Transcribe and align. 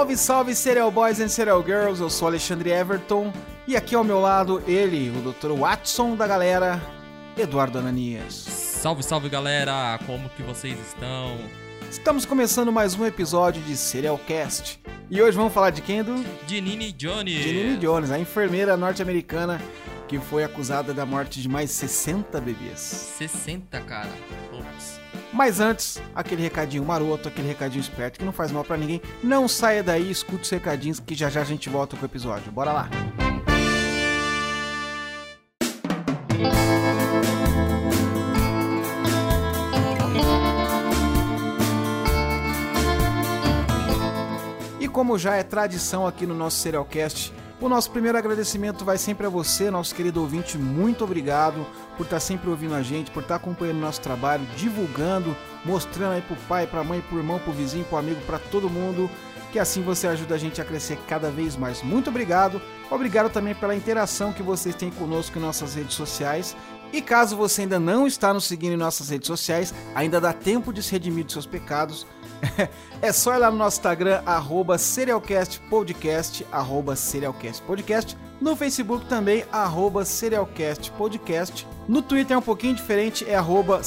Salve, 0.00 0.16
salve 0.16 0.54
Serial 0.54 0.90
Boys 0.90 1.20
and 1.20 1.28
Serial 1.28 1.62
Girls, 1.62 2.00
eu 2.00 2.08
sou 2.08 2.26
Alexandre 2.26 2.70
Everton 2.70 3.30
e 3.66 3.76
aqui 3.76 3.94
ao 3.94 4.02
meu 4.02 4.18
lado 4.18 4.62
ele, 4.66 5.10
o 5.10 5.30
Dr. 5.30 5.52
Watson 5.52 6.16
da 6.16 6.26
galera, 6.26 6.80
Eduardo 7.36 7.78
Ananias. 7.78 8.32
Salve, 8.32 9.02
salve 9.02 9.28
galera, 9.28 10.00
como 10.06 10.30
que 10.30 10.42
vocês 10.42 10.78
estão? 10.88 11.36
Estamos 11.90 12.24
começando 12.24 12.72
mais 12.72 12.94
um 12.94 13.04
episódio 13.04 13.60
de 13.60 13.76
Serial 13.76 14.18
Cast 14.26 14.80
e 15.10 15.20
hoje 15.20 15.36
vamos 15.36 15.52
falar 15.52 15.68
de 15.68 15.82
quem, 15.82 15.98
Edu? 15.98 16.24
De 16.46 16.62
Nini 16.62 16.92
Jones. 16.92 17.44
De 17.44 17.52
Nini 17.52 17.76
Jones, 17.76 18.10
a 18.10 18.18
enfermeira 18.18 18.78
norte-americana 18.78 19.60
que 20.08 20.18
foi 20.18 20.42
acusada 20.42 20.94
da 20.94 21.04
morte 21.04 21.42
de 21.42 21.48
mais 21.48 21.72
60 21.72 22.40
bebês. 22.40 22.80
60, 23.18 23.78
cara. 23.82 24.08
Ops. 24.50 24.99
Mas 25.32 25.60
antes, 25.60 26.02
aquele 26.14 26.42
recadinho 26.42 26.84
maroto, 26.84 27.28
aquele 27.28 27.48
recadinho 27.48 27.80
esperto 27.80 28.18
que 28.18 28.24
não 28.24 28.32
faz 28.32 28.50
mal 28.50 28.64
para 28.64 28.76
ninguém. 28.76 29.00
Não 29.22 29.46
saia 29.46 29.82
daí, 29.82 30.10
escute 30.10 30.42
os 30.42 30.50
recadinhos 30.50 30.98
que 30.98 31.14
já 31.14 31.30
já 31.30 31.42
a 31.42 31.44
gente 31.44 31.68
volta 31.68 31.96
com 31.96 32.02
o 32.02 32.06
episódio. 32.06 32.50
Bora 32.50 32.72
lá. 32.72 32.90
E 44.80 44.88
como 44.88 45.16
já 45.16 45.36
é 45.36 45.42
tradição 45.42 46.06
aqui 46.06 46.26
no 46.26 46.34
nosso 46.34 46.58
Serialcast, 46.58 47.32
o 47.60 47.68
nosso 47.68 47.90
primeiro 47.90 48.16
agradecimento 48.16 48.84
vai 48.84 48.96
sempre 48.96 49.26
a 49.26 49.28
você, 49.28 49.70
nosso 49.70 49.94
querido 49.94 50.20
ouvinte. 50.20 50.56
Muito 50.56 51.04
obrigado 51.04 51.66
por 51.96 52.04
estar 52.04 52.18
sempre 52.18 52.48
ouvindo 52.48 52.74
a 52.74 52.82
gente, 52.82 53.10
por 53.10 53.22
estar 53.22 53.36
acompanhando 53.36 53.76
o 53.76 53.80
nosso 53.80 54.00
trabalho, 54.00 54.46
divulgando, 54.56 55.36
mostrando 55.64 56.12
aí 56.12 56.22
pro 56.22 56.36
pai, 56.48 56.66
pra 56.66 56.82
mãe, 56.82 57.02
pro 57.02 57.18
irmão, 57.18 57.38
pro 57.38 57.52
vizinho, 57.52 57.84
pro 57.84 57.98
amigo, 57.98 58.20
para 58.22 58.38
todo 58.38 58.70
mundo. 58.70 59.10
Que 59.52 59.58
assim 59.58 59.82
você 59.82 60.06
ajuda 60.06 60.36
a 60.36 60.38
gente 60.38 60.60
a 60.60 60.64
crescer 60.64 60.96
cada 61.08 61.30
vez 61.30 61.56
mais. 61.56 61.82
Muito 61.82 62.08
obrigado. 62.08 62.62
Obrigado 62.90 63.30
também 63.30 63.54
pela 63.54 63.74
interação 63.74 64.32
que 64.32 64.42
vocês 64.42 64.74
têm 64.74 64.90
conosco 64.90 65.36
em 65.36 65.42
nossas 65.42 65.74
redes 65.74 65.94
sociais. 65.94 66.56
E 66.92 67.02
caso 67.02 67.36
você 67.36 67.62
ainda 67.62 67.78
não 67.78 68.06
está 68.06 68.32
nos 68.32 68.44
seguindo 68.44 68.72
em 68.72 68.76
nossas 68.76 69.10
redes 69.10 69.26
sociais, 69.26 69.72
ainda 69.94 70.20
dá 70.20 70.32
tempo 70.32 70.72
de 70.72 70.82
se 70.82 70.92
redimir 70.92 71.24
dos 71.24 71.34
seus 71.34 71.46
pecados 71.46 72.06
é 73.02 73.12
só 73.12 73.34
ir 73.34 73.38
lá 73.38 73.50
no 73.50 73.56
nosso 73.56 73.78
Instagram, 73.78 74.22
arroba 74.24 74.78
serialcastpodcast, 74.78 76.46
arroba 76.50 76.96
serialcastpodcast. 76.96 78.16
No 78.40 78.56
Facebook 78.56 79.04
também, 79.04 79.44
arroba 79.52 80.04
serialcastpodcast. 80.04 81.66
No 81.86 82.00
Twitter 82.00 82.34
é 82.34 82.38
um 82.38 82.42
pouquinho 82.42 82.74
diferente, 82.74 83.28
é 83.28 83.34
arroba. 83.34 83.82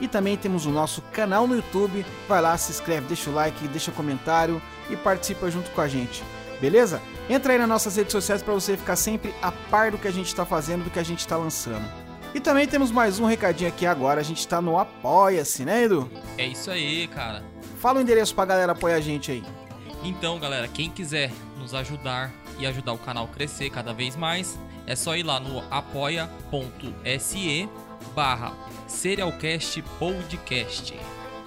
E 0.00 0.08
também 0.08 0.36
temos 0.36 0.66
o 0.66 0.70
nosso 0.70 1.00
canal 1.12 1.46
no 1.46 1.56
YouTube. 1.56 2.04
Vai 2.28 2.42
lá, 2.42 2.56
se 2.58 2.72
inscreve, 2.72 3.06
deixa 3.06 3.30
o 3.30 3.34
like, 3.34 3.68
deixa 3.68 3.90
o 3.90 3.94
comentário 3.94 4.60
e 4.90 4.96
participa 4.96 5.50
junto 5.50 5.70
com 5.70 5.80
a 5.80 5.88
gente. 5.88 6.22
Beleza? 6.60 7.00
Entra 7.28 7.52
aí 7.52 7.58
nas 7.58 7.68
nossas 7.68 7.96
redes 7.96 8.12
sociais 8.12 8.42
para 8.42 8.52
você 8.52 8.76
ficar 8.76 8.96
sempre 8.96 9.34
a 9.40 9.50
par 9.50 9.90
do 9.90 9.98
que 9.98 10.08
a 10.08 10.12
gente 10.12 10.26
está 10.26 10.44
fazendo, 10.44 10.84
do 10.84 10.90
que 10.90 10.98
a 10.98 11.04
gente 11.04 11.20
está 11.20 11.36
lançando. 11.36 12.05
E 12.36 12.40
também 12.40 12.66
temos 12.66 12.90
mais 12.90 13.18
um 13.18 13.24
recadinho 13.24 13.70
aqui 13.70 13.86
agora, 13.86 14.20
a 14.20 14.22
gente 14.22 14.46
tá 14.46 14.60
no 14.60 14.78
Apoia-se, 14.78 15.64
né, 15.64 15.84
Edu? 15.84 16.10
É 16.36 16.46
isso 16.46 16.70
aí, 16.70 17.08
cara. 17.08 17.42
Fala 17.80 17.98
o 17.98 18.02
endereço 18.02 18.34
pra 18.34 18.44
galera 18.44 18.72
apoiar 18.72 18.96
a 18.96 19.00
gente 19.00 19.32
aí. 19.32 19.42
Então, 20.04 20.38
galera, 20.38 20.68
quem 20.68 20.90
quiser 20.90 21.32
nos 21.58 21.72
ajudar 21.72 22.30
e 22.58 22.66
ajudar 22.66 22.92
o 22.92 22.98
canal 22.98 23.24
a 23.24 23.28
crescer 23.28 23.70
cada 23.70 23.94
vez 23.94 24.16
mais, 24.16 24.58
é 24.86 24.94
só 24.94 25.16
ir 25.16 25.22
lá 25.22 25.40
no 25.40 25.64
apoia.se 25.70 26.10
barra 28.14 28.52
Serialcast 28.86 29.82
Podcast. 29.98 30.94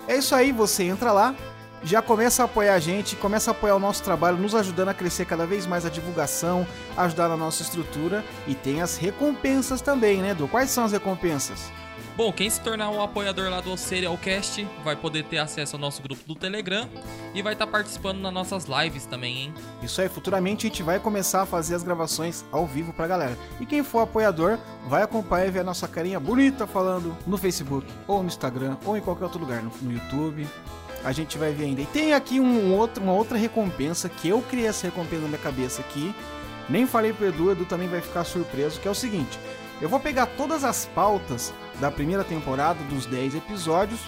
É 0.07 0.17
isso 0.17 0.33
aí, 0.33 0.51
você 0.51 0.85
entra 0.85 1.11
lá, 1.11 1.35
já 1.83 2.01
começa 2.01 2.43
a 2.43 2.45
apoiar 2.45 2.75
a 2.75 2.79
gente, 2.79 3.15
começa 3.15 3.49
a 3.49 3.53
apoiar 3.53 3.75
o 3.75 3.79
nosso 3.79 4.03
trabalho, 4.03 4.37
nos 4.37 4.55
ajudando 4.55 4.89
a 4.89 4.93
crescer 4.93 5.25
cada 5.25 5.45
vez 5.45 5.65
mais 5.65 5.85
a 5.85 5.89
divulgação, 5.89 6.65
ajudar 6.97 7.29
na 7.29 7.37
nossa 7.37 7.61
estrutura 7.61 8.23
e 8.47 8.55
tem 8.55 8.81
as 8.81 8.97
recompensas 8.97 9.81
também, 9.81 10.21
né, 10.21 10.31
Edu? 10.31 10.47
Quais 10.47 10.69
são 10.69 10.83
as 10.83 10.91
recompensas? 10.91 11.71
Bom, 12.19 12.33
quem 12.33 12.49
se 12.49 12.59
tornar 12.59 12.89
um 12.89 13.01
apoiador 13.01 13.49
lá 13.49 13.61
do 13.61 13.77
Serialcast 13.77 14.67
vai 14.83 14.93
poder 14.93 15.23
ter 15.23 15.37
acesso 15.37 15.77
ao 15.77 15.79
nosso 15.79 16.01
grupo 16.01 16.21
do 16.27 16.35
Telegram 16.35 16.89
e 17.33 17.41
vai 17.41 17.53
estar 17.53 17.65
tá 17.65 17.71
participando 17.71 18.19
nas 18.19 18.33
nossas 18.33 18.65
lives 18.65 19.05
também, 19.05 19.37
hein? 19.37 19.53
Isso 19.81 20.01
aí, 20.01 20.09
futuramente 20.09 20.67
a 20.67 20.69
gente 20.69 20.83
vai 20.83 20.99
começar 20.99 21.43
a 21.43 21.45
fazer 21.45 21.75
as 21.75 21.83
gravações 21.83 22.43
ao 22.51 22.65
vivo 22.65 22.91
pra 22.91 23.07
galera. 23.07 23.37
E 23.61 23.65
quem 23.65 23.83
for 23.83 23.99
apoiador, 23.99 24.59
vai 24.85 25.01
acompanhar 25.01 25.47
e 25.47 25.51
ver 25.51 25.59
a 25.59 25.63
nossa 25.63 25.87
carinha 25.87 26.19
bonita 26.19 26.67
falando 26.67 27.15
no 27.25 27.37
Facebook, 27.37 27.87
ou 28.05 28.21
no 28.21 28.27
Instagram, 28.27 28.75
ou 28.83 28.97
em 28.97 29.01
qualquer 29.01 29.23
outro 29.23 29.39
lugar, 29.39 29.63
no, 29.63 29.71
no 29.81 29.93
YouTube, 29.93 30.45
a 31.03 31.11
gente 31.11 31.37
vai 31.37 31.51
ver 31.51 31.65
ainda. 31.65 31.81
E 31.81 31.85
tem 31.85 32.13
aqui 32.13 32.39
um 32.39 32.73
outro, 32.73 33.03
uma 33.03 33.13
outra 33.13 33.37
recompensa 33.37 34.09
que 34.09 34.29
eu 34.29 34.41
criei 34.41 34.67
essa 34.67 34.87
recompensa 34.87 35.23
na 35.23 35.27
minha 35.29 35.39
cabeça 35.39 35.81
aqui. 35.81 36.13
Nem 36.67 36.85
falei 36.85 37.13
pro 37.13 37.27
Edu, 37.27 37.51
Edu 37.51 37.65
também 37.65 37.87
vai 37.87 38.01
ficar 38.01 38.23
surpreso, 38.23 38.79
que 38.79 38.87
é 38.87 38.91
o 38.91 38.95
seguinte. 38.95 39.39
Eu 39.81 39.89
vou 39.89 39.99
pegar 39.99 40.25
todas 40.25 40.63
as 40.63 40.85
pautas 40.85 41.53
da 41.79 41.89
primeira 41.89 42.23
temporada, 42.23 42.83
dos 42.89 43.05
10 43.05 43.35
episódios, 43.35 43.99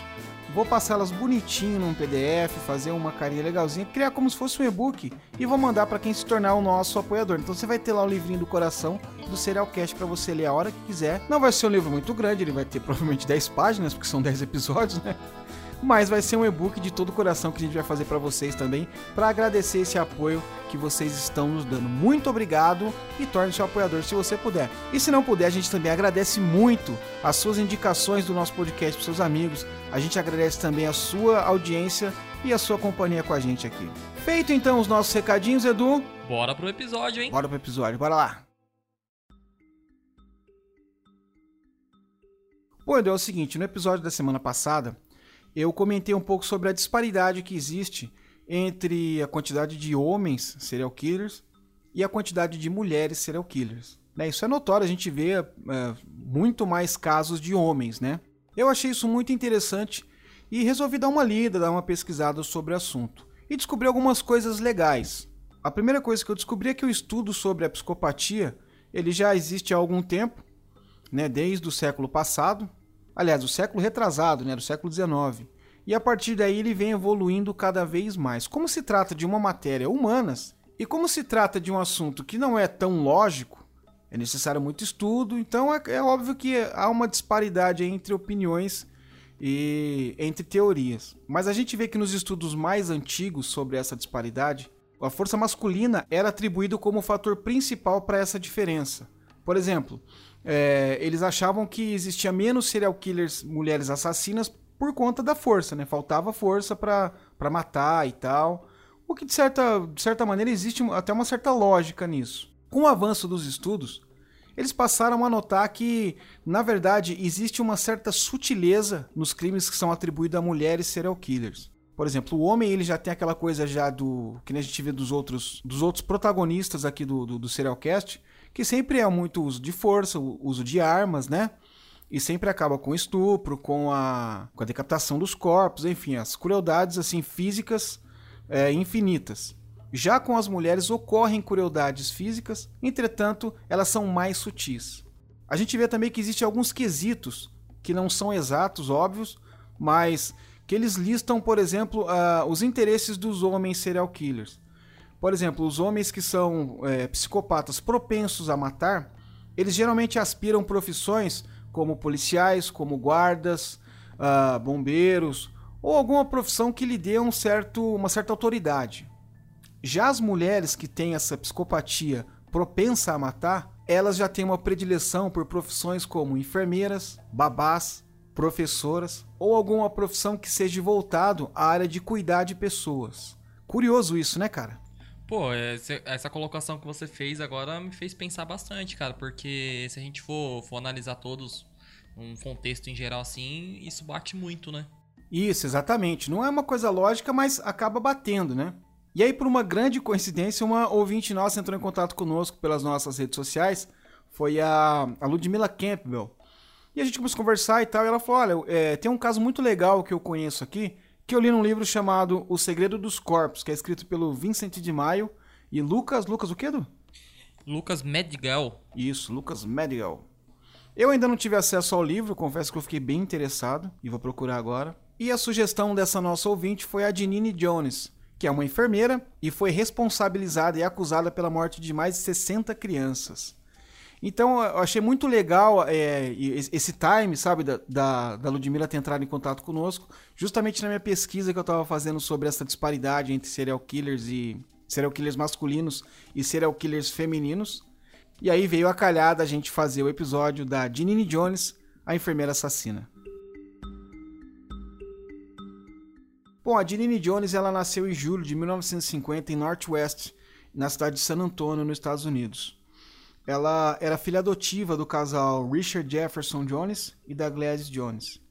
vou 0.53 0.65
passá-las 0.65 1.11
bonitinho 1.11 1.79
num 1.79 1.93
PDF, 1.93 2.51
fazer 2.67 2.91
uma 2.91 3.11
carinha 3.11 3.41
legalzinha, 3.41 3.85
criar 3.85 4.11
como 4.11 4.29
se 4.29 4.35
fosse 4.35 4.61
um 4.61 4.65
e-book 4.65 5.11
e 5.39 5.45
vou 5.45 5.57
mandar 5.57 5.85
para 5.85 5.97
quem 5.97 6.13
se 6.13 6.25
tornar 6.25 6.53
o 6.55 6.61
nosso 6.61 6.99
apoiador. 6.99 7.39
Então 7.39 7.55
você 7.55 7.65
vai 7.65 7.79
ter 7.79 7.93
lá 7.93 8.03
o 8.03 8.07
livrinho 8.07 8.39
do 8.39 8.45
coração 8.45 8.99
do 9.29 9.37
Serialcast 9.37 9.95
para 9.95 10.05
você 10.05 10.33
ler 10.33 10.45
a 10.45 10.53
hora 10.53 10.71
que 10.71 10.79
quiser. 10.87 11.21
Não 11.29 11.39
vai 11.39 11.51
ser 11.51 11.67
um 11.67 11.69
livro 11.69 11.89
muito 11.89 12.13
grande, 12.13 12.43
ele 12.43 12.51
vai 12.51 12.65
ter 12.65 12.79
provavelmente 12.81 13.25
10 13.25 13.47
páginas, 13.49 13.93
porque 13.93 14.07
são 14.07 14.21
10 14.21 14.41
episódios, 14.41 15.01
né? 15.01 15.15
Mas 15.81 16.09
vai 16.09 16.21
ser 16.21 16.35
um 16.35 16.45
e-book 16.45 16.79
de 16.79 16.91
todo 16.91 17.09
o 17.09 17.13
coração 17.13 17.51
que 17.51 17.57
a 17.57 17.65
gente 17.65 17.73
vai 17.73 17.83
fazer 17.83 18.05
para 18.05 18.17
vocês 18.17 18.55
também, 18.55 18.87
para 19.15 19.27
agradecer 19.27 19.79
esse 19.79 19.97
apoio 19.97 20.41
que 20.69 20.77
vocês 20.77 21.13
estão 21.13 21.47
nos 21.47 21.65
dando. 21.65 21.89
Muito 21.89 22.29
obrigado 22.29 22.93
e 23.19 23.25
torne-se 23.25 23.61
um 23.61 23.65
apoiador 23.65 24.03
se 24.03 24.15
você 24.15 24.37
puder. 24.37 24.69
E 24.93 24.99
se 24.99 25.11
não 25.11 25.23
puder, 25.23 25.45
a 25.45 25.49
gente 25.49 25.69
também 25.69 25.91
agradece 25.91 26.39
muito 26.39 26.97
as 27.23 27.35
suas 27.35 27.57
indicações 27.57 28.25
do 28.25 28.33
nosso 28.33 28.53
podcast 28.53 28.95
para 28.95 29.05
seus 29.05 29.19
amigos. 29.19 29.65
A 29.91 29.99
gente 29.99 30.17
agradece 30.17 30.59
também 30.59 30.87
a 30.87 30.93
sua 30.93 31.41
audiência 31.41 32.13
e 32.43 32.53
a 32.53 32.57
sua 32.57 32.77
companhia 32.77 33.23
com 33.23 33.33
a 33.33 33.39
gente 33.39 33.67
aqui. 33.67 33.89
Feito 34.23 34.53
então 34.53 34.79
os 34.79 34.87
nossos 34.87 35.11
recadinhos, 35.13 35.65
Edu. 35.65 36.03
Bora 36.27 36.55
pro 36.55 36.69
episódio, 36.69 37.21
hein? 37.21 37.31
Bora 37.31 37.47
pro 37.47 37.57
episódio, 37.57 37.99
bora 37.99 38.15
lá. 38.15 38.43
Bom, 42.85 42.97
Edu, 42.97 43.09
é 43.09 43.13
o 43.13 43.17
seguinte, 43.17 43.57
no 43.57 43.63
episódio 43.63 44.03
da 44.03 44.09
semana 44.09 44.39
passada, 44.39 44.97
eu 45.55 45.71
comentei 45.73 46.13
um 46.15 46.21
pouco 46.21 46.45
sobre 46.45 46.69
a 46.69 46.73
disparidade 46.73 47.41
que 47.41 47.55
existe 47.55 48.11
entre 48.47 49.21
a 49.21 49.27
quantidade 49.27 49.77
de 49.77 49.95
homens 49.95 50.55
serial 50.59 50.91
killers 50.91 51.43
e 51.93 52.03
a 52.03 52.09
quantidade 52.09 52.57
de 52.57 52.69
mulheres 52.69 53.17
serial 53.19 53.43
killers. 53.43 53.99
Né? 54.15 54.27
Isso 54.27 54.43
é 54.43 54.47
notório, 54.47 54.85
a 54.85 54.87
gente 54.87 55.09
vê 55.09 55.31
é, 55.31 55.45
muito 56.05 56.65
mais 56.65 56.97
casos 56.97 57.39
de 57.39 57.53
homens, 57.53 57.99
né? 57.99 58.19
Eu 58.55 58.67
achei 58.67 58.91
isso 58.91 59.07
muito 59.07 59.31
interessante 59.31 60.05
e 60.51 60.63
resolvi 60.63 60.97
dar 60.97 61.07
uma 61.07 61.23
lida, 61.23 61.59
dar 61.59 61.71
uma 61.71 61.81
pesquisada 61.81 62.43
sobre 62.43 62.73
o 62.73 62.77
assunto. 62.77 63.25
E 63.49 63.55
descobri 63.55 63.87
algumas 63.87 64.21
coisas 64.21 64.59
legais. 64.59 65.29
A 65.63 65.71
primeira 65.71 66.01
coisa 66.01 66.23
que 66.23 66.31
eu 66.31 66.35
descobri 66.35 66.69
é 66.69 66.73
que 66.73 66.85
o 66.85 66.89
estudo 66.89 67.33
sobre 67.33 67.63
a 67.63 67.69
psicopatia 67.69 68.57
ele 68.93 69.11
já 69.11 69.33
existe 69.33 69.73
há 69.73 69.77
algum 69.77 70.01
tempo, 70.01 70.43
né, 71.11 71.29
desde 71.29 71.67
o 71.67 71.71
século 71.71 72.09
passado, 72.09 72.69
aliás, 73.15 73.41
do 73.41 73.47
século 73.47 73.81
retrasado, 73.81 74.43
né, 74.45 74.55
do 74.55 74.61
século 74.61 74.91
XIX. 74.91 75.47
E 75.85 75.95
a 75.95 75.99
partir 75.99 76.35
daí 76.35 76.59
ele 76.59 76.73
vem 76.73 76.91
evoluindo 76.91 77.53
cada 77.53 77.85
vez 77.85 78.15
mais. 78.15 78.47
Como 78.47 78.67
se 78.67 78.81
trata 78.81 79.15
de 79.15 79.25
uma 79.25 79.39
matéria 79.39 79.89
humanas 79.89 80.55
e 80.77 80.85
como 80.85 81.07
se 81.07 81.23
trata 81.23 81.59
de 81.59 81.71
um 81.71 81.79
assunto 81.79 82.23
que 82.23 82.37
não 82.37 82.57
é 82.57 82.67
tão 82.67 83.03
lógico, 83.03 83.65
é 84.09 84.17
necessário 84.17 84.59
muito 84.59 84.83
estudo, 84.83 85.37
então 85.37 85.73
é, 85.73 85.81
é 85.87 86.01
óbvio 86.01 86.35
que 86.35 86.57
há 86.73 86.89
uma 86.89 87.07
disparidade 87.07 87.83
entre 87.83 88.13
opiniões 88.13 88.85
e 89.39 90.13
entre 90.19 90.43
teorias. 90.43 91.15
Mas 91.27 91.47
a 91.47 91.53
gente 91.53 91.75
vê 91.75 91.87
que 91.87 91.97
nos 91.97 92.13
estudos 92.13 92.53
mais 92.53 92.89
antigos 92.89 93.47
sobre 93.47 93.77
essa 93.77 93.95
disparidade, 93.95 94.69
a 95.01 95.09
força 95.09 95.35
masculina 95.35 96.05
era 96.11 96.29
atribuída 96.29 96.77
como 96.77 97.01
fator 97.01 97.37
principal 97.37 98.01
para 98.01 98.19
essa 98.19 98.39
diferença. 98.39 99.09
Por 99.43 99.57
exemplo, 99.57 99.99
é, 100.43 100.97
eles 100.99 101.21
achavam 101.21 101.65
que 101.65 101.93
existia 101.93 102.31
menos 102.31 102.69
serial 102.69 102.93
killers 102.93 103.43
mulheres 103.43 103.89
assassinas 103.89 104.51
por 104.77 104.93
conta 104.93 105.21
da 105.21 105.35
força, 105.35 105.75
né? 105.75 105.85
Faltava 105.85 106.33
força 106.33 106.75
para 106.75 107.49
matar 107.51 108.07
e 108.07 108.11
tal. 108.11 108.67
O 109.07 109.13
que 109.13 109.25
de 109.25 109.33
certa, 109.33 109.87
de 109.93 110.01
certa 110.01 110.25
maneira 110.25 110.49
existe 110.49 110.83
até 110.91 111.13
uma 111.13 111.25
certa 111.25 111.51
lógica 111.51 112.07
nisso. 112.07 112.51
Com 112.69 112.83
o 112.83 112.87
avanço 112.87 113.27
dos 113.27 113.45
estudos, 113.45 114.01
eles 114.55 114.73
passaram 114.73 115.23
a 115.23 115.29
notar 115.29 115.67
que, 115.69 116.17
na 116.45 116.61
verdade, 116.61 117.17
existe 117.19 117.61
uma 117.61 117.77
certa 117.77 118.11
sutileza 118.11 119.09
nos 119.15 119.33
crimes 119.33 119.69
que 119.69 119.75
são 119.75 119.91
atribuídos 119.91 120.37
a 120.37 120.41
mulheres 120.41 120.87
serial 120.87 121.15
killers. 121.15 121.70
Por 121.95 122.07
exemplo, 122.07 122.37
o 122.37 122.41
homem 122.41 122.71
ele 122.71 122.83
já 122.83 122.97
tem 122.97 123.11
aquela 123.11 123.35
coisa 123.35 123.67
já 123.67 123.89
do 123.89 124.39
que 124.45 124.53
a 124.55 124.61
gente 124.61 124.81
vê 124.81 124.91
dos 124.91 125.11
outros 125.11 125.61
dos 125.63 125.81
outros 125.81 126.01
protagonistas 126.01 126.85
aqui 126.85 127.05
do, 127.05 127.25
do, 127.25 127.39
do 127.39 127.49
Serialcast, 127.49 128.21
que 128.53 128.65
sempre 128.65 128.99
é 128.99 129.07
muito 129.07 129.43
uso 129.43 129.61
de 129.61 129.71
força, 129.71 130.19
uso 130.19 130.63
de 130.63 130.79
armas, 130.79 131.27
né? 131.27 131.51
E 132.09 132.19
sempre 132.19 132.49
acaba 132.49 132.77
com 132.77 132.93
estupro, 132.93 133.57
com 133.57 133.91
a, 133.91 134.49
com 134.55 134.63
a 134.63 134.65
decapitação 134.65 135.17
dos 135.17 135.33
corpos, 135.33 135.85
enfim, 135.85 136.15
as 136.15 136.35
crueldades 136.35 136.97
assim 136.97 137.21
físicas 137.21 138.01
é, 138.49 138.71
infinitas. 138.71 139.55
Já 139.93 140.19
com 140.19 140.37
as 140.37 140.47
mulheres 140.47 140.89
ocorrem 140.89 141.41
crueldades 141.41 142.11
físicas, 142.11 142.69
entretanto, 142.81 143.53
elas 143.69 143.89
são 143.89 144.07
mais 144.07 144.37
sutis. 144.37 145.05
A 145.47 145.57
gente 145.57 145.77
vê 145.77 145.87
também 145.87 146.09
que 146.09 146.21
existem 146.21 146.45
alguns 146.45 146.71
quesitos 146.71 147.51
que 147.83 147.93
não 147.93 148.09
são 148.09 148.31
exatos, 148.31 148.89
óbvios, 148.89 149.37
mas 149.77 150.33
que 150.65 150.75
eles 150.75 150.95
listam, 150.95 151.41
por 151.41 151.59
exemplo, 151.59 152.03
uh, 152.03 152.45
os 152.47 152.61
interesses 152.61 153.17
dos 153.17 153.43
homens 153.43 153.77
serial 153.77 154.07
killers. 154.07 154.59
Por 155.19 155.33
exemplo, 155.33 155.65
os 155.65 155.79
homens 155.79 156.11
que 156.11 156.21
são 156.21 156.79
é, 156.83 157.07
psicopatas 157.07 157.79
propensos 157.79 158.49
a 158.49 158.57
matar, 158.57 159.13
eles 159.55 159.75
geralmente 159.75 160.17
aspiram 160.17 160.63
profissões 160.63 161.45
como 161.71 161.95
policiais, 161.95 162.71
como 162.71 162.97
guardas, 162.97 163.79
uh, 164.15 164.59
bombeiros 164.59 165.51
ou 165.81 165.95
alguma 165.95 166.25
profissão 166.25 166.71
que 166.71 166.85
lhe 166.85 166.97
dê 166.97 167.19
um 167.19 167.31
certo, 167.31 167.95
uma 167.95 168.09
certa 168.09 168.33
autoridade. 168.33 169.09
Já 169.83 170.09
as 170.09 170.19
mulheres 170.19 170.75
que 170.75 170.87
têm 170.87 171.15
essa 171.15 171.37
psicopatia 171.37 172.25
propensa 172.51 173.13
a 173.13 173.17
matar, 173.17 173.71
elas 173.87 174.15
já 174.15 174.27
têm 174.27 174.45
uma 174.45 174.57
predileção 174.57 175.29
por 175.29 175.45
profissões 175.45 176.05
como 176.05 176.37
enfermeiras, 176.37 177.19
babás, 177.33 178.03
professoras 178.41 179.23
ou 179.37 179.55
alguma 179.55 179.87
profissão 179.87 180.35
que 180.35 180.49
seja 180.49 180.81
voltado 180.81 181.51
à 181.53 181.67
área 181.67 181.87
de 181.87 182.01
cuidar 182.01 182.43
de 182.43 182.55
pessoas. 182.55 183.37
Curioso 183.67 184.17
isso, 184.17 184.39
né, 184.39 184.49
cara? 184.49 184.81
Pô, 185.27 185.53
essa 185.53 186.27
colocação 186.27 186.79
que 186.79 186.85
você 186.87 187.05
fez 187.05 187.39
agora 187.39 187.79
me 187.79 187.91
fez 187.91 188.15
pensar 188.15 188.43
bastante, 188.45 188.97
cara, 188.97 189.13
porque 189.13 189.85
se 189.91 189.99
a 189.99 190.01
gente 190.01 190.23
for, 190.23 190.63
for 190.63 190.77
analisar 190.77 191.15
todos 191.15 191.67
um 192.17 192.35
contexto 192.35 192.89
em 192.89 192.95
geral 192.95 193.21
assim, 193.21 193.77
isso 193.83 194.03
bate 194.03 194.35
muito, 194.35 194.71
né? 194.71 194.87
Isso, 195.31 195.67
exatamente. 195.67 196.31
Não 196.31 196.43
é 196.43 196.49
uma 196.49 196.63
coisa 196.63 196.89
lógica, 196.89 197.31
mas 197.31 197.59
acaba 197.59 197.99
batendo, 197.99 198.55
né? 198.55 198.73
E 199.13 199.21
aí, 199.21 199.31
por 199.31 199.45
uma 199.45 199.61
grande 199.61 200.01
coincidência, 200.01 200.65
uma 200.65 200.89
ouvinte 200.89 201.31
nossa 201.31 201.59
entrou 201.59 201.77
em 201.77 201.81
contato 201.81 202.15
conosco 202.15 202.57
pelas 202.57 202.81
nossas 202.81 203.19
redes 203.19 203.35
sociais. 203.35 203.87
Foi 204.31 204.59
a, 204.59 205.07
a 205.21 205.27
Ludmilla 205.27 205.69
Campbell. 205.69 206.35
E 206.95 207.01
a 207.01 207.05
gente 207.05 207.17
começou 207.17 207.35
a 207.35 207.37
conversar 207.37 207.81
e 207.81 207.85
tal. 207.85 208.03
E 208.03 208.07
ela 208.07 208.19
falou: 208.19 208.41
Olha, 208.41 208.71
é, 208.71 208.95
tem 208.95 209.09
um 209.09 209.17
caso 209.17 209.39
muito 209.39 209.61
legal 209.61 210.03
que 210.03 210.13
eu 210.13 210.19
conheço 210.19 210.63
aqui 210.63 210.97
que 211.31 211.35
eu 211.35 211.39
li 211.39 211.49
num 211.49 211.63
livro 211.63 211.85
chamado 211.85 212.45
O 212.49 212.57
Segredo 212.57 212.97
dos 212.97 213.17
Corpos, 213.17 213.63
que 213.63 213.71
é 213.71 213.73
escrito 213.73 214.05
pelo 214.05 214.33
Vincent 214.33 214.79
de 214.79 214.91
Maio 214.91 215.29
e 215.71 215.81
Lucas. 215.81 216.25
Lucas 216.25 216.51
o 216.51 216.55
quê, 216.57 216.65
Edu? 216.65 216.85
Lucas 217.65 218.03
Medigal. 218.03 218.83
Isso, 218.93 219.31
Lucas 219.31 219.63
Medigal. 219.63 220.27
Eu 220.93 221.09
ainda 221.09 221.29
não 221.29 221.37
tive 221.37 221.55
acesso 221.55 221.95
ao 221.95 222.03
livro, 222.03 222.35
confesso 222.35 222.69
que 222.69 222.77
eu 222.77 222.81
fiquei 222.81 222.99
bem 222.99 223.19
interessado 223.19 223.89
e 224.03 224.09
vou 224.09 224.19
procurar 224.19 224.57
agora. 224.57 224.93
E 225.17 225.31
a 225.31 225.37
sugestão 225.37 225.95
dessa 225.95 226.19
nossa 226.19 226.49
ouvinte 226.49 226.85
foi 226.85 227.05
a 227.05 227.15
Janine 227.15 227.53
Jones, 227.53 228.11
que 228.37 228.45
é 228.45 228.51
uma 228.51 228.65
enfermeira 228.65 229.25
e 229.41 229.49
foi 229.49 229.71
responsabilizada 229.71 230.79
e 230.79 230.83
acusada 230.83 231.31
pela 231.31 231.49
morte 231.49 231.79
de 231.79 231.93
mais 231.93 232.15
de 232.15 232.21
60 232.23 232.75
crianças. 232.75 233.55
Então 234.21 234.61
eu 234.61 234.77
achei 234.77 235.01
muito 235.01 235.27
legal 235.27 235.83
é, 235.87 236.31
esse 236.71 236.93
time, 236.93 237.35
sabe, 237.35 237.63
da, 237.63 237.79
da, 237.89 238.35
da 238.35 238.49
Ludmilla 238.51 238.87
ter 238.87 238.97
entrado 238.97 239.23
em 239.23 239.27
contato 239.27 239.63
conosco, 239.63 240.07
justamente 240.35 240.81
na 240.83 240.89
minha 240.89 240.99
pesquisa 240.99 241.51
que 241.51 241.57
eu 241.57 241.61
estava 241.61 241.83
fazendo 241.83 242.19
sobre 242.19 242.47
essa 242.47 242.63
disparidade 242.63 243.33
entre 243.33 243.49
serial 243.49 243.79
killers 243.79 244.27
e 244.27 244.63
serial 244.87 245.11
killers 245.11 245.35
masculinos 245.35 246.03
e 246.35 246.43
serial 246.43 246.73
killers 246.73 247.09
femininos. 247.09 247.83
E 248.39 248.49
aí 248.49 248.67
veio 248.67 248.87
a 248.87 248.93
calhada 248.93 249.41
a 249.41 249.45
gente 249.45 249.71
fazer 249.71 250.03
o 250.03 250.09
episódio 250.09 250.65
da 250.65 250.91
Janine 250.91 251.25
Jones, 251.25 251.75
a 252.05 252.15
enfermeira 252.15 252.51
assassina. 252.51 253.09
Bom, 256.63 256.77
a 256.77 256.85
Janine 256.85 257.19
Jones 257.19 257.55
ela 257.55 257.71
nasceu 257.71 258.07
em 258.07 258.13
julho 258.13 258.43
de 258.43 258.53
1950 258.53 259.51
em 259.51 259.55
Northwest, 259.55 260.31
na 260.73 260.89
cidade 260.89 261.15
de 261.15 261.21
San 261.21 261.39
Antonio, 261.39 261.83
nos 261.83 261.97
Estados 261.97 262.25
Unidos. 262.25 262.80
Ela 263.45 263.97
era 263.99 264.17
filha 264.17 264.39
adotiva 264.39 264.95
do 264.95 265.05
casal 265.05 265.69
Richard 265.69 266.09
Jefferson 266.09 266.63
Jones 266.65 267.15
e 267.27 267.33
da 267.33 267.49
Gladys 267.49 267.89
Jones. 267.89 268.41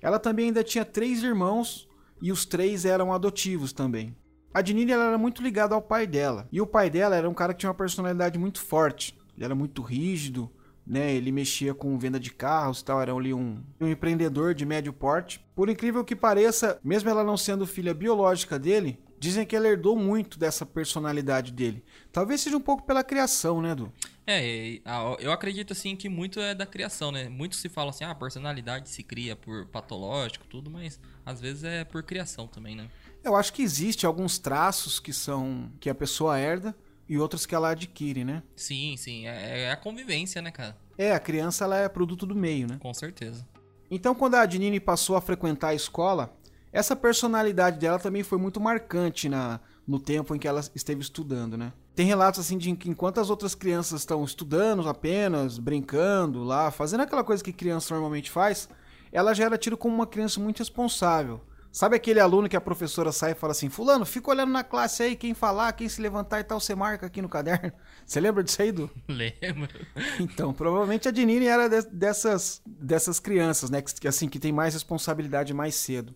Ela 0.00 0.18
também 0.18 0.46
ainda 0.46 0.64
tinha 0.64 0.84
três 0.84 1.22
irmãos 1.22 1.88
e 2.22 2.30
os 2.30 2.44
três 2.44 2.84
eram 2.84 3.12
adotivos 3.12 3.72
também. 3.72 4.16
A 4.52 4.64
Janine 4.64 4.92
era 4.92 5.16
muito 5.16 5.42
ligada 5.42 5.74
ao 5.74 5.82
pai 5.82 6.06
dela. 6.06 6.48
E 6.50 6.60
o 6.60 6.66
pai 6.66 6.90
dela 6.90 7.16
era 7.16 7.28
um 7.28 7.34
cara 7.34 7.52
que 7.52 7.60
tinha 7.60 7.70
uma 7.70 7.76
personalidade 7.76 8.38
muito 8.38 8.60
forte. 8.60 9.16
Ele 9.36 9.44
era 9.44 9.54
muito 9.54 9.80
rígido, 9.82 10.50
né? 10.86 11.12
Ele 11.12 11.30
mexia 11.30 11.72
com 11.72 11.98
venda 11.98 12.18
de 12.18 12.32
carros, 12.32 12.82
tal, 12.82 13.00
era 13.00 13.12
ali 13.12 13.32
um, 13.32 13.62
um 13.80 13.86
empreendedor 13.86 14.54
de 14.54 14.66
médio 14.66 14.92
porte. 14.92 15.40
Por 15.54 15.68
incrível 15.68 16.04
que 16.04 16.16
pareça, 16.16 16.80
mesmo 16.82 17.08
ela 17.08 17.22
não 17.22 17.36
sendo 17.36 17.66
filha 17.66 17.94
biológica 17.94 18.58
dele, 18.58 18.98
dizem 19.20 19.46
que 19.46 19.54
ela 19.54 19.68
herdou 19.68 19.96
muito 19.96 20.38
dessa 20.38 20.66
personalidade 20.66 21.52
dele. 21.52 21.84
Talvez 22.10 22.40
seja 22.40 22.56
um 22.56 22.60
pouco 22.60 22.84
pela 22.84 23.04
criação, 23.04 23.62
né, 23.62 23.74
Du? 23.74 23.92
É, 24.30 24.80
eu 25.18 25.32
acredito 25.32 25.72
assim 25.72 25.96
que 25.96 26.08
muito 26.08 26.38
é 26.38 26.54
da 26.54 26.64
criação, 26.64 27.10
né? 27.10 27.28
Muitos 27.28 27.58
se 27.58 27.68
falam 27.68 27.90
assim, 27.90 28.04
ah, 28.04 28.10
a 28.10 28.14
personalidade 28.14 28.88
se 28.88 29.02
cria 29.02 29.34
por 29.34 29.66
patológico, 29.66 30.46
tudo, 30.46 30.70
mas 30.70 31.00
às 31.26 31.40
vezes 31.40 31.64
é 31.64 31.84
por 31.84 32.02
criação 32.02 32.46
também, 32.46 32.76
né? 32.76 32.88
Eu 33.24 33.34
acho 33.34 33.52
que 33.52 33.62
existe 33.62 34.06
alguns 34.06 34.38
traços 34.38 35.00
que 35.00 35.12
são 35.12 35.72
que 35.80 35.90
a 35.90 35.94
pessoa 35.94 36.38
herda 36.38 36.74
e 37.08 37.18
outros 37.18 37.44
que 37.44 37.54
ela 37.54 37.70
adquire, 37.70 38.24
né? 38.24 38.42
Sim, 38.54 38.96
sim, 38.96 39.26
é, 39.26 39.62
é 39.62 39.72
a 39.72 39.76
convivência, 39.76 40.40
né, 40.40 40.52
cara? 40.52 40.78
É, 40.96 41.12
a 41.12 41.18
criança 41.18 41.64
ela 41.64 41.76
é 41.76 41.88
produto 41.88 42.24
do 42.24 42.36
meio, 42.36 42.68
né? 42.68 42.78
Com 42.78 42.94
certeza. 42.94 43.46
Então, 43.90 44.14
quando 44.14 44.36
a 44.36 44.42
Adnine 44.42 44.78
passou 44.78 45.16
a 45.16 45.20
frequentar 45.20 45.68
a 45.68 45.74
escola, 45.74 46.38
essa 46.72 46.94
personalidade 46.94 47.78
dela 47.80 47.98
também 47.98 48.22
foi 48.22 48.38
muito 48.38 48.60
marcante 48.60 49.28
na, 49.28 49.58
no 49.86 49.98
tempo 49.98 50.34
em 50.34 50.38
que 50.38 50.46
ela 50.46 50.60
esteve 50.74 51.00
estudando, 51.00 51.56
né? 51.56 51.72
Tem 51.94 52.06
relatos 52.06 52.40
assim 52.40 52.56
de 52.56 52.74
que 52.76 52.88
enquanto 52.88 53.20
as 53.20 53.30
outras 53.30 53.54
crianças 53.54 54.00
estão 54.00 54.24
estudando 54.24 54.88
apenas, 54.88 55.58
brincando 55.58 56.42
lá, 56.44 56.70
fazendo 56.70 57.02
aquela 57.02 57.24
coisa 57.24 57.42
que 57.42 57.52
criança 57.52 57.92
normalmente 57.94 58.30
faz, 58.30 58.68
ela 59.12 59.34
já 59.34 59.44
era 59.44 59.58
tida 59.58 59.76
como 59.76 59.94
uma 59.94 60.06
criança 60.06 60.40
muito 60.40 60.58
responsável. 60.58 61.40
Sabe 61.72 61.94
aquele 61.94 62.18
aluno 62.18 62.48
que 62.48 62.56
a 62.56 62.60
professora 62.60 63.12
sai 63.12 63.30
e 63.30 63.34
fala 63.34 63.52
assim: 63.52 63.68
Fulano, 63.68 64.04
fica 64.04 64.30
olhando 64.30 64.50
na 64.50 64.64
classe 64.64 65.04
aí, 65.04 65.14
quem 65.14 65.34
falar, 65.34 65.72
quem 65.72 65.88
se 65.88 66.02
levantar 66.02 66.40
e 66.40 66.44
tal, 66.44 66.58
você 66.58 66.74
marca 66.74 67.06
aqui 67.06 67.22
no 67.22 67.28
caderno. 67.28 67.72
Você 68.04 68.18
lembra 68.18 68.42
disso 68.42 68.60
aí, 68.60 68.72
Du? 68.72 68.90
Lembro. 69.08 69.70
Então, 70.18 70.52
provavelmente 70.52 71.06
a 71.06 71.12
Dinini 71.12 71.46
era 71.46 71.68
de, 71.68 71.82
dessas, 71.82 72.60
dessas 72.66 73.20
crianças, 73.20 73.70
né? 73.70 73.80
Que, 73.80 74.08
assim, 74.08 74.28
que 74.28 74.40
tem 74.40 74.50
mais 74.50 74.74
responsabilidade 74.74 75.54
mais 75.54 75.76
cedo. 75.76 76.12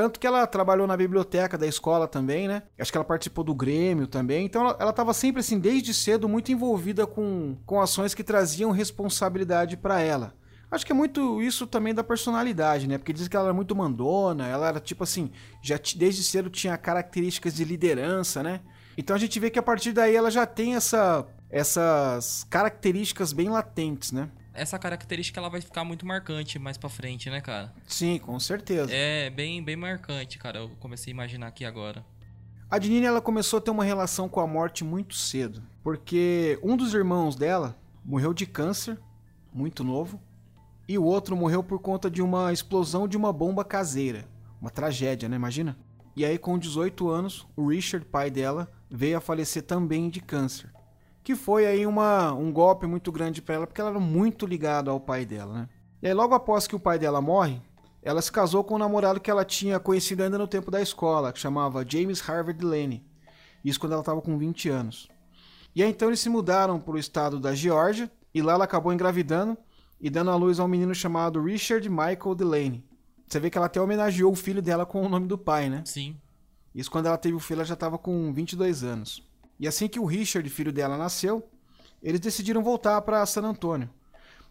Tanto 0.00 0.18
que 0.18 0.26
ela 0.26 0.46
trabalhou 0.46 0.86
na 0.86 0.96
biblioteca 0.96 1.58
da 1.58 1.66
escola 1.66 2.08
também, 2.08 2.48
né? 2.48 2.62
Acho 2.78 2.90
que 2.90 2.96
ela 2.96 3.04
participou 3.04 3.44
do 3.44 3.54
Grêmio 3.54 4.06
também. 4.06 4.46
Então 4.46 4.74
ela 4.80 4.88
estava 4.88 5.12
sempre, 5.12 5.40
assim, 5.40 5.58
desde 5.58 5.92
cedo, 5.92 6.26
muito 6.26 6.50
envolvida 6.50 7.06
com, 7.06 7.54
com 7.66 7.82
ações 7.82 8.14
que 8.14 8.24
traziam 8.24 8.70
responsabilidade 8.70 9.76
para 9.76 10.00
ela. 10.00 10.32
Acho 10.70 10.86
que 10.86 10.92
é 10.92 10.94
muito 10.94 11.42
isso 11.42 11.66
também 11.66 11.92
da 11.92 12.02
personalidade, 12.02 12.88
né? 12.88 12.96
Porque 12.96 13.12
diz 13.12 13.28
que 13.28 13.36
ela 13.36 13.48
era 13.48 13.52
muito 13.52 13.76
mandona, 13.76 14.46
ela 14.46 14.68
era 14.68 14.80
tipo 14.80 15.04
assim, 15.04 15.30
já 15.62 15.78
desde 15.96 16.22
cedo 16.22 16.48
tinha 16.48 16.78
características 16.78 17.54
de 17.54 17.62
liderança, 17.62 18.42
né? 18.42 18.62
Então 18.96 19.14
a 19.14 19.18
gente 19.18 19.38
vê 19.38 19.50
que 19.50 19.58
a 19.58 19.62
partir 19.62 19.92
daí 19.92 20.16
ela 20.16 20.30
já 20.30 20.46
tem 20.46 20.76
essa, 20.76 21.26
essas 21.50 22.46
características 22.48 23.34
bem 23.34 23.50
latentes, 23.50 24.12
né? 24.12 24.30
Essa 24.60 24.78
característica 24.78 25.40
ela 25.40 25.48
vai 25.48 25.62
ficar 25.62 25.84
muito 25.84 26.04
marcante 26.04 26.58
mais 26.58 26.76
para 26.76 26.90
frente, 26.90 27.30
né, 27.30 27.40
cara? 27.40 27.72
Sim, 27.86 28.18
com 28.18 28.38
certeza. 28.38 28.92
É 28.92 29.30
bem, 29.30 29.64
bem 29.64 29.74
marcante, 29.74 30.36
cara. 30.36 30.58
Eu 30.58 30.68
comecei 30.78 31.10
a 31.10 31.14
imaginar 31.14 31.46
aqui 31.46 31.64
agora. 31.64 32.04
A 32.70 32.78
Dinine 32.78 33.06
ela 33.06 33.22
começou 33.22 33.56
a 33.58 33.60
ter 33.60 33.70
uma 33.70 33.82
relação 33.82 34.28
com 34.28 34.38
a 34.38 34.46
morte 34.46 34.84
muito 34.84 35.14
cedo, 35.14 35.62
porque 35.82 36.58
um 36.62 36.76
dos 36.76 36.92
irmãos 36.92 37.34
dela 37.34 37.74
morreu 38.04 38.34
de 38.34 38.44
câncer, 38.44 39.00
muito 39.52 39.82
novo, 39.82 40.20
e 40.86 40.98
o 40.98 41.04
outro 41.04 41.34
morreu 41.34 41.64
por 41.64 41.80
conta 41.80 42.10
de 42.10 42.20
uma 42.20 42.52
explosão 42.52 43.08
de 43.08 43.16
uma 43.16 43.32
bomba 43.32 43.64
caseira. 43.64 44.28
Uma 44.60 44.70
tragédia, 44.70 45.28
né? 45.28 45.36
Imagina? 45.36 45.76
E 46.14 46.22
aí, 46.22 46.36
com 46.36 46.58
18 46.58 47.08
anos, 47.08 47.46
o 47.56 47.68
Richard, 47.68 48.04
pai 48.04 48.30
dela, 48.30 48.70
veio 48.90 49.16
a 49.16 49.20
falecer 49.20 49.62
também 49.62 50.10
de 50.10 50.20
câncer 50.20 50.70
que 51.22 51.34
foi 51.34 51.66
aí 51.66 51.86
uma, 51.86 52.32
um 52.32 52.52
golpe 52.52 52.86
muito 52.86 53.12
grande 53.12 53.42
para 53.42 53.56
ela, 53.56 53.66
porque 53.66 53.80
ela 53.80 53.90
era 53.90 54.00
muito 54.00 54.46
ligada 54.46 54.90
ao 54.90 55.00
pai 55.00 55.24
dela, 55.24 55.52
né? 55.52 55.68
E 56.02 56.08
aí, 56.08 56.14
logo 56.14 56.34
após 56.34 56.66
que 56.66 56.74
o 56.74 56.80
pai 56.80 56.98
dela 56.98 57.20
morre, 57.20 57.60
ela 58.02 58.22
se 58.22 58.32
casou 58.32 58.64
com 58.64 58.76
um 58.76 58.78
namorado 58.78 59.20
que 59.20 59.30
ela 59.30 59.44
tinha 59.44 59.78
conhecido 59.78 60.22
ainda 60.22 60.38
no 60.38 60.48
tempo 60.48 60.70
da 60.70 60.80
escola, 60.80 61.32
que 61.32 61.38
chamava 61.38 61.84
James 61.86 62.20
Harvard 62.20 62.58
Delaney. 62.58 63.04
Isso 63.62 63.78
quando 63.78 63.92
ela 63.92 64.00
estava 64.00 64.22
com 64.22 64.38
20 64.38 64.70
anos. 64.70 65.08
E 65.74 65.82
aí 65.82 65.90
então 65.90 66.08
eles 66.08 66.20
se 66.20 66.30
mudaram 66.30 66.80
para 66.80 66.94
o 66.94 66.98
estado 66.98 67.38
da 67.38 67.54
Geórgia, 67.54 68.10
e 68.34 68.40
lá 68.40 68.54
ela 68.54 68.64
acabou 68.64 68.92
engravidando 68.92 69.58
e 70.00 70.08
dando 70.08 70.30
à 70.30 70.36
luz 70.36 70.58
a 70.58 70.64
um 70.64 70.68
menino 70.68 70.94
chamado 70.94 71.42
Richard 71.42 71.86
Michael 71.88 72.34
Delaney. 72.34 72.84
Você 73.28 73.38
vê 73.38 73.50
que 73.50 73.58
ela 73.58 73.66
até 73.66 73.80
homenageou 73.80 74.32
o 74.32 74.36
filho 74.36 74.62
dela 74.62 74.86
com 74.86 75.02
o 75.02 75.08
nome 75.08 75.26
do 75.26 75.36
pai, 75.36 75.68
né? 75.68 75.82
Sim. 75.84 76.16
Isso 76.74 76.90
quando 76.90 77.06
ela 77.06 77.18
teve 77.18 77.34
o 77.34 77.40
filho, 77.40 77.58
ela 77.58 77.64
já 77.64 77.74
estava 77.74 77.98
com 77.98 78.32
22 78.32 78.82
anos. 78.82 79.22
E 79.60 79.68
assim 79.68 79.86
que 79.86 80.00
o 80.00 80.06
Richard, 80.06 80.48
filho 80.48 80.72
dela, 80.72 80.96
nasceu, 80.96 81.46
eles 82.02 82.18
decidiram 82.18 82.62
voltar 82.62 83.02
para 83.02 83.26
San 83.26 83.42
Antônio. 83.42 83.90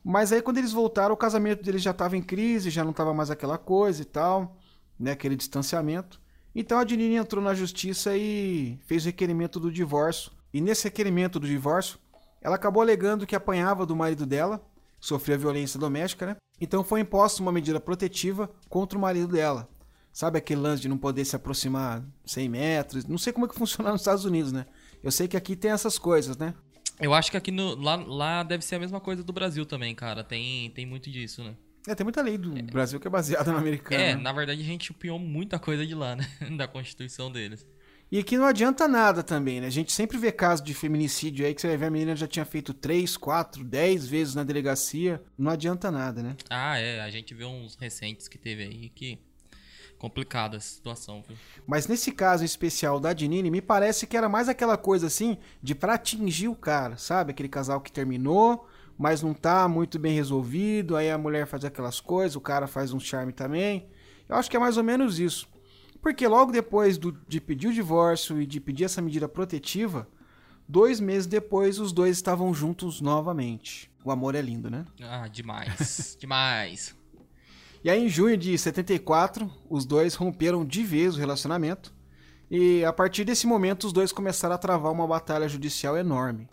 Mas 0.04 0.32
aí 0.32 0.40
quando 0.40 0.60
eles 0.60 0.72
voltaram, 0.72 1.16
o 1.16 1.18
casamento 1.18 1.64
deles 1.64 1.82
já 1.82 1.90
estava 1.90 2.16
em 2.16 2.22
crise, 2.22 2.70
já 2.70 2.84
não 2.84 2.92
estava 2.92 3.12
mais 3.12 3.32
aquela 3.32 3.58
coisa 3.58 4.04
e 4.04 4.06
tal, 4.06 4.56
né, 5.00 5.12
aquele 5.12 5.36
distanciamento. 5.36 6.22
Então 6.54 6.78
a 6.78 6.86
Janine 6.86 7.16
entrou 7.16 7.44
na 7.44 7.56
justiça 7.56 8.16
e 8.16 8.80
fez 8.86 9.04
o 9.04 9.08
requerimento 9.08 9.60
do 9.60 9.72
divórcio. 9.72 10.32
E 10.54 10.62
nesse 10.62 10.84
requerimento 10.84 11.40
do 11.40 11.48
divórcio, 11.48 11.98
ela 12.40 12.56
acabou 12.56 12.82
alegando 12.82 13.26
que 13.26 13.36
apanhava 13.36 13.88
do 13.88 13.96
marido 13.96 14.28
dela, 14.28 14.64
sofria 15.00 15.38
violência 15.38 15.80
doméstica, 15.80 16.28
né? 16.28 16.36
Então 16.62 16.84
foi 16.84 17.00
imposta 17.00 17.42
uma 17.42 17.52
medida 17.52 17.80
protetiva 17.80 18.50
contra 18.70 18.98
o 18.98 19.02
marido 19.02 19.28
dela. 19.34 19.68
Sabe 20.12 20.38
aquele 20.38 20.62
lance 20.62 20.82
de 20.82 20.90
não 20.90 20.98
poder 20.98 21.26
se 21.26 21.36
aproximar 21.36 22.04
100 22.26 22.50
metros? 22.50 23.06
Não 23.06 23.18
sei 23.18 23.34
como 23.34 23.46
é 23.46 23.50
que 23.50 23.56
funciona 23.56 23.92
nos 23.92 24.02
Estados 24.02 24.26
Unidos, 24.26 24.52
né? 24.52 24.66
Eu 25.04 25.12
sei 25.12 25.28
que 25.28 25.38
aqui 25.38 25.56
tem 25.56 25.72
essas 25.72 25.98
coisas, 25.98 26.38
né? 26.38 26.54
Eu 27.00 27.14
acho 27.14 27.32
que 27.32 27.38
aqui 27.38 27.52
no, 27.52 27.76
lá, 27.76 27.96
lá 27.96 28.44
deve 28.44 28.64
ser 28.64 28.76
a 28.76 28.80
mesma 28.80 29.00
coisa 29.00 29.24
do 29.24 29.32
Brasil 29.32 29.66
também, 29.66 29.96
cara. 29.96 30.24
Tem, 30.24 30.70
tem 30.72 30.86
muito 30.86 31.10
disso, 31.10 31.44
né? 31.44 31.56
É, 31.88 31.96
tem 31.96 32.04
muita 32.04 32.22
lei 32.22 32.38
do 32.38 32.58
é. 32.58 32.62
Brasil 32.62 33.00
que 33.00 33.08
é 33.08 33.10
baseada 33.10 33.52
no 33.52 33.58
americano. 33.58 34.02
É, 34.02 34.14
né? 34.14 34.22
na 34.22 34.34
verdade 34.34 34.62
a 34.62 34.66
gente 34.66 34.92
copiou 34.92 35.18
muita 35.18 35.58
coisa 35.58 35.86
de 35.86 35.96
lá, 35.96 36.16
né? 36.16 36.28
da 36.58 36.68
Constituição 36.68 37.32
deles. 37.32 37.66
E 38.12 38.18
aqui 38.18 38.38
não 38.38 38.46
adianta 38.46 38.88
nada 38.88 39.22
também, 39.22 39.62
né? 39.62 39.68
A 39.68 39.72
gente 39.72 39.92
sempre 39.92 40.18
vê 40.18 40.32
casos 40.32 40.66
de 40.66 40.74
feminicídio 40.74 41.46
aí 41.46 41.54
que 41.54 41.62
você 41.62 41.68
vai 41.68 41.78
ver 41.78 41.86
a 41.86 41.92
menina 41.92 42.16
já 42.16 42.28
tinha 42.28 42.44
feito 42.44 42.74
3, 42.74 43.16
4, 43.16 43.64
10 43.64 44.08
vezes 44.08 44.36
na 44.36 44.44
delegacia. 44.44 45.22
Não 45.38 45.52
adianta 45.52 45.92
nada, 45.92 46.24
né? 46.24 46.36
Ah, 46.50 46.78
é. 46.78 47.02
A 47.02 47.10
gente 47.12 47.36
vê 47.36 47.46
uns 47.46 47.76
recentes 47.76 48.28
que 48.28 48.38
teve 48.38 48.64
aí 48.64 48.90
que 48.90 49.20
complicada 50.00 50.58
a 50.58 50.60
situação. 50.60 51.24
Viu? 51.28 51.38
Mas 51.68 51.86
nesse 51.86 52.12
caso 52.12 52.44
especial 52.44 53.00
da 53.00 53.14
Dinine, 53.14 53.52
me 53.52 53.62
parece 53.62 54.08
que 54.08 54.18
era 54.18 54.30
mais 54.30 54.50
aquela 54.50 54.78
coisa 54.78 55.06
assim 55.06 55.38
de 55.62 55.76
pra 55.76 55.94
atingir 55.96 56.48
o 56.48 56.56
cara, 56.56 56.98
sabe? 56.98 57.32
Aquele 57.32 57.50
casal 57.50 57.82
que 57.82 57.92
terminou, 57.92 58.68
mas 58.98 59.22
não 59.22 59.34
tá 59.34 59.68
muito 59.68 60.00
bem 60.00 60.16
resolvido, 60.16 60.96
aí 60.96 61.12
a 61.12 61.18
mulher 61.18 61.46
faz 61.46 61.64
aquelas 61.64 62.00
coisas, 62.00 62.36
o 62.36 62.42
cara 62.42 62.66
faz 62.66 62.94
um 62.94 63.00
charme 63.00 63.34
também. 63.34 63.88
Eu 64.28 64.36
acho 64.36 64.50
que 64.50 64.58
é 64.58 64.60
mais 64.60 64.78
ou 64.78 64.84
menos 64.84 65.20
isso. 65.20 65.48
Porque 66.02 66.28
logo 66.28 66.52
depois 66.52 66.98
do, 66.98 67.12
de 67.28 67.42
pedir 67.42 67.68
o 67.68 67.74
divórcio 67.74 68.42
e 68.42 68.46
de 68.46 68.60
pedir 68.60 68.86
essa 68.86 69.02
medida 69.02 69.28
protetiva, 69.28 70.08
dois 70.68 71.00
meses 71.00 71.28
depois 71.28 71.78
os 71.78 71.92
dois 71.92 72.16
estavam 72.16 72.54
juntos 72.54 73.02
novamente. 73.02 73.92
O 74.04 74.12
amor 74.12 74.34
é 74.34 74.42
lindo, 74.42 74.70
né? 74.70 74.86
Ah, 75.02 75.28
demais. 75.28 76.16
demais. 76.22 76.96
E 77.84 77.90
aí, 77.90 78.04
em 78.04 78.10
junho 78.10 78.36
de 78.36 78.58
74, 78.58 79.50
os 79.70 79.86
dois 79.86 80.16
romperam 80.16 80.66
de 80.66 80.84
vez 80.84 81.16
o 81.16 81.20
relacionamento. 81.20 81.94
E 82.52 82.84
a 82.84 82.92
partir 82.92 83.24
desse 83.24 83.48
momento, 83.48 83.86
os 83.86 83.94
dois 83.94 84.12
começaram 84.12 84.56
a 84.56 84.58
travar 84.58 84.92
uma 84.92 85.08
batalha 85.08 85.48
judicial 85.48 85.96
enorme. 85.96 86.50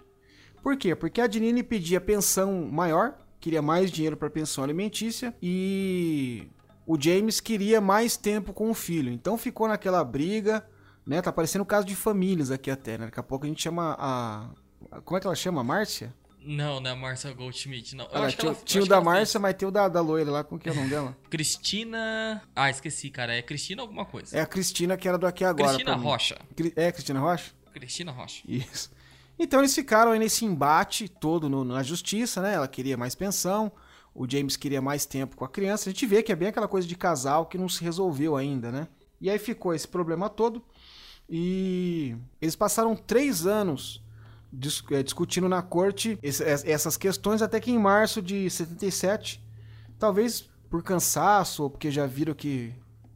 Por 0.62 0.76
quê? 0.76 0.94
Porque 0.94 1.20
a 1.20 1.30
Janine 1.30 1.62
pedia 1.62 2.00
pensão 2.00 2.68
maior, 2.70 3.16
queria 3.40 3.62
mais 3.62 3.90
dinheiro 3.90 4.16
para 4.16 4.28
pensão 4.28 4.62
alimentícia, 4.62 5.34
e 5.42 6.48
o 6.86 7.00
James 7.00 7.40
queria 7.40 7.80
mais 7.80 8.16
tempo 8.16 8.52
com 8.52 8.70
o 8.70 8.74
filho. 8.74 9.10
Então 9.10 9.38
ficou 9.38 9.66
naquela 9.66 10.04
briga, 10.04 10.64
né? 11.06 11.22
Tá 11.22 11.32
parecendo 11.32 11.62
um 11.62 11.66
caso 11.66 11.86
de 11.86 11.96
famílias 11.96 12.50
aqui 12.50 12.70
até, 12.70 12.98
né? 12.98 13.06
Daqui 13.06 13.18
a 13.18 13.22
pouco 13.22 13.46
a 13.46 13.48
gente 13.48 13.62
chama 13.62 13.96
a. 13.98 14.50
Como 15.04 15.16
é 15.16 15.20
que 15.20 15.26
ela 15.26 15.34
chama? 15.34 15.64
Márcia? 15.64 16.14
Não, 16.46 16.78
não 16.78 16.90
é 16.90 16.92
a 16.92 16.96
Márcia 16.96 17.32
Goldschmidt, 17.32 17.96
não. 17.96 18.06
Eu 18.06 18.22
acho 18.22 18.36
tinha, 18.36 18.52
ela, 18.52 18.60
tinha 18.64 18.84
o 18.84 18.86
da 18.86 19.00
Márcia, 19.00 19.40
mas 19.40 19.54
tem 19.54 19.66
o 19.66 19.70
da, 19.70 19.88
da 19.88 20.00
loira 20.00 20.30
lá, 20.30 20.44
como 20.44 20.60
que 20.60 20.68
é 20.68 20.72
o 20.72 20.74
nome 20.76 20.88
dela? 20.88 21.16
Cristina... 21.28 22.40
Ah, 22.54 22.70
esqueci, 22.70 23.10
cara. 23.10 23.34
É 23.34 23.42
Cristina 23.42 23.82
alguma 23.82 24.04
coisa. 24.04 24.36
É 24.36 24.40
a 24.40 24.46
Cristina 24.46 24.96
que 24.96 25.08
era 25.08 25.18
do 25.18 25.26
Aqui 25.26 25.44
Agora. 25.44 25.74
Cristina 25.74 25.96
Rocha. 25.96 26.38
É, 26.76 26.92
Cristina 26.92 27.18
Rocha? 27.18 27.52
Cristina 27.72 28.12
Rocha. 28.12 28.42
Isso. 28.46 28.90
Então 29.38 29.60
eles 29.60 29.74
ficaram 29.74 30.12
aí 30.12 30.18
nesse 30.18 30.44
embate 30.44 31.08
todo 31.08 31.48
no, 31.48 31.64
na 31.64 31.82
justiça, 31.82 32.40
né? 32.40 32.54
Ela 32.54 32.68
queria 32.68 32.96
mais 32.96 33.14
pensão, 33.14 33.70
o 34.14 34.28
James 34.30 34.56
queria 34.56 34.80
mais 34.80 35.04
tempo 35.04 35.36
com 35.36 35.44
a 35.44 35.48
criança. 35.48 35.90
A 35.90 35.92
gente 35.92 36.06
vê 36.06 36.22
que 36.22 36.32
é 36.32 36.36
bem 36.36 36.48
aquela 36.48 36.68
coisa 36.68 36.86
de 36.86 36.94
casal 36.94 37.46
que 37.46 37.58
não 37.58 37.68
se 37.68 37.82
resolveu 37.82 38.36
ainda, 38.36 38.70
né? 38.70 38.88
E 39.20 39.28
aí 39.28 39.38
ficou 39.38 39.74
esse 39.74 39.86
problema 39.86 40.30
todo. 40.30 40.62
E 41.28 42.16
eles 42.40 42.54
passaram 42.54 42.94
três 42.94 43.46
anos 43.46 44.00
é, 44.90 45.02
discutindo 45.02 45.48
na 45.48 45.62
corte 45.62 46.18
essas 46.22 46.96
questões 46.96 47.42
até 47.42 47.60
que 47.60 47.70
em 47.70 47.78
março 47.78 48.22
de 48.22 48.48
77, 48.48 49.42
talvez 49.98 50.48
por 50.70 50.82
cansaço 50.82 51.64
ou 51.64 51.70
porque 51.70 51.90
já 51.90 52.06
viram 52.06 52.34
que 52.34 52.72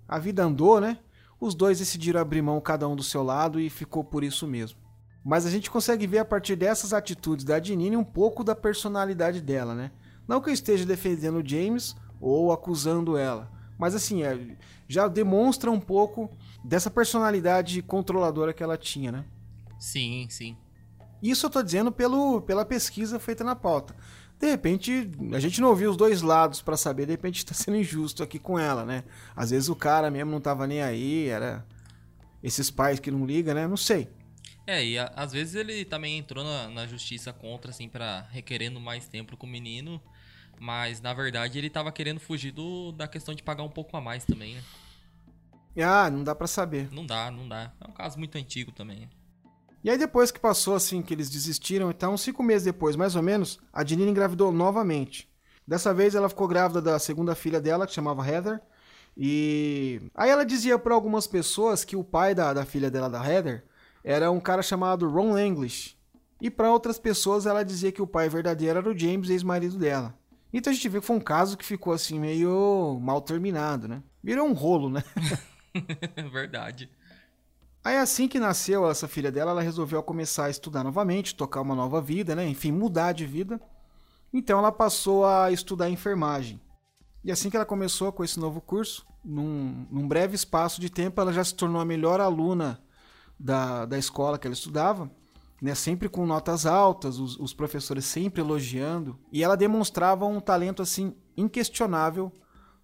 a 0.09 0.19
vida 0.19 0.45
andou, 0.45 0.81
né? 0.81 0.99
Os 1.41 1.55
dois 1.55 1.79
decidiram 1.79 2.21
abrir 2.21 2.43
mão 2.43 2.61
cada 2.61 2.87
um 2.87 2.95
do 2.95 3.03
seu 3.03 3.23
lado 3.23 3.59
e 3.59 3.71
ficou 3.71 4.05
por 4.05 4.23
isso 4.23 4.47
mesmo. 4.47 4.79
Mas 5.25 5.47
a 5.47 5.51
gente 5.51 5.71
consegue 5.71 6.07
ver 6.07 6.19
a 6.19 6.25
partir 6.25 6.57
dessas 6.57 6.93
atitudes 6.93 7.45
da 7.45 7.63
Janine 7.63 7.97
um 7.97 8.05
pouco 8.05 8.45
da 8.45 8.55
personalidade 8.55 9.41
dela, 9.41 9.75
né? 9.75 9.91
Não 10.29 10.41
que 10.41 10.51
eu 10.51 10.55
esteja 10.55 10.85
defendendo 10.85 11.39
o 11.43 11.47
James 11.47 11.97
ou 12.21 12.53
acusando 12.53 13.17
ela, 13.17 13.51
mas 13.79 13.95
assim, 13.95 14.23
é, 14.23 14.57
já 14.87 15.09
demonstra 15.09 15.71
um 15.71 15.81
pouco 15.81 16.31
dessa 16.63 16.91
personalidade 16.91 17.81
controladora 17.83 18.53
que 18.53 18.63
ela 18.63 18.77
tinha, 18.77 19.11
né? 19.11 19.25
Sim, 19.79 20.27
sim. 20.29 20.57
Isso 21.23 21.47
eu 21.47 21.51
tô 21.51 21.63
dizendo 21.63 21.93
pelo, 21.93 22.41
pela 22.43 22.65
pesquisa 22.65 23.19
feita 23.19 23.45
na 23.45 23.55
pauta. 23.55 23.95
De 24.39 24.49
repente, 24.49 25.11
a 25.35 25.39
gente 25.39 25.61
não 25.61 25.69
ouviu 25.69 25.91
os 25.91 25.97
dois 25.97 26.23
lados 26.23 26.63
para 26.63 26.77
saber, 26.77 27.05
de 27.05 27.13
repente 27.13 27.45
tá 27.45 27.53
sendo 27.55 27.77
injusto 27.77 28.23
aqui 28.23 28.39
com 28.39 28.59
ela, 28.59 28.85
né? 28.85 29.05
Às 29.37 29.51
vezes 29.51 29.69
o 29.69 29.77
cara 29.77 30.11
mesmo 30.11 30.31
não 30.31 30.41
tava 30.41 30.67
nem 30.67 30.83
aí, 30.83 31.29
era 31.29 31.65
esses 32.43 32.71
pais 32.71 32.99
que 32.99 33.11
não 33.11 33.27
ligam, 33.27 33.55
né? 33.55 33.67
Não 33.67 33.77
sei. 33.77 34.09
É, 34.67 34.85
e 34.85 34.99
a, 34.99 35.13
às 35.15 35.33
vezes 35.33 35.55
ele 35.55 35.85
também 35.85 36.17
entrou 36.17 36.43
na, 36.43 36.69
na 36.69 36.87
justiça 36.87 37.33
contra, 37.33 37.71
assim, 37.71 37.89
para 37.89 38.27
requerendo 38.31 38.81
mais 38.81 39.07
tempo 39.07 39.37
com 39.37 39.47
o 39.47 39.51
menino, 39.51 40.01
mas 40.59 41.01
na 41.01 41.13
verdade 41.13 41.59
ele 41.59 41.69
tava 41.69 41.93
querendo 41.93 42.21
fugir 42.21 42.53
do, 42.53 42.93
da 42.93 43.07
questão 43.07 43.35
de 43.35 43.43
pagar 43.43 43.63
um 43.63 43.69
pouco 43.69 43.97
a 43.97 44.01
mais 44.01 44.25
também, 44.25 44.55
né? 44.55 44.63
Ah, 45.85 46.11
não 46.11 46.25
dá 46.25 46.35
para 46.35 46.47
saber. 46.47 46.89
Não 46.93 47.05
dá, 47.05 47.31
não 47.31 47.49
dá. 47.49 47.73
É 47.81 47.89
um 47.89 47.93
caso 47.93 48.19
muito 48.19 48.37
antigo 48.37 48.73
também. 48.73 49.09
E 49.83 49.91
aí 49.91 49.97
depois 49.97 50.31
que 50.31 50.39
passou 50.39 50.75
assim, 50.75 51.01
que 51.01 51.15
eles 51.15 51.31
desistiram, 51.31 51.91
então 51.91 52.17
cinco 52.17 52.43
meses 52.43 52.65
depois, 52.65 52.97
mais 52.97 53.17
ou 53.17 53.23
menos, 53.23 53.59
a 53.73 53.85
Janine 53.85 54.11
engravidou 54.11 54.53
novamente. 54.53 55.31
Dessa 55.67 55.95
vez 55.95 56.15
ela 56.15 56.29
ficou 56.29 56.49
grávida 56.49 56.83
da 56.83 56.99
segunda 56.99 57.35
filha 57.35 57.61
dela, 57.61 57.87
que 57.87 57.93
chamava 57.93 58.27
Heather. 58.27 58.61
E 59.17 60.01
aí 60.15 60.29
ela 60.29 60.45
dizia 60.45 60.79
para 60.79 60.95
algumas 60.95 61.27
pessoas 61.27 61.85
que 61.85 61.97
o 61.97 62.05
pai 62.05 62.35
da, 62.35 62.53
da 62.53 62.65
filha 62.65 62.91
dela, 62.91 63.09
da 63.09 63.25
Heather, 63.25 63.65
era 64.05 64.31
um 64.31 64.41
cara 64.41 64.63
chamado 64.63 65.09
Ron 65.09 65.39
English. 65.39 65.97
E 66.41 66.51
para 66.51 66.73
outras 66.73 66.99
pessoas 66.99 67.47
ela 67.47 67.63
dizia 67.63 67.93
que 67.93 68.03
o 68.03 68.07
pai 68.07 68.29
verdadeiro 68.29 68.79
era 68.79 68.91
o 68.91 68.99
James, 68.99 69.31
ex-marido 69.31 69.79
dela. 69.79 70.15
Então 70.53 70.71
a 70.71 70.75
gente 70.75 70.89
vê 70.89 71.01
que 71.01 71.07
foi 71.07 71.17
um 71.17 71.21
caso 71.21 71.57
que 71.57 71.65
ficou 71.65 71.93
assim 71.93 72.19
meio 72.19 72.99
mal 73.01 73.21
terminado, 73.21 73.87
né? 73.87 74.03
Virou 74.23 74.47
um 74.47 74.53
rolo, 74.53 74.91
né? 74.91 75.05
Verdade. 76.33 76.91
Aí 77.83 77.97
assim 77.97 78.29
que 78.29 78.39
nasceu 78.39 78.89
essa 78.91 79.09
filha 79.09 79.33
dela, 79.33 79.53
ela 79.53 79.63
resolveu 79.63 80.03
começar 80.03 80.47
a 80.47 80.51
estudar 80.51 80.85
novamente, 80.85 81.35
tocar 81.35 81.63
uma 81.63 81.75
nova 81.75 82.01
vida, 82.01 82.35
né? 82.35 82.47
Enfim, 82.47 82.73
mudar 82.73 83.13
de 83.13 83.27
vida. 83.27 83.61
Então 84.33 84.59
ela 84.59 84.71
passou 84.71 85.27
a 85.27 85.51
estudar 85.51 85.89
enfermagem. 85.89 86.61
E 87.25 87.33
assim 87.33 87.49
que 87.49 87.57
ela 87.57 87.67
começou 87.67 88.13
com 88.13 88.23
esse 88.23 88.39
novo 88.39 88.61
curso, 88.61 89.07
num, 89.25 89.87
num 89.91 90.07
breve 90.07 90.35
espaço 90.35 90.81
de 90.81 90.91
tempo, 90.91 91.21
ela 91.21 91.33
já 91.33 91.43
se 91.43 91.55
tornou 91.55 91.81
a 91.81 91.85
melhor 91.85 92.21
aluna 92.21 92.83
da, 93.39 93.87
da 93.87 93.99
escola 93.99 94.39
que 94.39 94.47
ela 94.47 94.55
estudava, 94.55 95.11
né? 95.61 95.75
Sempre 95.75 96.09
com 96.09 96.27
notas 96.27 96.67
altas, 96.67 97.19
os, 97.19 97.39
os 97.39 97.55
professores 97.55 98.05
sempre 98.05 98.43
elogiando. 98.43 99.19
E 99.33 99.43
ela 99.43 99.57
demonstrava 99.57 100.27
um 100.27 100.41
talento 100.41 100.83
assim 100.83 101.15
inquestionável 101.35 102.31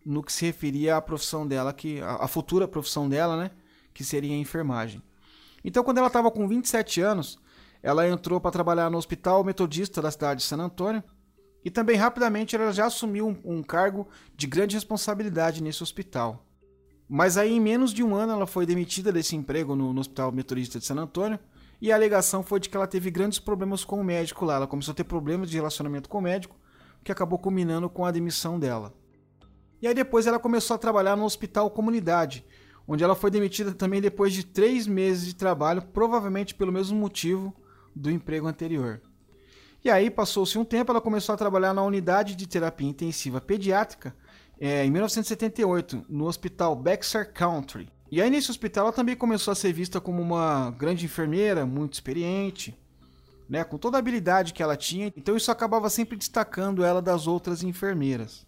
no 0.05 0.23
que 0.23 0.33
se 0.33 0.47
referia 0.47 0.97
à 0.97 1.03
profissão 1.03 1.47
dela, 1.47 1.73
que 1.73 2.01
a, 2.01 2.25
a 2.25 2.29
futura 2.29 2.67
profissão 2.67 3.09
dela, 3.09 3.37
né? 3.37 3.51
Que 3.97 4.05
seria 4.05 4.35
a 4.35 4.39
enfermagem. 4.39 5.03
Então, 5.65 5.83
quando 5.83 5.97
ela 5.97 6.09
estava 6.09 6.31
com 6.31 6.47
27 6.47 7.01
anos, 7.01 7.39
ela 7.83 8.07
entrou 8.07 8.39
para 8.39 8.51
trabalhar 8.51 8.91
no 8.91 8.99
Hospital 8.99 9.43
Metodista 9.43 10.03
da 10.03 10.11
cidade 10.11 10.41
de 10.41 10.47
San 10.47 10.59
Antônio 10.59 11.03
e 11.65 11.71
também 11.71 11.97
rapidamente 11.97 12.55
ela 12.55 12.71
já 12.73 12.85
assumiu 12.85 13.27
um, 13.27 13.57
um 13.57 13.63
cargo 13.63 14.07
de 14.37 14.47
grande 14.47 14.77
responsabilidade 14.77 15.63
nesse 15.63 15.83
hospital. 15.83 16.45
Mas 17.09 17.39
aí, 17.39 17.55
em 17.55 17.61
menos 17.61 17.95
de 17.95 18.05
um 18.05 18.15
ano, 18.15 18.35
ela 18.35 18.47
foi 18.47 18.67
demitida 18.67 19.11
desse 19.11 19.35
emprego 19.35 19.75
no, 19.75 19.95
no 19.95 20.01
Hospital 20.01 20.31
Metodista 20.31 20.79
de 20.79 20.85
San 20.85 20.97
Antônio 20.97 21.39
e 21.81 21.91
a 21.91 21.95
alegação 21.95 22.43
foi 22.43 22.61
de 22.61 22.69
que 22.69 22.77
ela 22.77 22.87
teve 22.87 23.11
grandes 23.11 23.39
problemas 23.39 23.83
com 23.83 23.99
o 23.99 24.05
médico 24.05 24.45
lá. 24.45 24.57
Ela 24.57 24.67
começou 24.67 24.93
a 24.93 24.95
ter 24.95 25.05
problemas 25.05 25.49
de 25.49 25.57
relacionamento 25.57 26.07
com 26.07 26.19
o 26.19 26.23
médico, 26.23 26.55
que 27.03 27.11
acabou 27.11 27.39
culminando 27.39 27.89
com 27.89 28.05
a 28.05 28.11
demissão 28.11 28.61
dela. 28.61 28.93
E 29.81 29.87
aí 29.87 29.95
depois 29.95 30.27
ela 30.27 30.39
começou 30.39 30.75
a 30.75 30.79
trabalhar 30.79 31.17
no 31.17 31.25
hospital 31.25 31.71
comunidade, 31.71 32.45
onde 32.87 33.03
ela 33.03 33.15
foi 33.15 33.31
demitida 33.31 33.73
também 33.73 34.01
depois 34.01 34.33
de 34.33 34.45
três 34.45 34.87
meses 34.87 35.27
de 35.27 35.35
trabalho, 35.35 35.83
provavelmente 35.83 36.55
pelo 36.55 36.73
mesmo 36.73 36.99
motivo 36.99 37.55
do 37.95 38.11
emprego 38.11 38.47
anterior. 38.47 39.01
E 39.85 39.91
aí, 39.91 40.11
passou-se 40.11 40.59
um 40.59 40.65
tempo, 40.65 40.91
ela 40.91 41.01
começou 41.01 41.35
a 41.35 41.39
trabalhar 41.39 41.73
na 41.73 41.83
unidade 41.83 42.35
de 42.35 42.47
terapia 42.47 42.89
intensiva 42.89 43.41
pediátrica 43.41 44.15
é, 44.59 44.85
em 44.85 44.91
1978, 44.91 46.07
no 46.09 46.27
hospital 46.27 46.75
Bexar 46.75 47.33
Country. 47.33 47.89
E 48.11 48.21
aí, 48.21 48.31
nesse 48.31 48.51
hospital, 48.51 48.87
ela 48.87 48.93
também 48.93 49.17
começou 49.17 49.53
a 49.53 49.55
ser 49.55 49.73
vista 49.73 50.01
como 50.01 50.23
uma 50.23 50.71
grande 50.71 51.05
enfermeira, 51.05 51.67
muito 51.67 51.95
experiente, 51.95 52.77
né, 53.49 53.63
com 53.63 53.79
toda 53.79 53.97
a 53.97 54.01
habilidade 54.01 54.53
que 54.53 54.63
ela 54.63 54.77
tinha, 54.77 55.13
então 55.17 55.37
isso 55.37 55.53
acabava 55.53 55.89
sempre 55.89 56.17
destacando 56.17 56.85
ela 56.85 57.01
das 57.01 57.27
outras 57.27 57.63
enfermeiras. 57.63 58.47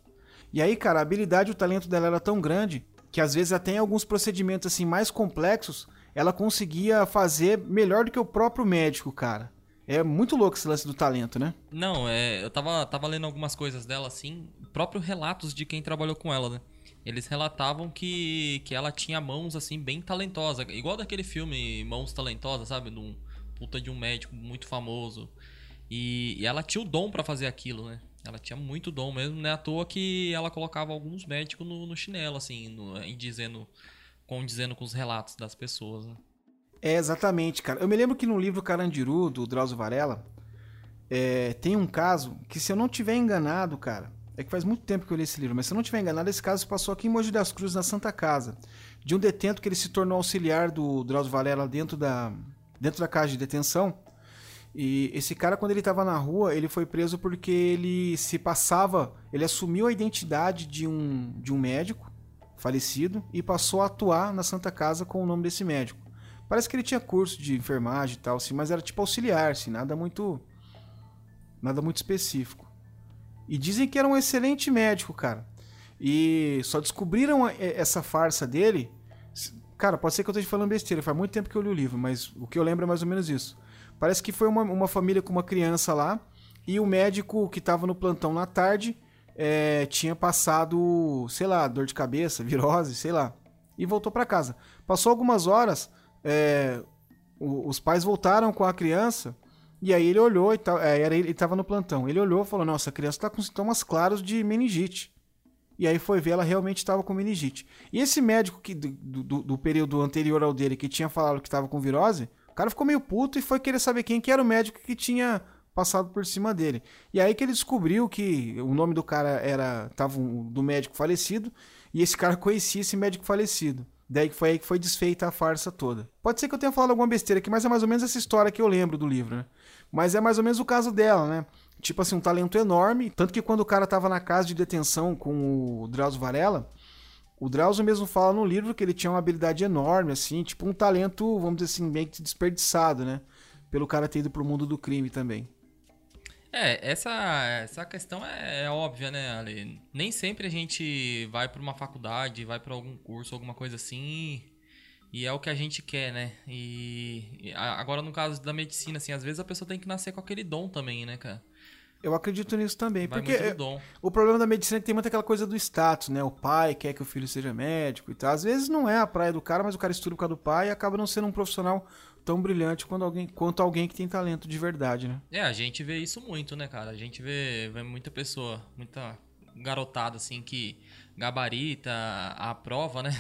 E 0.53 0.61
aí, 0.61 0.77
cara, 0.77 0.99
a 0.99 1.03
habilidade 1.03 1.51
e 1.51 1.53
o 1.53 1.57
talento 1.57 1.89
dela 1.89 2.07
era 2.07 2.21
tão 2.21 2.41
grande 2.41 2.85
que 3.11 3.21
às 3.21 3.35
vezes 3.35 3.53
até 3.53 3.73
em 3.73 3.79
alguns 3.79 4.05
procedimentos 4.05 4.73
assim 4.73 4.85
mais 4.85 5.11
complexos, 5.11 5.89
ela 6.15 6.33
conseguia 6.33 7.07
fazer 7.07 7.59
melhor 7.59 8.05
do 8.05 8.11
que 8.11 8.19
o 8.19 8.25
próprio 8.25 8.65
médico, 8.65 9.13
cara. 9.13 9.53
É 9.87 10.03
muito 10.03 10.37
louco 10.37 10.57
esse 10.57 10.69
lance 10.69 10.87
do 10.87 10.93
talento, 10.93 11.39
né? 11.39 11.55
Não, 11.73 12.07
é, 12.07 12.45
eu 12.45 12.51
tava, 12.51 12.85
tava 12.85 13.07
lendo 13.07 13.25
algumas 13.25 13.55
coisas 13.55 13.87
dela, 13.87 14.07
assim, 14.07 14.47
próprios 14.73 15.05
relatos 15.05 15.55
de 15.55 15.65
quem 15.65 15.81
trabalhou 15.81 16.15
com 16.15 16.33
ela, 16.33 16.51
né? 16.51 16.61
Eles 17.07 17.27
relatavam 17.27 17.89
que, 17.89 18.61
que 18.67 18.75
ela 18.75 18.93
tinha 18.93 19.19
mãos, 19.19 19.57
assim, 19.57 19.81
bem 19.81 20.03
talentosas. 20.03 20.67
Igual 20.69 20.97
daquele 20.97 21.23
filme 21.23 21.83
Mãos 21.85 22.13
Talentosas, 22.13 22.69
sabe? 22.69 22.91
De 22.91 22.99
um 22.99 23.17
puta 23.55 23.81
de 23.81 23.91
um 23.91 23.99
médico 23.99 24.35
muito 24.35 24.67
famoso. 24.67 25.27
E, 25.91 26.37
e 26.39 26.45
ela 26.45 26.63
tinha 26.63 26.83
o 26.83 26.85
dom 26.85 27.11
para 27.11 27.25
fazer 27.25 27.47
aquilo, 27.47 27.89
né? 27.89 27.99
Ela 28.27 28.39
tinha 28.39 28.57
muito 28.57 28.91
dom 28.91 29.13
mesmo, 29.13 29.41
não 29.41 29.49
é 29.49 29.53
à 29.53 29.57
toa 29.57 29.87
que 29.87 30.33
ela 30.35 30.51
colocava 30.51 30.93
alguns 30.93 31.25
médicos 31.25 31.67
no, 31.67 31.87
no 31.87 31.97
chinelo, 31.97 32.37
assim, 32.37 32.69
no, 32.69 32.99
em 32.99 33.17
dizendo, 33.17 33.67
condizendo 34.27 34.75
com 34.75 34.85
os 34.85 34.93
relatos 34.93 35.37
das 35.37 35.55
pessoas, 35.55 36.07
né? 36.07 36.17
É, 36.81 36.95
exatamente, 36.95 37.63
cara. 37.63 37.81
Eu 37.81 37.89
me 37.89 37.97
lembro 37.97 38.15
que 38.15 38.27
no 38.27 38.39
livro 38.39 38.63
Carandiru, 38.63 39.31
do 39.31 39.47
Drauzio 39.47 39.77
Varela, 39.77 40.25
é, 41.11 41.55
tem 41.55 41.75
um 41.77 41.87
caso 41.87 42.39
que, 42.49 42.61
se 42.61 42.71
eu 42.71 42.77
não 42.77 42.89
tiver 42.89 43.17
enganado, 43.17 43.77
cara, 43.77 44.13
é 44.37 44.45
que 44.45 44.51
faz 44.51 44.63
muito 44.63 44.85
tempo 44.85 45.05
que 45.05 45.13
eu 45.13 45.17
li 45.17 45.25
esse 45.25 45.41
livro, 45.41 45.57
mas 45.57 45.67
se 45.67 45.73
eu 45.73 45.75
não 45.75 45.83
tiver 45.83 46.01
enganado, 46.01 46.31
esse 46.31 46.43
caso 46.43 46.67
passou 46.69 46.93
aqui 46.93 47.09
em 47.09 47.11
Mogi 47.11 47.33
das 47.33 47.51
Cruzes, 47.51 47.75
na 47.75 47.83
Santa 47.83 48.13
Casa, 48.13 48.57
de 49.05 49.15
um 49.15 49.19
detento 49.19 49.61
que 49.61 49.69
ele 49.69 49.75
se 49.75 49.89
tornou 49.89 50.17
auxiliar 50.17 50.71
do 50.71 51.03
Drauzio 51.03 51.33
Varela 51.33 51.67
dentro 51.67 51.97
da, 51.97 52.33
dentro 52.81 53.01
da 53.01 53.09
casa 53.09 53.29
de 53.29 53.37
detenção. 53.37 53.99
E 54.75 55.11
esse 55.15 55.35
cara, 55.35 55.57
quando 55.57 55.73
ele 55.73 55.81
estava 55.81 56.05
na 56.05 56.17
rua, 56.17 56.55
ele 56.55 56.69
foi 56.69 56.87
preso 56.87 57.19
porque 57.19 57.51
ele 57.51 58.17
se 58.17 58.39
passava, 58.39 59.15
ele 59.33 59.45
assumiu 59.45 59.87
a 59.87 59.93
identidade 59.93 60.67
de 60.67 60.87
um, 60.87 61.33
de 61.41 61.53
um 61.53 61.59
médico 61.59 62.13
falecido 62.57 63.25
e 63.33 63.43
passou 63.43 63.83
a 63.83 63.87
atuar 63.87 64.33
na 64.33 64.43
Santa 64.43 64.71
Casa 64.71 65.05
com 65.05 65.23
o 65.23 65.27
nome 65.27 65.43
desse 65.43 65.65
médico. 65.65 66.09
Parece 66.49 66.69
que 66.69 66.77
ele 66.77 66.83
tinha 66.83 67.01
curso 67.01 67.41
de 67.41 67.55
enfermagem 67.55 68.17
e 68.17 68.21
tal, 68.21 68.37
assim, 68.37 68.55
mas 68.55 68.71
era 68.71 68.81
tipo 68.81 69.01
auxiliar, 69.01 69.53
assim, 69.53 69.71
nada 69.71 69.95
muito. 69.95 70.41
Nada 71.61 71.83
muito 71.83 71.97
específico. 71.97 72.71
E 73.49 73.59
dizem 73.59 73.89
que 73.89 73.99
era 73.99 74.07
um 74.07 74.17
excelente 74.17 74.71
médico, 74.71 75.13
cara. 75.13 75.47
E 76.01 76.61
só 76.63 76.81
descobriram 76.81 77.49
essa 77.49 78.03
farsa 78.03 78.47
dele. 78.47 78.91
Cara, 79.77 79.99
pode 79.99 80.15
ser 80.15 80.23
que 80.23 80.31
eu 80.31 80.33
esteja 80.33 80.49
falando 80.49 80.71
besteira, 80.71 81.03
faz 81.03 81.17
muito 81.17 81.33
tempo 81.33 81.49
que 81.49 81.57
eu 81.57 81.63
li 81.63 81.69
o 81.69 81.73
livro, 81.73 81.99
mas 81.99 82.33
o 82.37 82.47
que 82.47 82.59
eu 82.59 82.63
lembro 82.63 82.85
é 82.85 82.89
mais 82.89 83.03
ou 83.03 83.09
menos 83.09 83.29
isso. 83.29 83.59
Parece 83.99 84.23
que 84.23 84.33
foi 84.33 84.49
uma, 84.49 84.63
uma 84.63 84.89
família 84.89 85.23
com 85.23 85.33
uma 85.33 85.43
criança 85.43 85.93
lá 85.93 86.21
e 86.67 86.79
o 86.79 86.87
médico 86.87 87.49
que 87.49 87.59
estava 87.59 87.87
no 87.87 87.95
plantão 87.95 88.33
na 88.33 88.47
tarde 88.47 88.97
é, 89.35 89.87
tinha 89.87 90.15
passado, 90.15 91.27
sei 91.29 91.47
lá, 91.47 91.67
dor 91.69 91.87
de 91.87 91.95
cabeça, 91.95 92.43
virose, 92.45 92.95
sei 92.95 93.13
lá, 93.13 93.35
e 93.77 93.87
voltou 93.87 94.13
para 94.13 94.27
casa. 94.27 94.57
Passou 94.87 95.11
algumas 95.11 95.47
horas, 95.47 95.91
é, 96.23 96.83
os 97.39 97.79
pais 97.79 98.05
voltaram 98.05 98.53
com 98.53 98.65
a 98.65 98.73
criança 98.73 99.37
e 99.81 99.95
aí 99.95 100.09
ele 100.09 100.19
olhou 100.19 100.53
e 100.53 100.59
tal, 100.59 100.79
é, 100.79 101.01
era 101.01 101.15
ele 101.15 101.31
estava 101.31 101.55
no 101.55 101.63
plantão. 101.63 102.09
Ele 102.09 102.19
olhou 102.19 102.43
e 102.43 102.47
falou: 102.47 102.67
"Nossa, 102.67 102.91
a 102.91 102.93
criança 102.93 103.19
está 103.19 103.31
com 103.31 103.41
sintomas 103.41 103.83
claros 103.83 104.23
de 104.23 104.43
meningite". 104.43 105.15
E 105.79 105.87
aí 105.87 105.99
foi 105.99 106.21
ver, 106.21 106.33
ela 106.33 106.43
realmente 106.43 106.79
estava 106.79 107.05
com 107.05 107.15
meningite. 107.15 107.65
E 107.93 108.01
esse 108.01 108.21
médico 108.21 108.61
que 108.61 108.75
do, 108.75 109.23
do, 109.23 109.43
do, 109.43 109.57
período 109.57 110.03
anterior 110.03 110.43
ao 110.43 110.53
dele 110.53 110.77
que 110.77 110.89
tinha 110.89 111.09
falado 111.09 111.41
que 111.41 111.47
estava 111.47 111.69
com 111.69 111.81
virose, 111.81 112.25
o 112.25 112.29
cara 112.59 112.71
ficou 112.71 112.85
meio 112.85 113.01
puto 113.01 113.39
e 113.39 113.43
foi 113.43 113.61
querer 113.61 113.79
saber 113.79 114.03
quem 114.03 114.21
que 114.21 114.33
era 114.33 114.43
o 114.43 114.45
médico 114.45 114.81
que 114.85 114.97
tinha 114.97 115.41
passado 115.73 116.09
por 116.09 116.27
cima 116.27 116.53
dele. 116.53 116.83
E 117.15 117.21
aí 117.21 117.33
que 117.33 117.45
ele 117.45 117.53
descobriu 117.53 118.09
que 118.09 118.57
o 118.61 118.75
nome 118.75 118.95
do 118.95 119.03
cara 119.05 119.29
era 119.29 119.89
tava 119.95 120.19
um, 120.19 120.43
do 120.51 120.61
médico 120.61 120.97
falecido 120.97 121.53
e 121.95 122.03
esse 122.03 122.17
cara 122.17 122.37
conhecia 122.37 122.81
esse 122.81 122.97
médico 122.97 123.25
falecido. 123.25 123.87
Daí 124.11 124.29
que 124.29 124.35
foi 124.35 124.51
aí 124.51 124.59
que 124.59 124.67
foi 124.67 124.77
desfeita 124.77 125.29
a 125.29 125.31
farsa 125.31 125.71
toda. 125.71 126.11
Pode 126.21 126.41
ser 126.41 126.49
que 126.49 126.55
eu 126.57 126.59
tenha 126.59 126.73
falado 126.73 126.91
alguma 126.91 127.07
besteira 127.07 127.39
aqui, 127.39 127.49
mas 127.49 127.65
é 127.65 127.69
mais 127.69 127.85
ou 127.85 127.89
menos 127.89 128.03
essa 128.03 128.19
história 128.19 128.51
que 128.51 128.61
eu 128.61 128.67
lembro 128.67 128.99
do 128.99 129.07
livro, 129.07 129.37
né? 129.37 129.45
Mas 129.93 130.17
é 130.17 130.21
mais 130.21 130.37
ou 130.37 130.43
menos 130.43 130.59
o 130.59 130.65
caso 130.65 130.91
dela, 130.91 131.29
né? 131.29 131.47
Tipo 131.81 132.03
assim, 132.03 132.17
um 132.17 132.21
talento 132.21 132.59
enorme. 132.59 133.11
Tanto 133.11 133.33
que 133.33 133.41
quando 133.41 133.61
o 133.61 133.65
cara 133.65 133.87
tava 133.87 134.09
na 134.09 134.19
casa 134.19 134.49
de 134.49 134.55
detenção 134.55 135.15
com 135.15 135.83
o 135.85 135.87
Drauzio 135.87 136.19
Varela, 136.19 136.69
o 137.41 137.49
Drauzio 137.49 137.85
mesmo 137.85 138.07
fala 138.07 138.33
no 138.33 138.45
livro 138.45 138.75
que 138.75 138.83
ele 138.83 138.93
tinha 138.93 139.11
uma 139.11 139.19
habilidade 139.19 139.65
enorme, 139.65 140.13
assim, 140.13 140.43
tipo 140.43 140.69
um 140.69 140.73
talento, 140.73 141.39
vamos 141.39 141.57
dizer 141.57 141.73
assim, 141.73 141.91
meio 141.91 142.07
que 142.07 142.23
desperdiçado, 142.23 143.05
né? 143.05 143.21
Pelo 143.71 143.87
cara 143.87 144.09
ter 144.09 144.21
ido 144.21 144.31
pro 144.31 144.45
mundo 144.45 144.67
do 144.67 144.77
crime 144.77 145.11
também. 145.11 145.49
É, 146.51 146.91
essa, 146.91 147.11
essa 147.63 147.85
questão 147.85 148.25
é, 148.25 148.65
é, 148.65 148.71
óbvia, 148.71 149.11
né, 149.11 149.39
Ale? 149.39 149.81
Nem 149.93 150.11
sempre 150.11 150.47
a 150.47 150.51
gente 150.51 151.27
vai 151.27 151.47
para 151.49 151.61
uma 151.61 151.75
faculdade, 151.75 152.45
vai 152.45 152.59
para 152.59 152.75
algum 152.75 152.97
curso, 152.97 153.35
alguma 153.35 153.53
coisa 153.53 153.77
assim, 153.77 154.43
e 155.13 155.27
é 155.27 155.33
o 155.33 155.39
que 155.39 155.51
a 155.51 155.55
gente 155.55 155.83
quer, 155.83 156.13
né? 156.13 156.33
E, 156.47 157.39
e 157.41 157.53
agora 157.55 158.03
no 158.03 158.13
caso 158.13 158.43
da 158.43 158.53
medicina, 158.53 158.97
assim, 158.97 159.13
às 159.13 159.23
vezes 159.23 159.39
a 159.39 159.45
pessoa 159.45 159.69
tem 159.69 159.79
que 159.79 159.87
nascer 159.87 160.13
com 160.13 160.21
aquele 160.21 160.43
dom 160.43 160.69
também, 160.69 161.05
né, 161.07 161.17
cara? 161.19 161.43
Eu 162.03 162.15
acredito 162.15 162.57
nisso 162.57 162.77
também, 162.79 163.09
vai 163.09 163.21
porque 163.21 163.33
é, 163.33 163.57
o 164.01 164.11
problema 164.11 164.39
da 164.39 164.47
medicina 164.47 164.79
é 164.79 164.81
que 164.81 164.87
tem 164.87 164.95
muita 164.95 165.09
aquela 165.09 165.23
coisa 165.23 165.47
do 165.47 165.57
status, 165.57 166.09
né? 166.09 166.23
O 166.23 166.31
pai 166.31 166.75
quer 166.75 166.93
que 166.93 167.03
o 167.03 167.05
filho 167.05 167.27
seja 167.27 167.53
médico 167.53 168.11
e 168.11 168.15
tal. 168.15 168.33
Às 168.33 168.45
vezes 168.45 168.69
não 168.69 168.89
é 168.89 168.99
a 168.99 169.07
praia 169.07 169.33
do 169.33 169.41
cara, 169.41 169.65
mas 169.65 169.75
o 169.75 169.79
cara 169.79 169.91
estuda 169.91 170.15
por 170.15 170.21
causa 170.21 170.35
do 170.35 170.39
pai 170.39 170.69
e 170.69 170.71
acaba 170.71 170.97
não 170.97 171.07
sendo 171.07 171.27
um 171.27 171.33
profissional 171.33 171.87
tão 172.25 172.41
brilhante 172.41 172.87
quanto 172.87 173.05
alguém, 173.05 173.27
quanto 173.27 173.63
alguém 173.63 173.89
que 173.89 173.95
tem 173.95 174.07
talento 174.07 174.47
de 174.47 174.59
verdade, 174.59 175.09
né? 175.09 175.21
É, 175.31 175.43
a 175.43 175.53
gente 175.53 175.83
vê 175.83 175.99
isso 175.99 176.21
muito, 176.21 176.55
né, 176.55 176.69
cara? 176.69 176.91
A 176.91 176.95
gente 176.95 177.21
vê, 177.21 177.71
vê 177.73 177.83
muita 177.83 178.11
pessoa, 178.11 178.63
muita 178.77 179.19
garotada, 179.57 180.17
assim, 180.17 180.41
que 180.41 180.79
gabarita 181.17 181.91
a 182.37 182.55
prova, 182.55 183.03
né? 183.03 183.11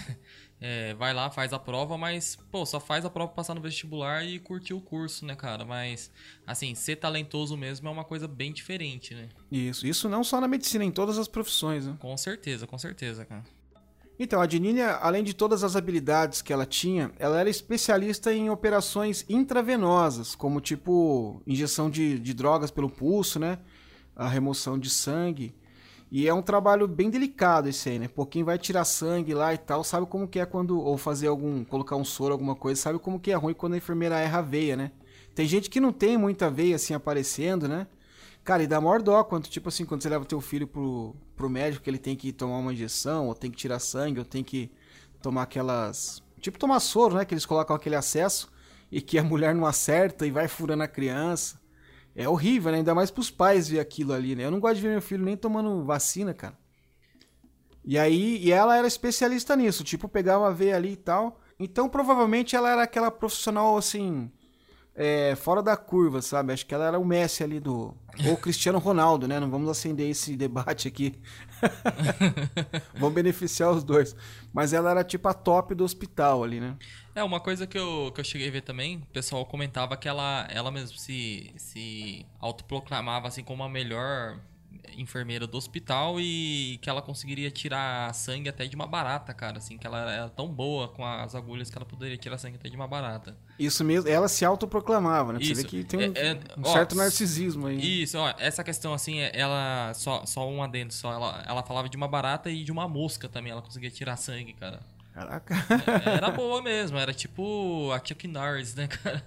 É, 0.61 0.93
vai 0.95 1.15
lá, 1.15 1.31
faz 1.31 1.53
a 1.53 1.59
prova, 1.59 1.97
mas, 1.97 2.37
pô, 2.51 2.67
só 2.67 2.81
faz 2.81 3.05
a 3.05 3.11
prova 3.11 3.33
passar 3.33 3.55
no 3.55 3.61
vestibular 3.61 4.25
e 4.25 4.41
curtir 4.41 4.75
o 4.75 4.81
curso, 4.81 5.25
né, 5.25 5.37
cara? 5.37 5.65
Mas, 5.65 6.11
assim, 6.47 6.75
ser 6.75 6.97
talentoso 6.97 7.57
mesmo 7.57 7.89
é 7.89 7.91
uma 7.91 8.05
coisa 8.05 8.27
bem 8.27 8.53
diferente, 8.53 9.15
né? 9.15 9.29
Isso, 9.53 9.87
isso 9.87 10.09
não 10.09 10.25
só 10.25 10.41
na 10.41 10.49
medicina, 10.49 10.85
em 10.85 10.91
todas 10.91 11.17
as 11.17 11.29
profissões, 11.29 11.87
né? 11.87 11.97
Com 12.01 12.17
certeza, 12.17 12.67
com 12.67 12.77
certeza, 12.77 13.25
cara. 13.25 13.45
Então, 14.19 14.41
a 14.41 14.47
Dininha, 14.47 14.95
além 14.97 15.23
de 15.23 15.33
todas 15.33 15.63
as 15.63 15.77
habilidades 15.77 16.43
que 16.43 16.53
ela 16.53 16.67
tinha, 16.67 17.13
ela 17.21 17.39
era 17.39 17.49
especialista 17.49 18.35
em 18.35 18.51
operações 18.51 19.25
intravenosas, 19.29 20.35
como 20.35 20.61
tipo 20.61 21.41
injeção 21.47 21.89
de, 21.89 22.19
de 22.19 22.35
drogas 22.35 22.73
pelo 22.73 22.91
pulso, 22.91 23.39
né? 23.39 23.61
A 24.17 24.29
remoção 24.29 24.77
de 24.77 24.91
sangue. 24.91 25.55
E 26.11 26.27
é 26.27 26.33
um 26.33 26.41
trabalho 26.41 26.89
bem 26.89 27.11
delicado 27.11 27.69
esse 27.69 27.91
aí, 27.91 27.99
né? 27.99 28.09
Pouquinho 28.09 28.47
vai 28.47 28.59
tirar 28.59 28.85
sangue 28.85 29.35
lá 29.35 29.53
e 29.53 29.59
tal, 29.59 29.85
sabe 29.85 30.07
como 30.07 30.27
que 30.27 30.41
é 30.41 30.47
quando. 30.47 30.81
Ou 30.81 30.97
fazer 30.97 31.27
algum. 31.27 31.65
colocar 31.65 31.97
um 31.97 32.05
soro, 32.05 32.33
alguma 32.33 32.55
coisa, 32.55 32.81
sabe 32.81 32.99
como 32.99 33.21
que 33.21 33.31
é 33.31 33.35
ruim 33.35 33.55
quando 33.55 33.75
a 33.75 33.77
enfermeira 33.77 34.19
erra 34.19 34.39
a 34.39 34.43
veia, 34.43 34.77
né? 34.77 34.93
Tem 35.35 35.47
gente 35.47 35.69
que 35.69 35.81
não 35.81 35.93
tem 35.93 36.17
muita 36.17 36.51
veia 36.51 36.77
assim 36.77 36.95
aparecendo, 36.95 37.69
né? 37.69 37.87
Cara, 38.43 38.63
e 38.63 38.67
dá 38.67 38.81
maior 38.81 39.03
dó 39.03 39.23
quando, 39.23 39.47
tipo 39.47 39.69
assim, 39.69 39.85
quando 39.85 40.03
você 40.03 40.09
leva 40.09 40.25
teu 40.25 40.41
filho 40.41 40.67
pro, 40.67 41.15
pro 41.37 41.51
médico, 41.51 41.85
que 41.85 41.91
ele 41.91 41.99
tem 41.99 42.17
que 42.17 42.33
tomar 42.33 42.57
uma 42.57 42.73
injeção, 42.73 43.27
ou 43.29 43.35
tem 43.35 43.51
que 43.51 43.59
tirar 43.59 43.79
sangue, 43.79 44.19
ou 44.19 44.25
tem 44.25 44.43
que 44.43 44.73
tomar 45.21 45.43
aquelas. 45.43 46.23
Tipo 46.41 46.59
tomar 46.59 46.81
soro, 46.81 47.17
né? 47.17 47.25
Que 47.27 47.35
eles 47.35 47.45
colocam 47.45 47.77
aquele 47.77 47.97
acesso 47.97 48.51
e 48.91 49.03
que 49.03 49.19
a 49.19 49.23
mulher 49.23 49.55
não 49.55 49.67
acerta 49.67 50.27
e 50.27 50.31
vai 50.31 50.49
furando 50.49 50.83
a 50.83 50.89
criança. 50.89 51.61
É 52.19 52.29
horrível, 52.29 52.73
né? 52.73 52.79
Ainda 52.79 52.97
mais 52.97 53.13
pros 53.13 53.31
pais 53.31 53.69
ver 53.69 53.79
aquilo 53.79 54.13
ali, 54.13 54.35
né? 54.35 54.45
Eu 54.45 54.51
não 54.51 54.59
gosto 54.59 54.75
de 54.75 54.83
ver 54.83 54.89
meu 54.89 55.01
filho 55.01 55.25
nem 55.25 55.37
tomando 55.37 55.85
vacina, 55.85 56.35
cara. 56.35 56.59
E 57.85 57.97
aí, 57.97 58.39
e 58.39 58.51
ela 58.51 58.77
era 58.77 58.89
especialista 58.89 59.55
nisso, 59.55 59.85
tipo, 59.85 60.09
pegava 60.09 60.49
a 60.49 60.51
veia 60.51 60.75
ali 60.75 60.95
e 60.95 60.97
tal. 60.97 61.41
Então, 61.61 61.89
provavelmente 61.89 62.57
ela 62.57 62.73
era 62.73 62.83
aquela 62.83 63.09
profissional 63.09 63.77
assim, 63.77 64.29
é, 64.97 65.37
fora 65.37 65.63
da 65.63 65.77
curva, 65.77 66.21
sabe? 66.21 66.53
Acho 66.53 66.67
que 66.67 66.75
ela 66.75 66.87
era 66.87 66.99
o 66.99 67.05
Messi 67.05 67.45
ali 67.45 67.61
do. 67.61 67.95
Ou 68.27 68.33
o 68.33 68.37
Cristiano 68.37 68.81
Ronaldo, 68.81 69.29
né? 69.29 69.39
Não 69.39 69.49
vamos 69.49 69.69
acender 69.69 70.11
esse 70.11 70.37
debate 70.37 70.89
aqui. 70.89 71.15
vamos 72.99 73.15
beneficiar 73.15 73.71
os 73.71 73.85
dois. 73.85 74.17
Mas 74.53 74.73
ela 74.73 74.91
era 74.91 75.05
tipo 75.05 75.29
a 75.29 75.35
top 75.35 75.73
do 75.73 75.85
hospital 75.85 76.43
ali, 76.43 76.59
né? 76.59 76.77
É, 77.19 77.25
uma 77.25 77.41
coisa 77.41 77.67
que 77.67 77.77
eu, 77.77 78.13
que 78.15 78.21
eu 78.21 78.25
cheguei 78.25 78.47
a 78.47 78.51
ver 78.53 78.61
também, 78.61 78.99
o 78.99 79.07
pessoal 79.07 79.45
comentava 79.45 79.97
que 79.97 80.07
ela, 80.07 80.47
ela 80.53 80.71
mesmo 80.71 80.97
se, 80.97 81.53
se 81.57 82.25
autoproclamava 82.39 83.27
assim 83.27 83.43
como 83.43 83.65
a 83.65 83.69
melhor 83.69 84.39
enfermeira 84.97 85.45
do 85.45 85.59
hospital 85.59 86.21
e 86.21 86.79
que 86.81 86.89
ela 86.89 87.03
conseguiria 87.03 87.51
tirar 87.51 88.15
sangue 88.15 88.49
até 88.49 88.67
de 88.67 88.77
uma 88.77 88.87
barata, 88.87 89.35
cara, 89.35 89.59
assim, 89.59 89.77
que 89.77 89.85
ela 89.85 90.13
era 90.13 90.29
tão 90.29 90.47
boa 90.47 90.87
com 90.87 91.05
as 91.05 91.35
agulhas 91.35 91.69
que 91.69 91.77
ela 91.77 91.85
poderia 91.85 92.17
tirar 92.17 92.39
sangue 92.39 92.55
até 92.55 92.69
de 92.69 92.77
uma 92.77 92.87
barata. 92.87 93.37
Isso 93.59 93.83
mesmo, 93.83 94.09
ela 94.09 94.29
se 94.29 94.45
autoproclamava, 94.45 95.33
né? 95.33 95.41
Isso. 95.41 95.57
Você 95.57 95.63
vê 95.63 95.69
que 95.69 95.83
tem 95.83 96.11
um, 96.11 96.13
é, 96.15 96.29
é, 96.29 96.35
um 96.57 96.63
ó, 96.63 96.73
certo 96.73 96.95
narcisismo 96.95 97.67
aí. 97.67 98.03
Isso, 98.03 98.17
ó, 98.17 98.33
essa 98.39 98.63
questão 98.63 98.95
assim, 98.95 99.19
é, 99.19 99.33
ela 99.35 99.93
só, 99.93 100.25
só 100.25 100.49
um 100.49 100.63
adendo, 100.63 100.93
só 100.95 101.13
ela, 101.13 101.45
ela 101.49 101.65
falava 101.65 101.89
de 101.89 101.97
uma 101.97 102.07
barata 102.07 102.49
e 102.49 102.63
de 102.63 102.71
uma 102.71 102.87
mosca 102.87 103.29
também, 103.29 103.51
ela 103.51 103.63
conseguia 103.63 103.91
tirar 103.91 104.17
sangue, 104.17 104.53
cara. 104.53 104.79
Caraca. 105.19 105.55
É, 106.07 106.11
era 106.15 106.31
boa 106.31 106.63
mesmo, 106.63 106.97
era 106.97 107.13
tipo 107.13 107.91
a 107.91 107.99
Chuck 107.99 108.29
Norris, 108.29 108.77
né, 108.77 108.87
cara? 108.87 109.25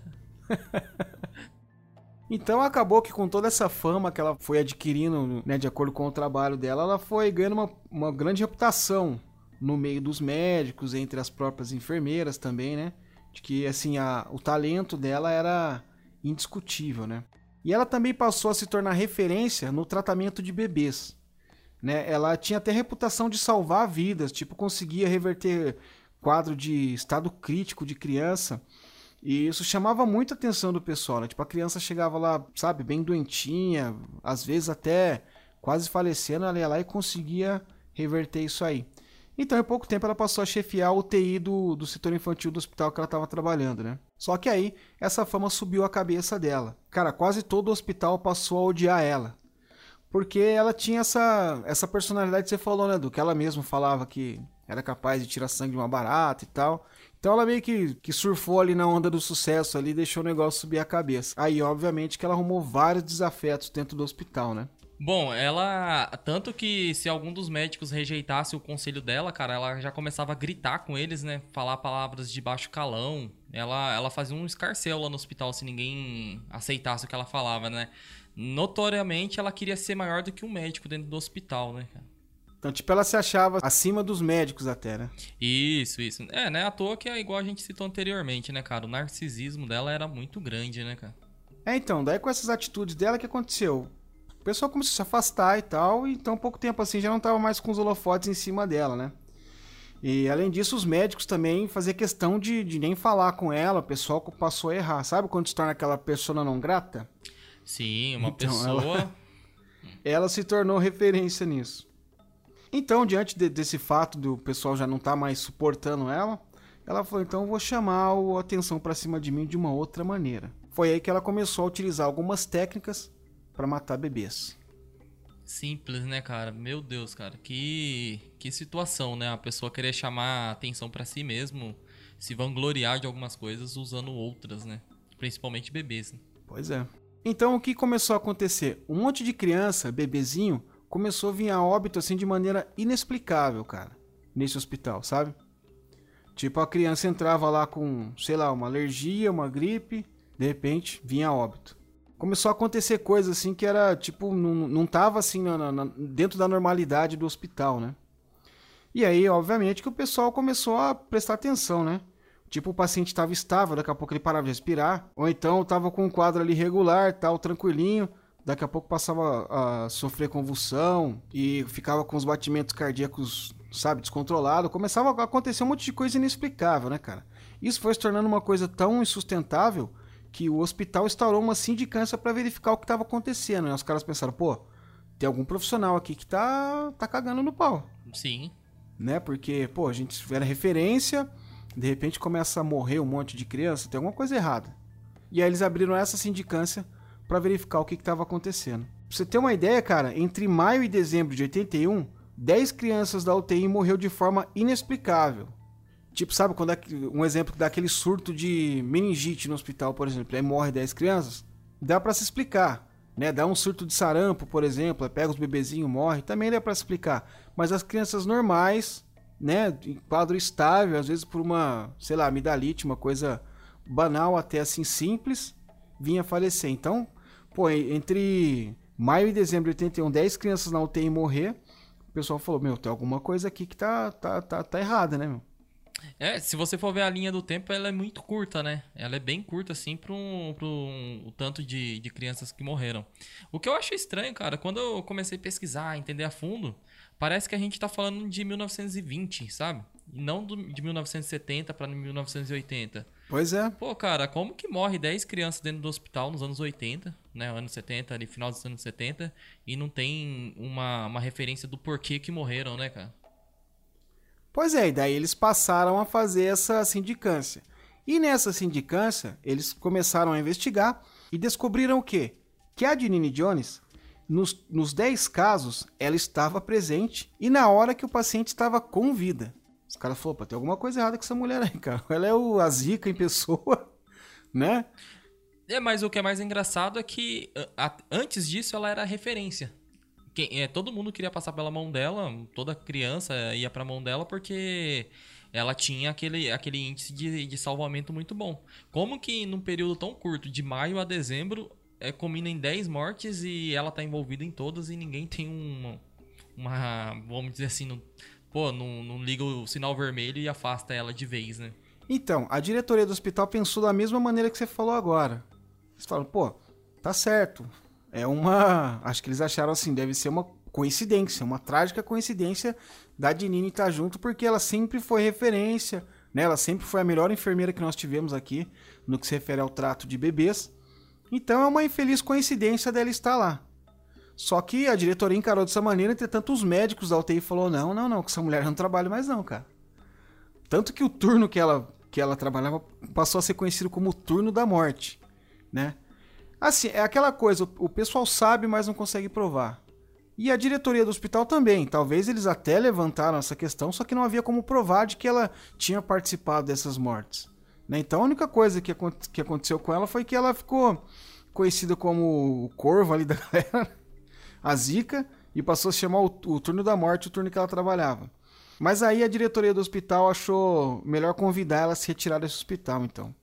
Então 2.30 2.62
acabou 2.62 3.02
que 3.02 3.12
com 3.12 3.28
toda 3.28 3.50
essa 3.50 3.68
fama 3.68 4.10
que 4.10 4.22
ela 4.22 4.38
foi 4.40 4.60
adquirindo, 4.60 5.44
né, 5.46 5.58
de 5.58 5.68
acordo 5.68 5.92
com 5.92 6.08
o 6.08 6.12
trabalho 6.12 6.56
dela, 6.56 6.84
ela 6.84 6.98
foi 6.98 7.30
ganhando 7.30 7.54
uma, 7.54 7.70
uma 7.92 8.10
grande 8.10 8.42
reputação 8.42 9.20
no 9.60 9.76
meio 9.76 10.02
dos 10.02 10.22
médicos, 10.22 10.94
entre 10.94 11.20
as 11.20 11.30
próprias 11.30 11.74
enfermeiras 11.74 12.38
também, 12.38 12.78
né? 12.78 12.94
De 13.34 13.42
que 13.42 13.68
assim 13.68 13.98
a, 13.98 14.26
o 14.32 14.40
talento 14.40 14.96
dela 14.96 15.30
era 15.30 15.84
indiscutível, 16.24 17.06
né? 17.06 17.26
E 17.66 17.74
ela 17.74 17.86
também 17.86 18.14
passou 18.14 18.50
a 18.50 18.54
se 18.54 18.66
tornar 18.66 18.94
referência 18.94 19.70
no 19.70 19.86
tratamento 19.86 20.42
de 20.42 20.54
bebês. 20.54 21.18
Né? 21.82 22.10
Ela 22.10 22.38
tinha 22.38 22.58
até 22.58 22.72
reputação 22.72 23.30
de 23.30 23.38
salvar 23.38 23.88
vidas, 23.88 24.32
tipo, 24.32 24.56
conseguia 24.56 25.08
reverter 25.08 25.78
quadro 26.22 26.56
de 26.56 26.94
estado 26.94 27.32
crítico 27.32 27.86
de 27.86 27.96
criança. 27.96 28.62
E 29.22 29.48
isso 29.48 29.64
chamava 29.64 30.06
muito 30.06 30.34
a 30.34 30.38
atenção 30.38 30.74
do 30.74 30.82
pessoal, 30.82 31.22
né? 31.22 31.28
Tipo, 31.28 31.42
a 31.42 31.46
criança 31.46 31.80
chegava 31.80 32.18
lá, 32.18 32.46
sabe, 32.56 32.84
bem 32.84 33.04
doentinha, 33.04 33.96
às 34.24 34.44
vezes 34.44 34.70
até 34.70 35.24
quase 35.62 35.90
falecendo, 35.90 36.46
ela 36.46 36.58
ia 36.58 36.68
lá 36.68 36.80
e 36.80 36.84
conseguia 36.84 37.62
reverter 37.94 38.42
isso 38.42 38.66
aí. 38.66 38.86
Então, 39.38 39.58
em 39.58 39.64
pouco 39.64 39.88
tempo, 39.88 40.06
ela 40.06 40.16
passou 40.16 40.42
a 40.42 40.46
chefiar 40.46 40.92
o 40.92 41.00
UTI 41.00 41.40
do, 41.40 41.76
do 41.76 41.88
setor 41.88 42.14
infantil 42.14 42.52
do 42.52 42.58
hospital 42.58 42.92
que 42.92 43.00
ela 43.00 43.06
estava 43.06 43.26
trabalhando, 43.26 43.84
né? 43.84 43.98
Só 44.18 44.38
que 44.38 44.50
aí, 44.50 44.76
essa 45.00 45.26
fama 45.26 45.50
subiu 45.50 45.84
a 45.84 45.90
cabeça 45.90 46.38
dela. 46.38 46.78
Cara, 46.90 47.12
quase 47.12 47.42
todo 47.42 47.70
o 47.70 47.72
hospital 47.72 48.20
passou 48.20 48.58
a 48.58 48.64
odiar 48.64 49.02
ela. 49.02 49.36
Porque 50.12 50.40
ela 50.40 50.74
tinha 50.74 51.00
essa, 51.00 51.64
essa 51.66 51.88
personalidade 51.88 52.44
que 52.44 52.50
você 52.50 52.58
falou, 52.58 52.88
né? 52.88 53.00
Do 53.00 53.10
que 53.10 53.20
ela 53.20 53.34
mesma 53.34 53.64
falava 53.64 54.06
que 54.06 54.42
era 54.68 54.84
capaz 54.84 55.22
de 55.22 55.28
tirar 55.28 55.48
sangue 55.48 55.72
de 55.72 55.78
uma 55.78 55.88
barata 55.88 56.44
e 56.44 56.48
tal. 56.48 56.86
Então 57.20 57.34
ela 57.34 57.46
meio 57.46 57.62
que, 57.62 57.96
que 57.96 58.12
surfou 58.12 58.60
ali 58.60 58.76
na 58.76 58.86
onda 58.86 59.10
do 59.10 59.22
sucesso 59.22 59.78
ali, 59.78 59.94
deixou 59.94 60.22
o 60.22 60.26
negócio 60.26 60.60
subir 60.60 60.80
a 60.80 60.86
cabeça. 60.86 61.34
Aí, 61.38 61.62
obviamente, 61.62 62.18
que 62.18 62.26
ela 62.26 62.34
arrumou 62.34 62.62
vários 62.62 63.04
desafetos 63.04 63.70
dentro 63.70 63.96
do 63.96 64.04
hospital, 64.04 64.54
né? 64.54 64.68
Bom, 65.04 65.34
ela. 65.34 66.06
Tanto 66.24 66.54
que 66.54 66.94
se 66.94 67.10
algum 67.10 67.34
dos 67.34 67.50
médicos 67.50 67.90
rejeitasse 67.90 68.56
o 68.56 68.60
conselho 68.60 69.02
dela, 69.02 69.32
cara, 69.32 69.56
ela 69.56 69.80
já 69.80 69.90
começava 69.92 70.32
a 70.32 70.36
gritar 70.36 70.80
com 70.80 70.96
eles, 70.96 71.24
né? 71.24 71.42
Falar 71.52 71.78
palavras 71.78 72.32
de 72.32 72.40
baixo 72.40 72.70
calão. 72.70 73.32
Ela, 73.52 73.96
ela 73.96 74.12
fazia 74.12 74.36
um 74.36 74.46
escarcel 74.46 75.00
lá 75.00 75.10
no 75.10 75.16
hospital 75.16 75.52
se 75.54 75.66
ninguém 75.66 76.40
aceitasse 76.52 77.06
o 77.06 77.08
que 77.08 77.16
ela 77.16 77.26
falava, 77.26 77.68
né? 77.68 77.90
Notoriamente 78.36 79.40
ela 79.40 79.52
queria 79.52 79.76
ser 79.76 79.96
maior 79.96 80.24
do 80.24 80.32
que 80.32 80.46
um 80.46 80.50
médico 80.50 80.88
dentro 80.88 81.08
do 81.08 81.16
hospital, 81.16 81.74
né, 81.74 81.88
cara? 81.94 82.06
Então, 82.58 82.72
tipo, 82.72 82.92
ela 82.92 83.04
se 83.04 83.18
achava 83.18 83.58
acima 83.64 84.04
dos 84.04 84.22
médicos 84.22 84.68
até, 84.68 84.96
né? 84.96 85.10
Isso, 85.40 86.00
isso. 86.00 86.28
É, 86.30 86.48
né? 86.48 86.64
À 86.64 86.70
toa 86.70 86.96
que 86.96 87.10
é 87.10 87.20
igual 87.20 87.40
a 87.40 87.44
gente 87.44 87.62
citou 87.62 87.88
anteriormente, 87.88 88.52
né, 88.52 88.62
cara? 88.62 88.86
O 88.86 88.90
narcisismo 88.90 89.68
dela 89.68 89.92
era 89.92 90.08
muito 90.08 90.40
grande, 90.40 90.84
né, 90.84 90.96
cara? 90.96 91.16
É, 91.66 91.76
então, 91.76 92.04
daí 92.04 92.20
com 92.20 92.30
essas 92.30 92.50
atitudes 92.50 92.94
dela, 92.94 93.18
o 93.18 93.20
que 93.20 93.26
aconteceu? 93.26 93.88
O 94.40 94.44
pessoal 94.44 94.70
começou 94.70 94.92
a 94.92 94.96
se 94.96 95.02
afastar 95.02 95.58
e 95.58 95.62
tal, 95.64 96.08
e 96.08 96.14
então 96.14 96.38
pouco 96.38 96.60
tempo 96.60 96.82
assim 96.82 97.00
já 97.00 97.10
não 97.10 97.20
tava 97.20 97.38
mais 97.40 97.60
com 97.60 97.72
os 97.72 97.80
holofotes 97.80 98.28
em 98.28 98.34
cima 98.34 98.66
dela, 98.68 98.96
né? 98.96 99.12
E 100.04 100.28
além 100.30 100.50
disso, 100.50 100.76
os 100.76 100.84
médicos 100.84 101.28
também 101.28 101.68
faziam 101.68 101.94
questão 101.94 102.40
de, 102.40 102.64
de 102.64 102.80
nem 102.80 102.96
falar 102.96 103.34
com 103.34 103.54
ela, 103.54 103.80
o 103.80 103.84
pessoal 103.84 104.20
passou 104.20 104.72
a 104.72 104.76
errar. 104.76 105.04
Sabe 105.04 105.28
quando 105.28 105.48
se 105.48 105.54
torna 105.54 105.74
aquela 105.74 105.98
pessoa 105.98 106.44
não 106.44 106.60
grata? 106.60 107.08
Sim, 107.64 108.16
uma 108.18 108.30
então, 108.30 108.50
pessoa. 108.50 108.82
Ela, 108.84 109.16
ela, 110.04 110.30
se 110.30 110.44
tornou 110.44 110.78
referência 110.78 111.46
nisso. 111.46 111.88
Então, 112.72 113.06
diante 113.06 113.38
de, 113.38 113.50
desse 113.50 113.78
fato 113.78 114.18
do 114.18 114.38
pessoal 114.38 114.76
já 114.76 114.88
não 114.88 114.98
estar 114.98 115.12
tá 115.12 115.18
mais 115.18 115.40
suportando 115.40 116.10
ela, 116.10 116.42
ela 116.86 117.04
falou: 117.04 117.24
então 117.24 117.42
eu 117.42 117.48
vou 117.48 117.60
chamar 117.60 118.12
a 118.12 118.40
atenção 118.40 118.80
para 118.80 118.96
cima 118.96 119.20
de 119.20 119.32
mim 119.32 119.46
de 119.46 119.58
uma 119.58 119.72
outra 119.72 120.04
maneira. 120.04 120.52
Foi 120.70 120.92
aí 120.92 121.00
que 121.00 121.10
ela 121.10 121.22
começou 121.22 121.66
a 121.66 121.68
utilizar 121.68 122.06
algumas 122.06 122.46
técnicas 122.46 123.12
para 123.54 123.68
matar 123.68 123.98
bebês. 123.98 124.58
Simples, 125.44 126.06
né, 126.06 126.22
cara? 126.22 126.52
Meu 126.52 126.82
Deus, 126.82 127.14
cara, 127.14 127.38
que 127.38 128.22
que 128.40 128.52
situação, 128.52 129.16
né? 129.16 129.30
A 129.30 129.38
pessoa 129.38 129.70
querer 129.70 129.92
chamar 129.92 130.50
a 130.50 130.52
atenção 130.52 130.90
para 130.90 131.04
si 131.04 131.24
mesmo, 131.24 131.76
se 132.18 132.34
vangloriar 132.34 133.00
de 133.00 133.08
algumas 133.08 133.36
coisas 133.36 133.76
usando 133.76 134.12
outras, 134.12 134.64
né? 134.64 134.82
Principalmente 135.18 135.72
bebês. 135.72 136.14
Né? 136.14 136.20
Pois 136.48 136.72
é. 136.72 136.88
Então 137.24 137.56
o 137.56 137.60
que 137.60 137.76
começou 137.76 138.14
a 138.14 138.18
acontecer? 138.18 138.84
Um 138.90 138.96
monte 138.96 139.24
de 139.24 139.34
criança, 139.34 139.92
bebezinho, 139.92 140.64
começou 140.90 141.30
a 141.30 141.34
vir 141.34 141.50
a 141.50 141.62
óbito 141.62 142.00
assim 142.00 142.16
de 142.16 142.26
maneira 142.26 142.68
inexplicável, 142.78 143.64
cara, 143.64 143.92
nesse 144.36 144.58
hospital, 144.58 145.04
sabe? 145.04 145.34
Tipo, 146.36 146.60
a 146.60 146.68
criança 146.68 147.08
entrava 147.08 147.50
lá 147.50 147.68
com, 147.68 148.12
sei 148.18 148.36
lá, 148.36 148.52
uma 148.52 148.68
alergia, 148.68 149.30
uma 149.30 149.48
gripe, 149.48 150.06
de 150.38 150.48
repente 150.48 151.02
vinha 151.04 151.28
a 151.28 151.34
óbito 151.34 151.80
começou 152.22 152.50
a 152.50 152.52
acontecer 152.52 153.00
coisas 153.00 153.36
assim 153.36 153.52
que 153.52 153.66
era, 153.66 153.96
tipo, 153.96 154.32
não, 154.32 154.54
não 154.54 154.86
tava 154.86 155.18
assim 155.18 155.42
na, 155.42 155.72
na, 155.72 155.86
dentro 155.98 156.38
da 156.38 156.48
normalidade 156.48 157.18
do 157.18 157.26
hospital, 157.26 157.80
né? 157.80 157.96
E 158.94 159.04
aí, 159.04 159.28
obviamente, 159.28 159.82
que 159.82 159.90
o 159.90 159.92
pessoal 159.92 160.32
começou 160.32 160.78
a 160.78 160.94
prestar 160.94 161.34
atenção, 161.34 161.84
né? 161.84 162.00
Tipo, 162.52 162.72
o 162.72 162.74
paciente 162.74 163.08
estava 163.08 163.32
estável, 163.32 163.78
daqui 163.78 163.90
a 163.90 163.96
pouco 163.96 164.14
ele 164.14 164.20
parava 164.20 164.44
de 164.44 164.50
respirar, 164.50 165.10
ou 165.16 165.30
então 165.30 165.62
estava 165.62 165.90
com 165.90 166.04
um 166.04 166.10
quadro 166.10 166.42
ali 166.42 166.54
regular, 166.54 167.14
tal, 167.14 167.40
tranquilinho, 167.40 168.10
daqui 168.46 168.62
a 168.62 168.68
pouco 168.68 168.90
passava 168.90 169.48
a 169.50 169.88
sofrer 169.88 170.28
convulsão 170.28 171.22
e 171.34 171.64
ficava 171.70 172.04
com 172.04 172.18
os 172.18 172.26
batimentos 172.26 172.74
cardíacos, 172.74 173.56
sabe, 173.72 174.02
descontrolado. 174.02 174.70
Começava 174.70 175.12
a 175.12 175.24
acontecer 175.24 175.64
um 175.64 175.68
monte 175.68 175.86
de 175.86 175.94
coisa 175.94 176.18
inexplicável, 176.18 176.90
né, 176.90 176.98
cara? 176.98 177.26
Isso 177.62 177.80
foi 177.80 177.94
se 177.94 178.02
tornando 178.02 178.28
uma 178.28 178.42
coisa 178.42 178.68
tão 178.68 179.02
insustentável 179.02 179.90
que 180.30 180.50
o 180.50 180.60
hospital 180.60 181.06
instaurou 181.06 181.40
uma 181.40 181.56
sindicância 181.56 182.18
para 182.18 182.34
verificar 182.34 182.74
o 182.74 182.78
que 182.78 182.84
estava 182.84 183.04
acontecendo. 183.04 183.70
E 183.70 183.72
os 183.72 183.82
caras 183.82 184.04
pensaram, 184.04 184.34
pô, 184.34 184.60
tem 185.18 185.26
algum 185.26 185.46
profissional 185.46 185.96
aqui 185.96 186.16
que 186.16 186.26
tá, 186.26 186.92
tá 186.98 187.08
cagando 187.08 187.42
no 187.42 187.54
pau. 187.54 187.88
Sim. 188.12 188.52
Né? 189.00 189.22
Porque, 189.22 189.70
pô, 189.74 189.88
a 189.88 189.94
gente 189.94 190.22
era 190.34 190.44
referência, 190.44 191.32
de 191.76 191.88
repente 191.88 192.20
começa 192.20 192.60
a 192.60 192.64
morrer 192.64 193.00
um 193.00 193.06
monte 193.06 193.38
de 193.38 193.46
criança, 193.46 193.90
tem 193.90 193.98
alguma 193.98 194.14
coisa 194.14 194.36
errada. 194.36 194.76
E 195.32 195.42
aí 195.42 195.48
eles 195.48 195.62
abriram 195.62 195.96
essa 195.96 196.18
sindicância 196.18 196.86
para 197.28 197.40
verificar 197.40 197.80
o 197.80 197.86
que 197.86 197.96
estava 197.96 198.24
acontecendo. 198.24 198.86
Pra 199.08 199.18
você 199.18 199.26
ter 199.26 199.38
uma 199.38 199.54
ideia, 199.54 199.82
cara, 199.82 200.18
entre 200.18 200.48
maio 200.48 200.84
e 200.84 200.90
dezembro 200.90 201.36
de 201.36 201.44
81, 201.44 202.06
10 202.36 202.72
crianças 202.72 203.24
da 203.24 203.36
UTI 203.36 203.68
morreu 203.68 203.96
de 203.96 204.10
forma 204.10 204.48
inexplicável. 204.56 205.48
Tipo, 206.14 206.34
sabe 206.34 206.54
quando 206.54 206.72
é 206.72 206.80
um 207.14 207.24
exemplo 207.24 207.56
daquele 207.56 207.88
surto 207.88 208.34
de 208.34 208.82
meningite 208.86 209.48
no 209.48 209.54
hospital, 209.54 209.94
por 209.94 210.08
exemplo, 210.08 210.36
aí 210.36 210.42
morre 210.42 210.72
10 210.72 210.92
crianças? 210.94 211.46
Dá 211.82 212.00
para 212.00 212.14
se 212.14 212.24
explicar, 212.24 212.90
né? 213.16 213.32
Dá 213.32 213.46
um 213.46 213.56
surto 213.56 213.86
de 213.86 213.94
sarampo, 213.94 214.46
por 214.46 214.64
exemplo, 214.64 215.10
pega 215.10 215.30
os 215.30 215.38
bebezinhos, 215.38 215.90
morre, 215.90 216.22
também 216.22 216.52
dá 216.52 216.60
para 216.60 216.74
explicar. 216.74 217.30
Mas 217.56 217.72
as 217.72 217.82
crianças 217.82 218.26
normais, 218.26 219.06
né, 219.42 219.76
em 219.86 219.96
quadro 220.08 220.38
estável, 220.38 221.00
às 221.00 221.08
vezes 221.08 221.26
por 221.26 221.42
uma, 221.42 221.94
sei 222.00 222.16
lá, 222.16 222.28
amidalite, 222.28 222.86
uma 222.86 222.96
coisa 222.96 223.42
banal 223.86 224.38
até 224.38 224.60
assim 224.60 224.84
simples, 224.84 225.56
vinha 226.00 226.24
falecer. 226.24 226.70
Então, 226.70 227.08
pô, 227.54 227.70
entre 227.70 228.76
maio 228.96 229.28
e 229.28 229.34
dezembro 229.34 229.74
de 229.74 229.84
81, 229.84 230.12
10 230.12 230.38
crianças 230.38 230.72
na 230.72 230.80
UTI 230.80 231.10
morrer, 231.10 231.56
o 232.08 232.14
pessoal 232.14 232.38
falou: 232.38 232.62
"Meu, 232.62 232.78
tem 232.78 232.90
alguma 232.90 233.20
coisa 233.20 233.48
aqui 233.48 233.66
que 233.66 233.76
tá 233.76 234.12
tá 234.12 234.42
tá, 234.42 234.64
tá 234.64 234.80
errada, 234.80 235.18
né, 235.18 235.28
meu?" 235.28 235.42
É, 236.20 236.40
se 236.40 236.56
você 236.56 236.78
for 236.78 236.94
ver 236.94 237.02
a 237.04 237.10
linha 237.10 237.32
do 237.32 237.42
tempo, 237.42 237.72
ela 237.72 237.88
é 237.88 237.92
muito 237.92 238.24
curta, 238.24 238.64
né? 238.64 238.84
Ela 238.96 239.18
é 239.18 239.20
bem 239.20 239.42
curta, 239.42 239.74
assim, 239.74 239.96
para 239.96 240.14
um, 240.14 240.56
um, 240.62 241.24
o 241.28 241.32
tanto 241.32 241.64
de, 241.64 242.00
de 242.00 242.10
crianças 242.10 242.52
que 242.52 242.64
morreram. 242.64 243.06
O 243.52 243.60
que 243.60 243.70
eu 243.70 243.74
acho 243.74 243.94
estranho, 243.94 244.34
cara, 244.34 244.58
quando 244.58 244.80
eu 244.80 245.04
comecei 245.04 245.38
a 245.38 245.42
pesquisar, 245.42 245.98
entender 245.98 246.24
a 246.24 246.32
fundo, 246.32 246.76
parece 247.22 247.48
que 247.48 247.54
a 247.54 247.58
gente 247.60 247.80
tá 247.80 247.88
falando 247.88 248.28
de 248.28 248.44
1920, 248.44 249.54
sabe? 249.54 249.86
E 250.12 250.20
não 250.20 250.44
do, 250.44 250.58
de 250.58 250.82
1970 250.82 251.72
para 251.72 251.88
1980. 251.88 253.06
Pois 253.30 253.54
é. 253.54 253.70
Pô, 253.70 253.96
cara, 253.96 254.28
como 254.28 254.56
que 254.56 254.68
morre 254.68 254.98
10 254.98 255.24
crianças 255.26 255.62
dentro 255.62 255.84
do 255.84 255.88
hospital 255.88 256.32
nos 256.32 256.42
anos 256.42 256.60
80, 256.60 257.16
né? 257.32 257.56
Anos 257.56 257.74
70, 257.74 258.16
ali, 258.16 258.26
final 258.26 258.50
dos 258.50 258.66
anos 258.66 258.82
70, 258.82 259.32
e 259.68 259.76
não 259.76 259.88
tem 259.88 260.56
uma, 260.58 261.06
uma 261.06 261.20
referência 261.20 261.68
do 261.68 261.78
porquê 261.78 262.18
que 262.18 262.32
morreram, 262.32 262.76
né, 262.76 262.90
cara? 262.90 263.14
Pois 264.52 264.74
é, 264.74 264.88
e 264.88 264.92
daí 264.92 265.14
eles 265.14 265.36
passaram 265.36 266.00
a 266.00 266.06
fazer 266.06 266.46
essa 266.46 266.84
sindicância. 266.84 267.62
E 268.08 268.18
nessa 268.18 268.52
sindicância, 268.52 269.38
eles 269.44 269.74
começaram 269.74 270.32
a 270.32 270.40
investigar 270.40 271.04
e 271.32 271.38
descobriram 271.38 272.00
o 272.00 272.04
quê? 272.04 272.34
Que 272.76 272.84
a 272.84 272.98
Janine 272.98 273.30
Jones, 273.30 273.80
nos, 274.32 274.66
nos 274.70 274.94
10 274.94 275.28
casos, 275.28 275.86
ela 276.00 276.16
estava 276.16 276.62
presente 276.62 277.30
e 277.38 277.50
na 277.50 277.70
hora 277.70 277.94
que 277.94 278.06
o 278.06 278.10
paciente 278.10 278.48
estava 278.48 278.80
com 278.80 279.14
vida. 279.14 279.54
Os 279.86 279.98
caras 279.98 280.18
falaram, 280.18 280.46
tem 280.46 280.56
alguma 280.56 280.78
coisa 280.78 281.02
errada 281.02 281.18
com 281.18 281.24
essa 281.24 281.36
mulher 281.36 281.62
aí, 281.62 281.78
cara. 281.78 282.02
Ela 282.10 282.28
é 282.28 282.34
o, 282.34 282.58
a 282.62 282.70
zica 282.70 283.10
em 283.10 283.14
pessoa, 283.14 283.94
né? 284.54 284.86
É, 285.68 285.82
mas 285.82 286.02
o 286.02 286.10
que 286.10 286.18
é 286.18 286.22
mais 286.22 286.40
engraçado 286.40 286.98
é 286.98 287.04
que 287.04 287.52
a, 287.76 287.94
antes 288.10 288.48
disso 288.48 288.74
ela 288.74 288.90
era 288.90 289.04
referência. 289.04 289.74
Quem, 290.34 290.62
é, 290.62 290.68
todo 290.68 290.94
mundo 290.94 291.12
queria 291.12 291.30
passar 291.30 291.52
pela 291.52 291.70
mão 291.70 291.92
dela, 291.92 292.32
toda 292.56 292.74
criança 292.74 293.34
ia 293.54 293.70
pra 293.70 293.84
mão 293.84 294.02
dela 294.02 294.26
porque 294.26 295.08
ela 295.52 295.74
tinha 295.74 296.10
aquele, 296.10 296.50
aquele 296.50 296.78
índice 296.78 297.12
de, 297.12 297.46
de 297.46 297.58
salvamento 297.58 298.14
muito 298.14 298.34
bom. 298.34 298.64
Como 298.92 299.20
que 299.20 299.46
num 299.46 299.60
período 299.60 299.96
tão 299.98 300.14
curto, 300.14 300.50
de 300.50 300.64
maio 300.64 301.00
a 301.00 301.04
dezembro, 301.04 301.70
é, 302.02 302.12
combina 302.12 302.50
em 302.50 302.58
10 302.58 302.88
mortes 302.88 303.44
e 303.44 303.74
ela 303.74 303.92
tá 303.92 304.04
envolvida 304.04 304.44
em 304.44 304.52
todas 304.52 304.90
e 304.90 304.96
ninguém 304.96 305.28
tem 305.28 305.48
uma, 305.48 306.02
uma 306.58 307.14
vamos 307.28 307.52
dizer 307.52 307.66
assim, 307.66 307.86
não, 307.86 308.02
pô, 308.52 308.72
não, 308.72 309.04
não 309.04 309.24
liga 309.24 309.44
o 309.44 309.68
sinal 309.68 309.96
vermelho 309.96 310.40
e 310.40 310.50
afasta 310.50 310.94
ela 310.94 311.14
de 311.14 311.26
vez, 311.26 311.60
né? 311.60 311.72
Então, 312.10 312.48
a 312.50 312.60
diretoria 312.60 313.06
do 313.06 313.12
hospital 313.12 313.48
pensou 313.48 313.84
da 313.84 313.94
mesma 313.94 314.20
maneira 314.20 314.50
que 314.50 314.58
você 314.58 314.68
falou 314.68 314.94
agora. 314.94 315.46
Eles 315.94 316.06
falaram, 316.06 316.30
pô, 316.30 316.54
tá 317.02 317.14
certo. 317.14 317.66
É 318.12 318.28
uma. 318.28 319.00
Acho 319.04 319.24
que 319.24 319.30
eles 319.30 319.40
acharam 319.40 319.72
assim, 319.72 319.94
deve 319.94 320.14
ser 320.14 320.28
uma 320.28 320.44
coincidência, 320.72 321.46
uma 321.46 321.60
trágica 321.60 322.02
coincidência 322.02 322.76
da 323.18 323.32
Dinini 323.32 323.68
estar 323.68 323.86
tá 323.86 323.92
junto, 323.92 324.20
porque 324.20 324.46
ela 324.46 324.60
sempre 324.60 325.00
foi 325.00 325.22
referência, 325.22 326.06
né? 326.34 326.44
Ela 326.44 326.58
sempre 326.58 326.86
foi 326.86 327.00
a 327.00 327.04
melhor 327.04 327.32
enfermeira 327.32 327.72
que 327.72 327.82
nós 327.82 327.96
tivemos 327.96 328.34
aqui 328.34 328.68
no 329.06 329.20
que 329.20 329.28
se 329.28 329.36
refere 329.36 329.62
ao 329.62 329.70
trato 329.70 330.08
de 330.08 330.18
bebês. 330.18 330.74
Então 331.32 331.62
é 331.62 331.68
uma 331.68 331.84
infeliz 331.84 332.22
coincidência 332.22 332.92
dela 332.92 333.10
estar 333.10 333.38
lá. 333.38 333.62
Só 334.36 334.60
que 334.62 334.88
a 334.88 334.96
diretoria 334.96 335.38
encarou 335.38 335.64
dessa 335.64 335.82
maneira, 335.82 336.14
entretanto, 336.14 336.52
os 336.52 336.64
médicos 336.64 337.10
da 337.10 337.18
UTI 337.18 337.40
falou: 337.40 337.70
não, 337.70 337.94
não, 337.94 338.10
não, 338.10 338.24
que 338.24 338.32
essa 338.32 338.42
mulher 338.42 338.66
não 338.66 338.74
trabalha 338.74 339.10
mais, 339.10 339.28
não, 339.28 339.44
cara. 339.44 339.66
Tanto 340.68 340.94
que 340.94 341.04
o 341.04 341.10
turno 341.10 341.48
que 341.48 341.60
ela, 341.60 341.94
que 342.10 342.20
ela 342.20 342.36
trabalhava 342.36 342.82
passou 343.14 343.40
a 343.40 343.42
ser 343.42 343.54
conhecido 343.54 343.90
como 343.90 344.10
o 344.10 344.14
turno 344.14 344.52
da 344.52 344.66
morte, 344.66 345.20
né? 345.72 345.96
Assim, 346.60 346.90
é 346.90 347.02
aquela 347.02 347.32
coisa, 347.32 347.68
o 347.78 347.90
pessoal 347.90 348.26
sabe, 348.26 348.68
mas 348.68 348.88
não 348.88 348.94
consegue 348.94 349.28
provar. 349.28 349.82
E 350.38 350.52
a 350.52 350.58
diretoria 350.58 351.04
do 351.04 351.10
hospital 351.10 351.46
também. 351.46 351.86
Talvez 351.86 352.28
eles 352.28 352.48
até 352.48 352.80
levantaram 352.80 353.38
essa 353.38 353.56
questão, 353.56 353.92
só 353.92 354.04
que 354.04 354.16
não 354.16 354.24
havia 354.24 354.42
como 354.42 354.64
provar 354.64 355.06
de 355.06 355.18
que 355.18 355.28
ela 355.28 355.52
tinha 355.78 356.02
participado 356.02 356.68
dessas 356.68 356.98
mortes. 356.98 357.51
Né? 357.92 358.00
Então 358.00 358.22
a 358.22 358.24
única 358.24 358.48
coisa 358.48 358.80
que, 358.80 358.96
que 359.34 359.42
aconteceu 359.42 359.78
com 359.78 359.94
ela 359.94 360.08
foi 360.08 360.24
que 360.24 360.34
ela 360.34 360.54
ficou 360.54 361.06
conhecida 361.54 361.94
como 361.94 362.64
o 362.64 362.70
corvo 362.78 363.14
ali 363.14 363.26
da 363.26 363.36
galera, 363.52 363.92
a 364.64 364.74
zica, 364.78 365.28
e 365.54 365.62
passou 365.62 365.90
a 365.90 365.92
se 365.92 366.00
chamar 366.00 366.22
o, 366.22 366.40
o 366.46 366.60
turno 366.62 366.86
da 366.86 366.96
morte, 366.96 367.28
o 367.28 367.30
turno 367.30 367.52
que 367.52 367.58
ela 367.58 367.68
trabalhava. 367.68 368.32
Mas 368.80 369.04
aí 369.04 369.22
a 369.22 369.28
diretoria 369.28 369.74
do 369.74 369.82
hospital 369.82 370.30
achou 370.30 371.02
melhor 371.06 371.34
convidar 371.34 371.82
ela 371.82 371.92
a 371.92 371.96
se 371.96 372.08
retirar 372.08 372.40
desse 372.40 372.56
hospital, 372.56 373.04
então. 373.04 373.36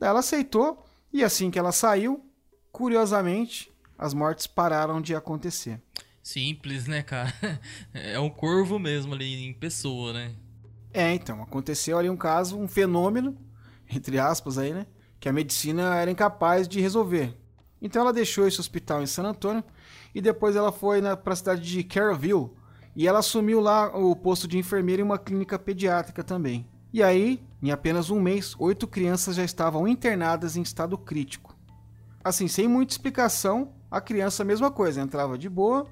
Daí 0.00 0.08
ela 0.08 0.20
aceitou, 0.20 0.82
e 1.12 1.22
assim 1.22 1.50
que 1.50 1.58
ela 1.58 1.70
saiu, 1.70 2.24
curiosamente, 2.72 3.70
as 3.98 4.14
mortes 4.14 4.46
pararam 4.46 5.02
de 5.02 5.14
acontecer. 5.14 5.82
Simples, 6.22 6.86
né, 6.86 7.02
cara? 7.02 7.34
É 7.92 8.18
um 8.18 8.30
corvo 8.30 8.78
mesmo 8.78 9.12
ali 9.12 9.46
em 9.46 9.52
pessoa, 9.52 10.14
né? 10.14 10.34
É, 10.94 11.12
então, 11.12 11.42
aconteceu 11.42 11.98
ali 11.98 12.08
um 12.08 12.16
caso, 12.16 12.58
um 12.58 12.66
fenômeno, 12.66 13.36
entre 13.90 14.18
aspas 14.18 14.58
aí, 14.58 14.72
né? 14.72 14.86
Que 15.18 15.28
a 15.28 15.32
medicina 15.32 15.94
era 15.96 16.10
incapaz 16.10 16.68
de 16.68 16.80
resolver. 16.80 17.36
Então 17.80 18.02
ela 18.02 18.12
deixou 18.12 18.46
esse 18.46 18.60
hospital 18.60 19.02
em 19.02 19.06
San 19.06 19.24
Antônio 19.24 19.64
e 20.14 20.20
depois 20.20 20.56
ela 20.56 20.72
foi 20.72 21.00
para 21.16 21.32
a 21.32 21.36
cidade 21.36 21.62
de 21.62 21.84
Carrollville 21.84 22.50
e 22.94 23.06
ela 23.06 23.18
assumiu 23.18 23.60
lá 23.60 23.94
o 23.96 24.16
posto 24.16 24.48
de 24.48 24.58
enfermeira 24.58 25.02
em 25.02 25.04
uma 25.04 25.18
clínica 25.18 25.58
pediátrica 25.58 26.24
também. 26.24 26.66
E 26.92 27.02
aí, 27.02 27.42
em 27.62 27.70
apenas 27.70 28.08
um 28.08 28.20
mês, 28.20 28.54
oito 28.58 28.86
crianças 28.86 29.36
já 29.36 29.44
estavam 29.44 29.86
internadas 29.86 30.56
em 30.56 30.62
estado 30.62 30.96
crítico 30.96 31.56
assim, 32.28 32.48
sem 32.48 32.66
muita 32.66 32.92
explicação, 32.92 33.72
a 33.88 34.00
criança, 34.00 34.42
a 34.42 34.46
mesma 34.46 34.68
coisa, 34.68 35.00
entrava 35.00 35.38
de 35.38 35.48
boa, 35.48 35.86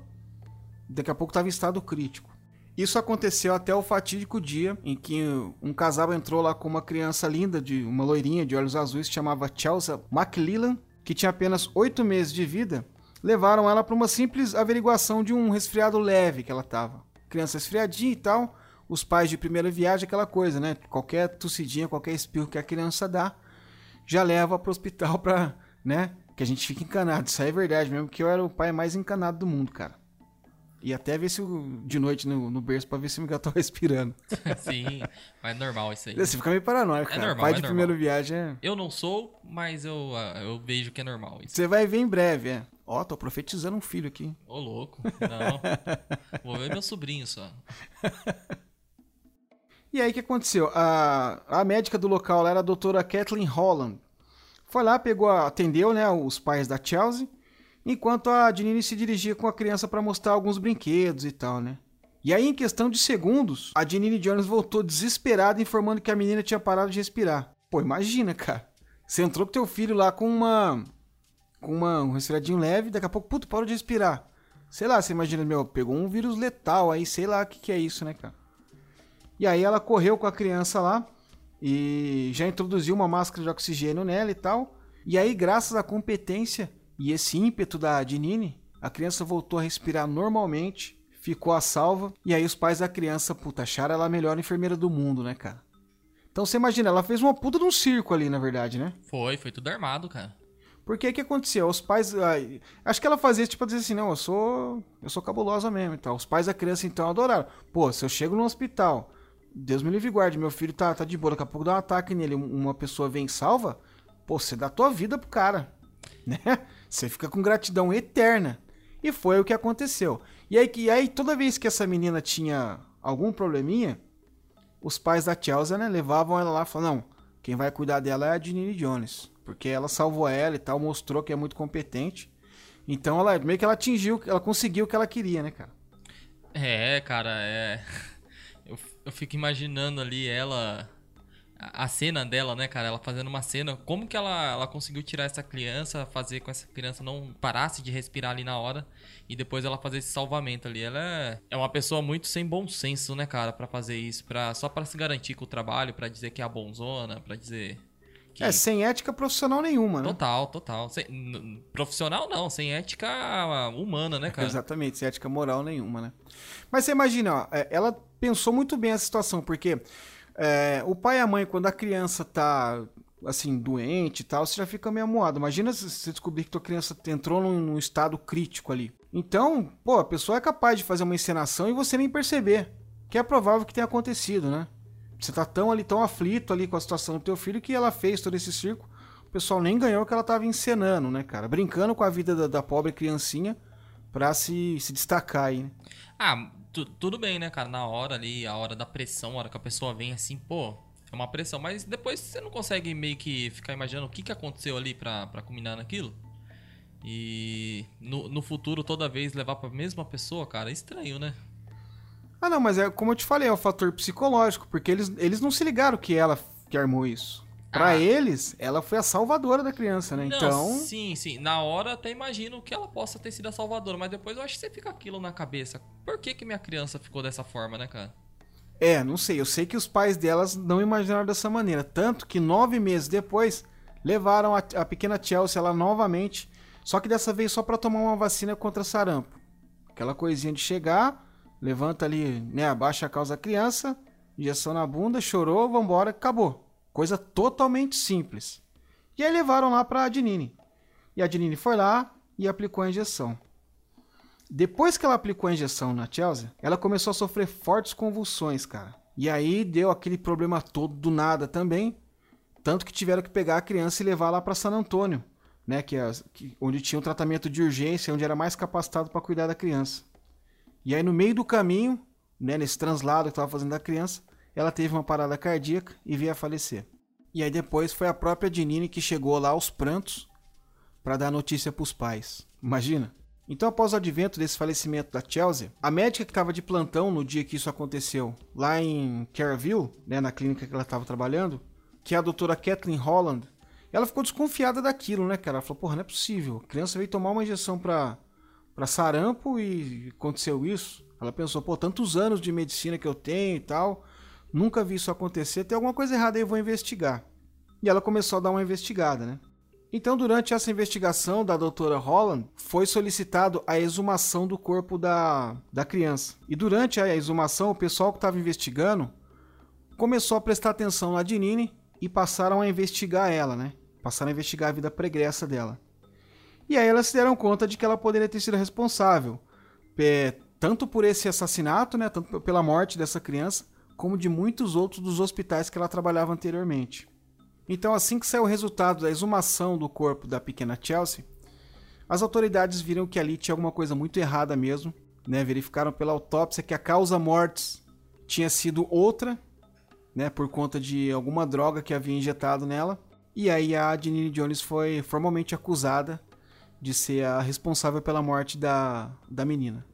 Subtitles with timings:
[0.89, 2.34] daqui a pouco estava em estado crítico.
[2.77, 5.23] Isso aconteceu até o fatídico dia em que
[5.63, 9.15] um casal entrou lá com uma criança linda, de uma loirinha de olhos azuis, que
[9.15, 12.85] chamava Chelsea McLellan, que tinha apenas oito meses de vida.
[13.23, 17.03] Levaram ela para uma simples averiguação de um resfriado leve que ela estava.
[17.29, 18.59] Criança resfriadinha e tal,
[18.89, 20.77] os pais de primeira viagem, aquela coisa, né?
[20.91, 23.35] Qualquer tossidinha, qualquer espirro que a criança dá,
[24.07, 26.11] já leva para o hospital para, né?
[26.37, 27.29] que a gente fica encanado.
[27.29, 29.95] Isso aí é verdade mesmo, que eu era o pai mais encanado do mundo, cara.
[30.85, 33.45] E até ver se eu, de noite no, no berço pra ver se o gato
[33.45, 34.15] tá respirando.
[34.61, 35.01] Sim,
[35.43, 36.15] mas é normal isso aí.
[36.15, 37.29] Você fica meio paranoico, é cara.
[37.29, 37.77] Normal, pai é de normal.
[37.87, 38.57] primeira viagem é...
[38.61, 41.57] Eu não sou, mas eu, ah, eu vejo que é normal isso.
[41.57, 42.67] Você vai ver em breve, é.
[42.87, 44.37] Ó, tô profetizando um filho aqui.
[44.47, 45.01] Ô, louco.
[45.23, 45.59] Não.
[46.45, 47.51] Vou ver meu sobrinho só.
[49.91, 50.71] E aí, o que aconteceu?
[50.75, 53.99] A, a médica do local era a doutora Kathleen Holland.
[54.67, 57.27] Foi lá, pegou, atendeu, né, os pais da Chelsea,
[57.85, 61.79] enquanto a Janine se dirigia com a criança para mostrar alguns brinquedos e tal, né?
[62.25, 66.43] E aí, em questão de segundos, a Janine Jones voltou desesperada, informando que a menina
[66.43, 67.53] tinha parado de respirar.
[67.71, 68.67] Pô, imagina, cara.
[69.07, 70.83] Você entrou com teu filho lá com uma.
[71.61, 74.27] com uma, um resfriadinho leve, daqui a pouco, puto, parou de respirar.
[74.71, 77.71] Sei lá, você imagina, meu, pegou um vírus letal aí, sei lá o que, que
[77.71, 78.35] é isso, né, cara?
[79.39, 81.07] E aí ela correu com a criança lá,
[81.61, 84.75] e já introduziu uma máscara de oxigênio nela e tal.
[85.07, 90.07] E aí, graças à competência e esse ímpeto da Dinine, a criança voltou a respirar
[90.07, 92.13] normalmente, ficou a salva.
[92.25, 95.35] E aí, os pais da criança, puta, acharam ela a melhor enfermeira do mundo, né,
[95.35, 95.63] cara?
[96.31, 98.93] Então você imagina, ela fez uma puta de um circo ali, na verdade, né?
[99.03, 100.35] Foi, foi tudo armado, cara.
[100.85, 101.67] Porque o que aconteceu?
[101.67, 102.15] Os pais.
[102.85, 104.83] Acho que ela fazia isso tipo dizer assim, não, eu sou.
[105.03, 106.15] Eu sou cabulosa mesmo e tal.
[106.15, 107.47] Os pais da criança então adoraram.
[107.73, 109.11] Pô, se eu chego no hospital
[109.55, 111.75] Deus me livre e guarde, meu filho tá, tá de boa, daqui a pouco dá
[111.75, 113.79] um ataque nele, uma pessoa vem salva,
[114.27, 115.73] pô, você dá tua vida pro cara,
[116.27, 116.41] né?
[116.95, 118.57] Você fica com gratidão eterna.
[119.03, 120.23] E foi o que aconteceu.
[120.49, 123.99] E aí, e aí toda vez que essa menina tinha algum probleminha,
[124.81, 127.05] os pais da Chelsea, né, levavam ela lá e falavam, não,
[127.43, 131.21] quem vai cuidar dela é a Janine Jones, porque ela salvou ela e tal, mostrou
[131.21, 132.33] que é muito competente.
[132.87, 135.73] Então ela meio que ela atingiu, ela conseguiu o que ela queria, né, cara?
[136.55, 137.85] É, cara, é
[138.65, 140.89] eu, eu fico imaginando ali ela.
[141.59, 142.89] A, a cena dela, né, cara?
[142.89, 143.77] Ela fazendo uma cena.
[143.77, 147.91] Como que ela, ela conseguiu tirar essa criança, fazer com essa criança não parasse de
[147.91, 148.87] respirar ali na hora
[149.29, 150.83] e depois ela fazer esse salvamento ali.
[150.83, 154.55] Ela é, é uma pessoa muito sem bom senso, né, cara, para fazer isso, pra,
[154.55, 157.79] só para se garantir com o trabalho, para dizer que é a bonzona, para dizer
[158.35, 158.43] que...
[158.43, 160.09] É, sem ética profissional nenhuma, né?
[160.09, 160.89] Total, total.
[160.89, 163.09] Sem, profissional não, sem ética
[163.77, 164.49] humana, né, cara?
[164.49, 166.13] Exatamente, sem ética moral nenhuma, né?
[166.71, 169.81] Mas você imagina, ó, é, ela pensou muito bem essa situação, porque
[170.37, 172.85] é, o pai e a mãe, quando a criança tá
[173.27, 175.39] assim, doente e tal, você já fica meio amuado.
[175.39, 178.93] Imagina se você descobrir que tua criança entrou num, num, estado crítico ali.
[179.13, 182.71] Então, pô, a pessoa é capaz de fazer uma encenação e você nem perceber.
[183.09, 184.67] Que é provável que tenha acontecido, né?
[185.21, 187.91] Você tá tão ali, tão aflito ali com a situação do teu filho que ela
[187.91, 188.89] fez todo esse circo.
[189.25, 191.49] O pessoal nem ganhou o que ela tava encenando, né, cara?
[191.49, 193.57] Brincando com a vida da, da pobre criancinha
[194.13, 195.71] pra se, se destacar aí, né?
[196.19, 197.69] Ah, tu- tudo bem, né, cara?
[197.69, 200.75] Na hora ali, a hora da pressão, a hora que a pessoa vem assim, pô,
[201.11, 201.59] é uma pressão.
[201.61, 205.27] Mas depois você não consegue meio que ficar imaginando o que, que aconteceu ali pra,
[205.29, 206.13] pra culminar naquilo.
[207.05, 211.35] E no, no futuro, toda vez levar pra mesma pessoa, cara, é estranho, né?
[212.41, 215.41] Ah, não, mas é como eu te falei, é o fator psicológico, porque eles, eles
[215.41, 217.44] não se ligaram que ela que armou isso.
[217.75, 217.97] Pra Ah.
[217.97, 220.25] eles, ela foi a salvadora da criança, né?
[220.27, 221.39] Não, Então, sim, sim.
[221.39, 224.55] Na hora até imagino que ela possa ter sido a salvadora, mas depois eu acho
[224.55, 225.81] que você fica aquilo na cabeça.
[226.05, 228.15] Por que que minha criança ficou dessa forma, né, cara?
[228.81, 229.41] é, não sei.
[229.41, 231.83] Eu sei que os pais delas não imaginaram dessa maneira.
[231.85, 233.65] Tanto que nove meses depois,
[234.05, 236.51] levaram a, a pequena Chelsea lá novamente,
[236.85, 239.39] só que dessa vez só pra tomar uma vacina contra sarampo.
[239.89, 241.25] Aquela coisinha de chegar,
[241.63, 243.97] levanta ali, né, abaixa a causa da criança,
[244.37, 246.64] injeção na bunda, chorou, vambora, acabou.
[246.95, 248.63] Coisa totalmente simples.
[249.19, 250.57] E aí levaram lá pra Adnine.
[251.17, 253.37] E a Adnine foi lá e aplicou a injeção.
[254.49, 258.95] Depois que ela aplicou a injeção na Chelsea, ela começou a sofrer fortes convulsões, cara.
[259.17, 261.97] E aí deu aquele problema todo do nada também.
[262.63, 265.23] Tanto que tiveram que pegar a criança e levar lá para San Antônio,
[265.67, 265.83] né?
[265.83, 269.49] Que, é, que- onde tinha um tratamento de urgência, onde era mais capacitado para cuidar
[269.49, 270.05] da criança.
[270.85, 272.01] E aí no meio do caminho,
[272.39, 274.23] né, nesse translado que estava fazendo da criança,
[274.55, 276.87] ela teve uma parada cardíaca e veio a falecer.
[277.35, 280.29] E aí depois foi a própria Dinine que chegou lá aos prantos
[281.03, 282.47] para dar notícia para os pais.
[282.63, 283.15] Imagina?
[283.47, 287.23] Então, após o advento desse falecimento da Chelsea, a médica que estava de plantão no
[287.23, 291.61] dia que isso aconteceu, lá em Careville, né, na clínica que ela estava trabalhando,
[292.03, 293.47] que é a doutora Kathleen Holland,
[293.93, 295.59] ela ficou desconfiada daquilo, né, cara?
[295.59, 296.63] Ela falou, porra, não é possível.
[296.65, 298.19] A criança veio tomar uma injeção para
[298.87, 301.05] sarampo e aconteceu isso.
[301.21, 304.05] Ela pensou, pô, tantos anos de medicina que eu tenho e tal,
[304.55, 307.25] nunca vi isso acontecer, tem alguma coisa errada aí, eu vou investigar.
[307.83, 309.41] E ela começou a dar uma investigada, né?
[309.93, 315.85] Então, durante essa investigação da doutora Holland, foi solicitado a exumação do corpo da, da
[315.85, 316.35] criança.
[316.49, 319.11] E durante a exumação, o pessoal que estava investigando
[319.97, 323.73] começou a prestar atenção na Dinine e passaram a investigar ela, né?
[324.03, 325.81] Passaram a investigar a vida pregressa dela.
[326.69, 329.39] E aí elas se deram conta de que ela poderia ter sido responsável,
[329.99, 332.09] é, tanto por esse assassinato, né?
[332.09, 333.65] Tanto pela morte dessa criança,
[333.97, 337.09] como de muitos outros dos hospitais que ela trabalhava anteriormente.
[337.69, 341.25] Então, assim que saiu o resultado da exumação do corpo da pequena Chelsea,
[342.09, 344.93] as autoridades viram que ali tinha alguma coisa muito errada mesmo,
[345.27, 345.43] né?
[345.43, 347.83] Verificaram pela autópsia que a causa mortes
[348.27, 349.39] tinha sido outra,
[350.15, 350.29] né?
[350.29, 352.99] Por conta de alguma droga que havia injetado nela.
[353.35, 356.21] E aí a Janine Jones foi formalmente acusada
[356.81, 359.85] de ser a responsável pela morte da, da menina.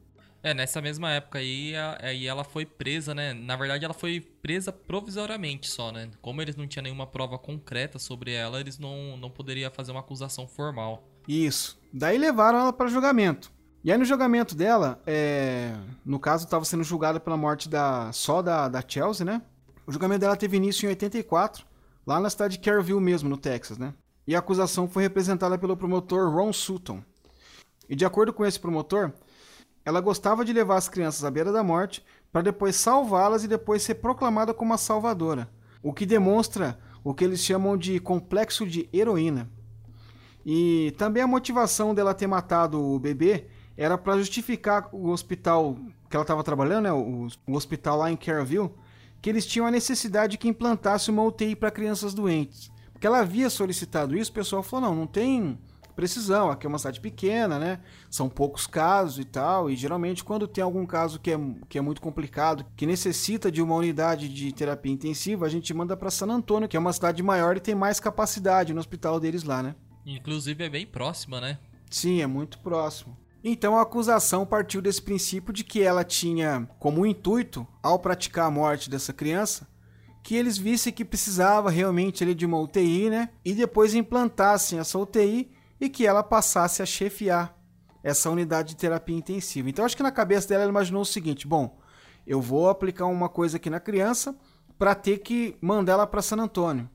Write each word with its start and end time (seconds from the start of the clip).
É, 0.43 0.53
nessa 0.53 0.81
mesma 0.81 1.11
época 1.11 1.37
aí, 1.37 1.73
aí 2.01 2.25
ela 2.25 2.43
foi 2.43 2.65
presa, 2.65 3.13
né? 3.13 3.33
Na 3.33 3.55
verdade, 3.55 3.85
ela 3.85 3.93
foi 3.93 4.19
presa 4.19 4.71
provisoriamente 4.71 5.69
só, 5.69 5.91
né? 5.91 6.09
Como 6.21 6.41
eles 6.41 6.55
não 6.55 6.67
tinham 6.67 6.83
nenhuma 6.83 7.05
prova 7.05 7.37
concreta 7.37 7.99
sobre 7.99 8.33
ela, 8.33 8.59
eles 8.59 8.79
não, 8.79 9.15
não 9.17 9.29
poderiam 9.29 9.69
fazer 9.69 9.91
uma 9.91 9.99
acusação 9.99 10.47
formal. 10.47 11.07
Isso. 11.27 11.79
Daí 11.93 12.17
levaram 12.17 12.59
ela 12.59 12.73
para 12.73 12.89
julgamento. 12.89 13.51
E 13.83 13.91
aí 13.91 13.97
no 13.97 14.05
julgamento 14.05 14.55
dela, 14.55 15.01
é... 15.05 15.75
no 16.05 16.19
caso 16.19 16.45
estava 16.45 16.65
sendo 16.65 16.83
julgada 16.83 17.19
pela 17.19 17.37
morte 17.37 17.69
da 17.69 18.11
só 18.11 18.41
da, 18.41 18.67
da 18.67 18.83
Chelsea, 18.87 19.25
né? 19.25 19.41
O 19.85 19.91
julgamento 19.91 20.21
dela 20.21 20.35
teve 20.35 20.57
início 20.57 20.85
em 20.85 20.89
84, 20.89 21.65
lá 22.05 22.19
na 22.19 22.29
cidade 22.29 22.57
de 22.57 22.63
Careville 22.63 22.99
mesmo, 22.99 23.29
no 23.29 23.37
Texas, 23.37 23.77
né? 23.77 23.93
E 24.27 24.35
a 24.35 24.39
acusação 24.39 24.87
foi 24.87 25.03
representada 25.03 25.57
pelo 25.57 25.77
promotor 25.77 26.31
Ron 26.31 26.53
Sutton. 26.53 27.03
E 27.89 27.95
de 27.95 28.05
acordo 28.05 28.31
com 28.31 28.45
esse 28.45 28.59
promotor, 28.59 29.11
ela 29.85 30.01
gostava 30.01 30.45
de 30.45 30.53
levar 30.53 30.77
as 30.77 30.87
crianças 30.87 31.23
à 31.23 31.31
beira 31.31 31.51
da 31.51 31.63
morte 31.63 32.03
para 32.31 32.41
depois 32.41 32.75
salvá-las 32.75 33.43
e 33.43 33.47
depois 33.47 33.81
ser 33.81 33.95
proclamada 33.95 34.53
como 34.53 34.73
a 34.73 34.77
salvadora, 34.77 35.49
o 35.81 35.91
que 35.91 36.05
demonstra 36.05 36.79
o 37.03 37.13
que 37.13 37.23
eles 37.23 37.39
chamam 37.39 37.75
de 37.75 37.99
complexo 37.99 38.65
de 38.65 38.87
heroína. 38.93 39.49
E 40.45 40.93
também 40.97 41.21
a 41.21 41.27
motivação 41.27 41.93
dela 41.93 42.13
ter 42.13 42.27
matado 42.27 42.81
o 42.81 42.99
bebê 42.99 43.47
era 43.75 43.97
para 43.97 44.17
justificar 44.17 44.89
o 44.91 45.09
hospital 45.09 45.75
que 46.09 46.15
ela 46.15 46.23
estava 46.23 46.43
trabalhando, 46.43 46.83
né, 46.83 46.91
o, 46.91 47.27
o 47.47 47.55
hospital 47.55 47.97
lá 47.97 48.11
em 48.11 48.17
Careville, 48.17 48.71
que 49.21 49.29
eles 49.29 49.45
tinham 49.45 49.65
a 49.65 49.71
necessidade 49.71 50.37
que 50.37 50.47
implantasse 50.47 51.09
uma 51.09 51.23
UTI 51.23 51.55
para 51.55 51.71
crianças 51.71 52.13
doentes. 52.13 52.71
Porque 52.91 53.07
ela 53.07 53.19
havia 53.19 53.49
solicitado 53.49 54.15
isso, 54.15 54.31
o 54.31 54.33
pessoal 54.33 54.61
falou: 54.61 54.89
não, 54.89 54.95
não 54.95 55.07
tem 55.07 55.57
precisão, 56.01 56.49
aqui 56.49 56.65
é 56.65 56.69
uma 56.69 56.79
cidade 56.79 56.99
pequena, 56.99 57.59
né? 57.59 57.79
São 58.09 58.27
poucos 58.27 58.65
casos 58.65 59.19
e 59.19 59.23
tal, 59.23 59.69
e 59.69 59.75
geralmente 59.75 60.23
quando 60.23 60.47
tem 60.47 60.63
algum 60.63 60.83
caso 60.83 61.19
que 61.19 61.29
é, 61.29 61.39
que 61.69 61.77
é 61.77 61.81
muito 61.81 62.01
complicado, 62.01 62.65
que 62.75 62.87
necessita 62.87 63.51
de 63.51 63.61
uma 63.61 63.75
unidade 63.75 64.27
de 64.27 64.51
terapia 64.51 64.91
intensiva, 64.91 65.45
a 65.45 65.49
gente 65.49 65.71
manda 65.75 65.95
para 65.95 66.09
San 66.09 66.25
Antônio, 66.25 66.67
que 66.67 66.75
é 66.75 66.79
uma 66.79 66.91
cidade 66.91 67.21
maior 67.21 67.55
e 67.55 67.59
tem 67.59 67.75
mais 67.75 67.99
capacidade 67.99 68.73
no 68.73 68.79
hospital 68.79 69.19
deles 69.19 69.43
lá, 69.43 69.61
né? 69.61 69.75
Inclusive 70.03 70.63
é 70.63 70.69
bem 70.69 70.87
próxima, 70.87 71.39
né? 71.39 71.59
Sim, 71.87 72.19
é 72.19 72.25
muito 72.25 72.57
próximo. 72.57 73.15
Então 73.43 73.77
a 73.77 73.83
acusação 73.83 74.43
partiu 74.43 74.81
desse 74.81 75.03
princípio 75.03 75.53
de 75.53 75.63
que 75.63 75.83
ela 75.83 76.03
tinha 76.03 76.67
como 76.79 77.05
intuito, 77.05 77.67
ao 77.83 77.99
praticar 77.99 78.47
a 78.47 78.51
morte 78.51 78.89
dessa 78.89 79.13
criança, 79.13 79.67
que 80.23 80.35
eles 80.35 80.57
vissem 80.57 80.91
que 80.91 81.05
precisava 81.05 81.69
realmente 81.69 82.23
ali 82.23 82.33
de 82.33 82.45
uma 82.47 82.59
UTI, 82.59 83.11
né? 83.11 83.29
E 83.45 83.53
depois 83.53 83.93
implantassem 83.93 84.79
essa 84.79 84.97
UTI 84.97 85.51
e 85.81 85.89
que 85.89 86.05
ela 86.05 86.21
passasse 86.21 86.83
a 86.83 86.85
chefiar 86.85 87.57
essa 88.03 88.29
unidade 88.29 88.69
de 88.69 88.75
terapia 88.75 89.17
intensiva. 89.17 89.67
Então 89.67 89.83
acho 89.83 89.97
que 89.97 90.03
na 90.03 90.11
cabeça 90.11 90.47
dela 90.47 90.61
ela 90.61 90.71
imaginou 90.71 91.01
o 91.01 91.05
seguinte: 91.05 91.47
bom, 91.47 91.79
eu 92.25 92.39
vou 92.39 92.69
aplicar 92.69 93.07
uma 93.07 93.27
coisa 93.27 93.57
aqui 93.57 93.69
na 93.69 93.79
criança 93.79 94.37
para 94.77 94.93
ter 94.93 95.17
que 95.17 95.57
mandar 95.59 95.93
ela 95.93 96.07
para 96.07 96.21
San 96.21 96.37
Antônio. 96.37 96.87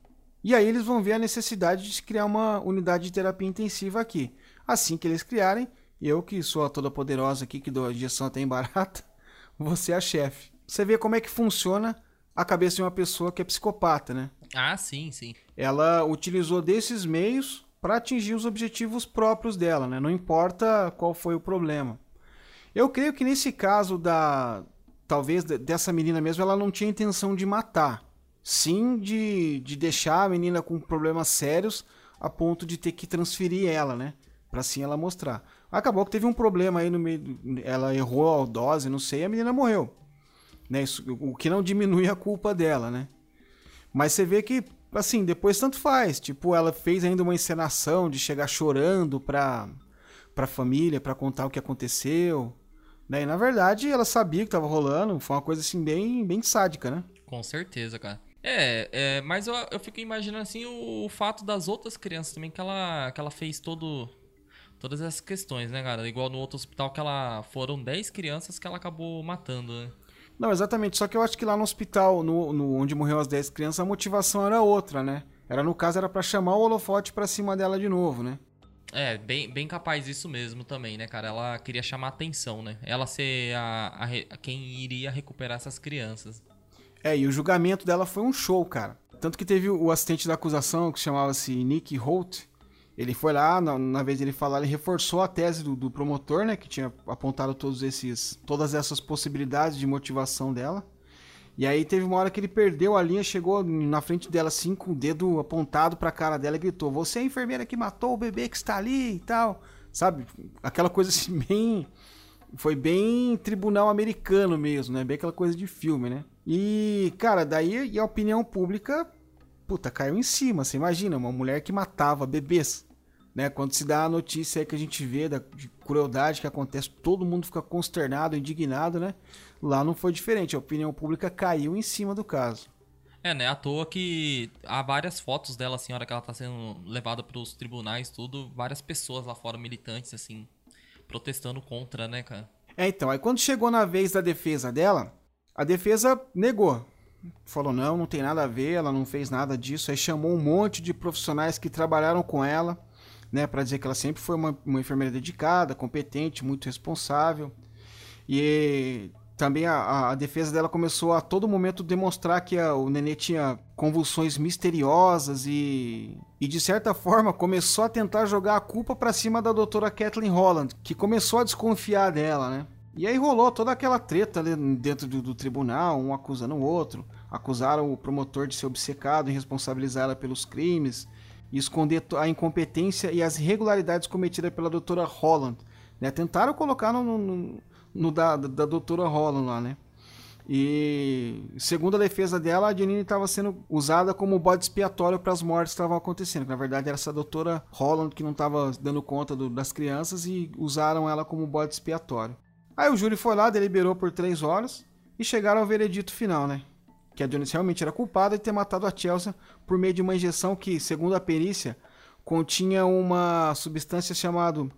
E 0.43 0.55
aí 0.55 0.65
eles 0.65 0.85
vão 0.85 1.03
ver 1.03 1.13
a 1.13 1.19
necessidade 1.19 1.91
de 1.91 2.01
criar 2.01 2.25
uma 2.25 2.59
unidade 2.61 3.05
de 3.05 3.11
terapia 3.11 3.47
intensiva 3.47 3.99
aqui. 3.99 4.33
Assim 4.65 4.95
que 4.95 5.07
eles 5.07 5.23
criarem, 5.23 5.67
eu 6.01 6.23
que 6.23 6.41
sou 6.41 6.63
a 6.63 6.69
toda 6.69 6.89
poderosa 6.89 7.43
aqui, 7.43 7.59
que 7.59 7.71
dou 7.71 7.87
a 7.87 7.91
injeção 7.91 8.27
até 8.27 8.39
em 8.39 8.47
barata, 8.47 9.03
vou 9.59 9.75
ser 9.75 9.93
a 9.93 10.01
chefe. 10.01 10.51
Você 10.65 10.85
vê 10.85 10.97
como 10.97 11.15
é 11.15 11.21
que 11.21 11.29
funciona 11.29 11.95
a 12.35 12.45
cabeça 12.45 12.77
de 12.77 12.81
uma 12.83 12.91
pessoa 12.91 13.31
que 13.31 13.41
é 13.41 13.45
psicopata, 13.45 14.13
né? 14.13 14.29
Ah, 14.55 14.77
sim, 14.77 15.11
sim. 15.11 15.33
Ela 15.55 16.05
utilizou 16.05 16.61
desses 16.61 17.03
meios 17.05 17.66
para 17.81 17.97
atingir 17.97 18.33
os 18.33 18.45
objetivos 18.45 19.05
próprios 19.05 19.55
dela, 19.55 19.87
né? 19.87 19.99
Não 19.99 20.09
importa 20.09 20.91
qual 20.97 21.13
foi 21.13 21.35
o 21.35 21.39
problema. 21.39 21.99
Eu 22.73 22.89
creio 22.89 23.13
que 23.13 23.23
nesse 23.23 23.51
caso 23.51 23.97
da 23.97 24.63
talvez 25.07 25.43
de- 25.43 25.57
dessa 25.57 25.93
menina 25.93 26.19
mesmo, 26.19 26.43
ela 26.43 26.55
não 26.55 26.69
tinha 26.69 26.89
intenção 26.89 27.35
de 27.35 27.45
matar. 27.45 28.03
Sim 28.43 28.97
de, 28.97 29.59
de 29.61 29.75
deixar 29.75 30.23
a 30.23 30.29
menina 30.29 30.61
com 30.61 30.79
problemas 30.79 31.27
sérios 31.27 31.85
a 32.19 32.29
ponto 32.29 32.65
de 32.65 32.77
ter 32.77 32.91
que 32.91 33.07
transferir 33.07 33.69
ela, 33.69 33.95
né? 33.95 34.13
Pra 34.49 34.61
assim 34.61 34.81
ela 34.81 34.97
mostrar. 34.97 35.43
Acabou 35.71 36.05
que 36.05 36.11
teve 36.11 36.25
um 36.25 36.33
problema 36.33 36.79
aí 36.79 36.89
no 36.89 36.97
meio. 36.99 37.39
Ela 37.63 37.93
errou 37.93 38.43
a 38.43 38.45
dose, 38.45 38.89
não 38.89 38.99
sei, 38.99 39.21
e 39.21 39.25
a 39.25 39.29
menina 39.29 39.51
morreu. 39.51 39.93
Né? 40.69 40.83
Isso, 40.83 41.03
o 41.19 41.35
que 41.35 41.49
não 41.49 41.61
diminui 41.61 42.07
a 42.09 42.15
culpa 42.15 42.53
dela, 42.53 42.89
né? 42.89 43.07
Mas 43.93 44.13
você 44.13 44.25
vê 44.25 44.41
que, 44.41 44.63
assim, 44.91 45.25
depois 45.25 45.59
tanto 45.59 45.77
faz. 45.77 46.19
Tipo, 46.19 46.55
ela 46.55 46.71
fez 46.71 47.03
ainda 47.03 47.23
uma 47.23 47.35
encenação 47.35 48.09
de 48.09 48.19
chegar 48.19 48.47
chorando 48.47 49.19
pra, 49.19 49.69
pra 50.33 50.47
família, 50.47 51.01
pra 51.01 51.15
contar 51.15 51.45
o 51.45 51.49
que 51.49 51.59
aconteceu. 51.59 52.53
Né? 53.07 53.23
E 53.23 53.25
na 53.25 53.37
verdade 53.37 53.89
ela 53.89 54.05
sabia 54.05 54.43
que 54.43 54.51
tava 54.51 54.67
rolando. 54.67 55.19
Foi 55.19 55.35
uma 55.35 55.41
coisa 55.41 55.61
assim 55.61 55.83
bem, 55.83 56.25
bem 56.25 56.41
sádica, 56.41 56.91
né? 56.91 57.03
Com 57.25 57.41
certeza, 57.41 57.97
cara. 57.97 58.19
É, 58.43 58.89
é 58.91 59.21
mas 59.21 59.47
eu, 59.47 59.55
eu 59.71 59.79
fico 59.79 59.99
imaginando 59.99 60.43
assim 60.43 60.65
o, 60.65 61.05
o 61.05 61.09
fato 61.09 61.43
das 61.43 61.67
outras 61.67 61.97
crianças 61.97 62.33
também 62.33 62.51
que 62.51 62.61
ela, 62.61 63.11
que 63.11 63.19
ela 63.19 63.31
fez 63.31 63.59
todo, 63.59 64.09
todas 64.79 65.01
essas 65.01 65.19
questões, 65.19 65.71
né, 65.71 65.83
cara? 65.83 66.07
Igual 66.07 66.29
no 66.29 66.37
outro 66.37 66.55
hospital 66.55 66.91
que 66.91 66.99
ela 66.99 67.43
foram 67.43 67.81
10 67.81 68.09
crianças 68.09 68.59
que 68.59 68.67
ela 68.67 68.77
acabou 68.77 69.21
matando, 69.23 69.73
né? 69.73 69.91
Não, 70.39 70.51
exatamente. 70.51 70.97
Só 70.97 71.07
que 71.07 71.17
eu 71.17 71.21
acho 71.21 71.37
que 71.37 71.45
lá 71.45 71.57
no 71.57 71.63
hospital, 71.63 72.23
no, 72.23 72.53
no- 72.53 72.75
onde 72.75 72.93
morreu 72.95 73.19
as 73.19 73.27
10 73.27 73.49
crianças, 73.49 73.79
a 73.79 73.85
motivação 73.85 74.45
era 74.45 74.61
outra, 74.61 75.03
né? 75.03 75.23
Era, 75.49 75.63
no 75.63 75.73
caso, 75.73 75.97
era 75.97 76.09
pra 76.09 76.21
chamar 76.21 76.55
o 76.55 76.61
holofote 76.61 77.13
pra 77.13 77.25
cima 77.25 77.55
dela 77.55 77.79
de 77.79 77.87
novo, 77.89 78.21
né? 78.21 78.37
É, 78.93 79.17
bem, 79.17 79.49
bem 79.51 79.67
capaz 79.67 80.07
isso 80.07 80.29
mesmo 80.29 80.63
também, 80.63 80.97
né, 80.97 81.07
cara? 81.07 81.27
Ela 81.29 81.59
queria 81.59 81.83
chamar 81.83 82.09
atenção, 82.09 82.61
né? 82.61 82.77
Ela 82.83 83.05
ser 83.05 83.55
a, 83.55 84.07
a 84.29 84.37
quem 84.37 84.61
iria 84.81 85.11
recuperar 85.11 85.57
essas 85.57 85.77
crianças. 85.79 86.41
É, 87.03 87.17
e 87.17 87.27
o 87.27 87.31
julgamento 87.31 87.85
dela 87.85 88.05
foi 88.05 88.23
um 88.23 88.31
show, 88.33 88.63
cara. 88.65 88.97
Tanto 89.19 89.37
que 89.37 89.45
teve 89.45 89.69
o 89.69 89.91
assistente 89.91 90.27
da 90.27 90.35
acusação, 90.35 90.91
que 90.91 90.99
chamava-se 90.99 91.51
Nick 91.63 91.97
Holt. 91.97 92.46
Ele 92.97 93.13
foi 93.13 93.31
lá, 93.31 93.61
na, 93.61 93.77
na 93.77 94.01
vez 94.01 94.17
dele 94.17 94.31
falar, 94.31 94.57
ele 94.57 94.67
reforçou 94.67 95.21
a 95.21 95.27
tese 95.27 95.63
do, 95.63 95.75
do 95.75 95.91
promotor, 95.91 96.45
né? 96.45 96.55
Que 96.55 96.67
tinha 96.67 96.91
apontado 97.05 97.53
todos 97.53 97.83
esses, 97.83 98.39
todas 98.45 98.73
essas 98.73 98.99
possibilidades 98.99 99.77
de 99.77 99.85
motivação 99.85 100.51
dela. 100.51 100.83
E 101.57 101.65
aí 101.65 101.83
teve 101.83 102.05
uma 102.05 102.17
hora 102.17 102.29
que 102.29 102.39
ele 102.39 102.47
perdeu 102.47 102.95
a 102.95 103.01
linha, 103.01 103.23
chegou 103.23 103.63
na 103.63 103.99
frente 103.99 104.31
dela 104.31 104.47
assim, 104.47 104.75
com 104.75 104.91
o 104.91 104.95
dedo 104.95 105.39
apontado 105.39 105.97
pra 105.97 106.11
cara 106.11 106.37
dela 106.37 106.55
e 106.55 106.59
gritou: 106.59 106.91
Você 106.91 107.19
é 107.19 107.21
a 107.23 107.25
enfermeira 107.25 107.65
que 107.65 107.75
matou 107.75 108.13
o 108.13 108.17
bebê 108.17 108.47
que 108.49 108.55
está 108.55 108.77
ali 108.77 109.15
e 109.15 109.19
tal. 109.19 109.61
Sabe? 109.91 110.25
Aquela 110.61 110.89
coisa 110.89 111.09
assim, 111.09 111.37
bem. 111.47 111.87
Foi 112.55 112.75
bem 112.75 113.35
tribunal 113.37 113.89
americano 113.89 114.57
mesmo, 114.57 114.95
né? 114.95 115.03
Bem 115.03 115.15
aquela 115.15 115.33
coisa 115.33 115.55
de 115.55 115.67
filme, 115.67 116.09
né? 116.09 116.23
E, 116.45 117.13
cara, 117.17 117.43
daí 117.43 117.89
e 117.89 117.99
a 117.99 118.05
opinião 118.05 118.41
pública, 118.41 119.05
puta, 119.67 119.91
caiu 119.91 120.17
em 120.17 120.23
cima. 120.23 120.63
Você 120.63 120.77
imagina, 120.77 121.17
uma 121.17 121.31
mulher 121.31 121.59
que 121.59 121.73
matava 121.73 122.25
bebês, 122.25 122.86
né? 123.37 123.51
Quando 123.51 123.71
se 123.71 123.85
dá 123.85 124.05
a 124.05 124.09
notícia 124.09 124.59
aí 124.59 124.65
que 124.65 124.73
a 124.73 124.79
gente 124.79 125.05
vê 125.05 125.29
da 125.29 125.37
de 125.37 125.69
crueldade 125.85 126.41
que 126.41 126.47
acontece, 126.47 126.89
todo 126.89 127.23
mundo 127.23 127.45
fica 127.45 127.61
consternado, 127.61 128.35
indignado, 128.35 128.99
né? 128.99 129.13
Lá 129.61 129.83
não 129.83 129.93
foi 129.93 130.11
diferente, 130.11 130.55
a 130.55 130.59
opinião 130.59 130.91
pública 130.91 131.29
caiu 131.29 131.77
em 131.77 131.83
cima 131.83 132.15
do 132.15 132.23
caso. 132.23 132.67
É, 133.23 133.35
né? 133.35 133.45
À 133.45 133.53
toa 133.53 133.85
que 133.85 134.49
há 134.65 134.81
várias 134.81 135.19
fotos 135.19 135.55
dela, 135.55 135.75
assim, 135.75 135.93
a 135.93 135.97
hora 135.97 136.05
que 136.07 136.11
ela 136.11 136.21
tá 136.21 136.33
sendo 136.33 136.77
levada 136.83 137.21
pros 137.21 137.53
tribunais, 137.53 138.09
tudo, 138.09 138.49
várias 138.55 138.81
pessoas 138.81 139.23
lá 139.27 139.35
fora, 139.35 139.55
militantes, 139.55 140.15
assim, 140.15 140.47
protestando 141.07 141.61
contra, 141.61 142.07
né, 142.07 142.23
cara? 142.23 142.49
É, 142.75 142.87
então, 142.87 143.07
aí 143.07 143.19
quando 143.19 143.39
chegou 143.39 143.69
na 143.69 143.85
vez 143.85 144.13
da 144.13 144.21
defesa 144.21 144.71
dela, 144.71 145.13
a 145.53 145.63
defesa 145.63 146.19
negou. 146.33 146.83
Falou, 147.45 147.71
não, 147.71 147.97
não 147.97 148.07
tem 148.07 148.23
nada 148.23 148.45
a 148.45 148.47
ver, 148.47 148.73
ela 148.73 148.91
não 148.91 149.05
fez 149.05 149.29
nada 149.29 149.55
disso. 149.55 149.91
Aí 149.91 149.97
chamou 149.97 150.31
um 150.31 150.39
monte 150.39 150.81
de 150.81 150.91
profissionais 150.91 151.59
que 151.59 151.69
trabalharam 151.69 152.23
com 152.23 152.43
ela, 152.43 152.86
né, 153.31 153.45
para 153.47 153.63
dizer 153.63 153.79
que 153.79 153.87
ela 153.87 153.95
sempre 153.95 154.21
foi 154.21 154.35
uma, 154.35 154.57
uma 154.65 154.79
enfermeira 154.79 155.11
dedicada, 155.11 155.75
competente, 155.75 156.45
muito 156.45 156.65
responsável. 156.65 157.51
E 158.27 159.11
também 159.35 159.65
a, 159.65 160.09
a 160.09 160.15
defesa 160.15 160.51
dela 160.51 160.67
começou 160.67 161.13
a 161.13 161.21
todo 161.21 161.47
momento 161.47 161.83
demonstrar 161.83 162.41
que 162.41 162.57
a- 162.57 162.73
o 162.73 162.89
nenê 162.89 163.15
tinha 163.15 163.59
convulsões 163.75 164.37
misteriosas 164.37 165.45
e, 165.45 166.17
e 166.41 166.47
de 166.47 166.59
certa 166.59 166.93
forma 166.93 167.31
começou 167.31 167.83
a 167.83 167.89
tentar 167.89 168.25
jogar 168.25 168.55
a 168.57 168.61
culpa 168.61 168.95
pra 168.95 169.13
cima 169.13 169.41
da 169.41 169.51
doutora 169.53 169.91
Kathleen 169.91 170.31
Holland, 170.31 170.73
que 170.83 170.95
começou 170.95 171.39
a 171.39 171.43
desconfiar 171.43 172.11
dela, 172.11 172.49
né? 172.49 172.67
E 172.95 173.05
aí 173.05 173.15
rolou 173.15 173.51
toda 173.51 173.71
aquela 173.71 173.99
treta 173.99 174.41
dentro 174.41 175.07
do, 175.07 175.21
do 175.21 175.35
tribunal, 175.35 175.99
um 175.99 176.11
acusando 176.15 176.55
o 176.55 176.61
outro. 176.61 177.05
Acusaram 177.29 177.93
o 177.93 177.95
promotor 177.95 178.47
de 178.47 178.55
ser 178.55 178.65
obcecado 178.65 179.29
em 179.29 179.33
responsabilizar 179.33 180.05
ela 180.05 180.15
pelos 180.15 180.45
crimes 180.45 181.07
e 181.51 181.57
esconder 181.57 182.03
a 182.17 182.27
incompetência 182.27 183.11
e 183.11 183.21
as 183.23 183.37
irregularidades 183.39 184.07
cometidas 184.07 184.51
pela 184.51 184.69
doutora 184.69 185.03
Holland. 185.05 185.57
Né? 185.99 186.11
Tentaram 186.11 186.53
colocar 186.53 186.91
no, 186.93 187.03
no- 187.17 187.59
no- 187.93 188.11
da, 188.11 188.35
da 188.35 188.65
doutora 188.65 189.07
Holland 189.07 189.45
lá, 189.47 189.61
né? 189.61 189.77
E 190.49 191.43
segundo 191.57 191.95
a 191.97 191.99
defesa 191.99 192.39
dela, 192.39 192.67
a 192.67 192.73
Janine 192.75 193.01
estava 193.01 193.27
sendo 193.27 193.65
usada 193.69 194.13
como 194.13 194.39
bode 194.39 194.63
expiatório 194.63 195.19
para 195.19 195.33
as 195.33 195.41
mortes 195.41 195.73
que 195.73 195.75
estavam 195.81 195.97
acontecendo. 195.97 196.47
Na 196.47 196.55
verdade, 196.55 196.87
era 196.87 196.95
essa 196.95 197.11
doutora 197.11 197.63
Holland 197.71 198.15
que 198.15 198.23
não 198.23 198.31
estava 198.31 198.71
dando 198.79 199.01
conta 199.01 199.35
do- 199.35 199.49
das 199.49 199.73
crianças 199.73 200.25
e 200.25 200.49
usaram 200.57 201.09
ela 201.09 201.25
como 201.25 201.45
bode 201.45 201.73
expiatório. 201.73 202.35
Aí 202.77 202.89
o 202.89 202.95
júri 202.95 203.17
foi 203.17 203.35
lá, 203.35 203.49
deliberou 203.49 203.93
por 203.95 204.09
três 204.11 204.41
horas 204.41 204.85
e 205.19 205.23
chegaram 205.23 205.59
ao 205.61 205.67
veredito 205.67 206.13
final, 206.13 206.47
né? 206.47 206.61
Que 207.17 207.23
a 207.23 207.27
Janice 207.27 207.53
realmente 207.53 207.83
era 207.83 207.91
culpada 207.91 208.37
de 208.37 208.43
ter 208.43 208.51
matado 208.51 208.85
a 208.85 208.93
Chelsea 208.95 209.33
por 209.65 209.75
meio 209.75 209.91
de 209.91 210.03
uma 210.03 210.15
injeção 210.15 210.55
que, 210.55 210.79
segundo 210.79 211.15
a 211.15 211.19
perícia, 211.19 211.75
continha 212.23 212.85
uma 212.85 213.55
substância 213.55 214.13
chamada. 214.13 214.69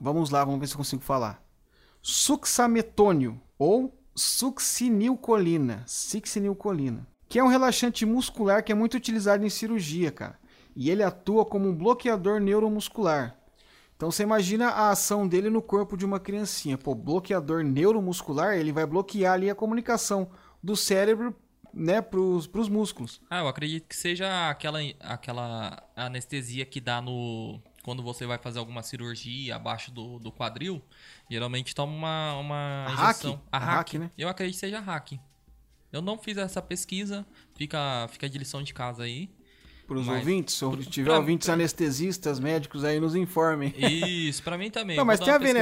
Vamos 0.00 0.28
lá, 0.28 0.44
vamos 0.44 0.58
ver 0.58 0.66
se 0.66 0.72
eu 0.72 0.78
consigo 0.78 1.00
falar. 1.00 1.40
Suxametônio 2.02 3.40
ou 3.56 3.96
succinilcolina, 4.12 5.84
succinilcolina, 5.86 7.06
que 7.28 7.38
é 7.38 7.44
um 7.44 7.46
relaxante 7.46 8.04
muscular 8.04 8.64
que 8.64 8.72
é 8.72 8.74
muito 8.74 8.96
utilizado 8.96 9.46
em 9.46 9.48
cirurgia, 9.48 10.10
cara. 10.10 10.36
E 10.74 10.90
ele 10.90 11.04
atua 11.04 11.44
como 11.44 11.68
um 11.68 11.76
bloqueador 11.76 12.40
neuromuscular. 12.40 13.38
Então 13.96 14.10
você 14.10 14.24
imagina 14.24 14.70
a 14.70 14.90
ação 14.90 15.28
dele 15.28 15.48
no 15.48 15.62
corpo 15.62 15.96
de 15.96 16.04
uma 16.04 16.18
criancinha. 16.18 16.76
Pô, 16.76 16.92
bloqueador 16.92 17.62
neuromuscular, 17.62 18.56
ele 18.56 18.72
vai 18.72 18.84
bloquear 18.84 19.34
ali 19.34 19.48
a 19.48 19.54
comunicação 19.54 20.28
do 20.60 20.74
cérebro, 20.74 21.32
né, 21.74 22.00
pros, 22.00 22.46
pros 22.46 22.68
músculos. 22.68 23.20
Ah, 23.28 23.40
eu 23.40 23.48
acredito 23.48 23.86
que 23.88 23.96
seja 23.96 24.48
aquela, 24.50 24.78
aquela 25.00 25.82
anestesia 25.96 26.64
que 26.64 26.80
dá 26.80 27.00
no. 27.00 27.60
Quando 27.82 28.02
você 28.02 28.24
vai 28.26 28.38
fazer 28.38 28.58
alguma 28.58 28.82
cirurgia 28.82 29.56
abaixo 29.56 29.90
do, 29.90 30.18
do 30.18 30.32
quadril, 30.32 30.80
geralmente 31.30 31.74
toma 31.74 31.92
uma, 31.92 32.34
uma 32.38 32.84
A 32.86 32.94
hack? 32.94 33.16
injeção. 33.16 33.42
A 33.52 33.58
hack, 33.58 33.94
né? 33.94 34.10
Eu 34.16 34.28
acredito 34.28 34.54
que 34.54 34.60
seja 34.60 34.80
hack. 34.80 35.12
Eu 35.92 36.00
não 36.00 36.18
fiz 36.18 36.36
essa 36.38 36.62
pesquisa, 36.62 37.26
fica, 37.54 38.08
fica 38.10 38.28
de 38.28 38.38
lição 38.38 38.62
de 38.62 38.72
casa 38.72 39.02
aí. 39.04 39.28
Para 39.86 39.98
os 39.98 40.08
ouvintes, 40.08 40.54
se 40.54 40.86
tiver 40.90 41.10
pra- 41.10 41.18
ouvintes 41.18 41.46
anestesistas, 41.48 42.40
médicos 42.40 42.84
aí, 42.84 42.98
nos 42.98 43.14
informem. 43.14 43.74
Isso, 43.76 44.42
pra 44.42 44.56
mim 44.56 44.70
também. 44.70 44.96
Não, 44.96 45.02
eu 45.02 45.06
mas 45.06 45.20
tem 45.20 45.32
a 45.32 45.36
ver, 45.36 45.52
né? 45.52 45.60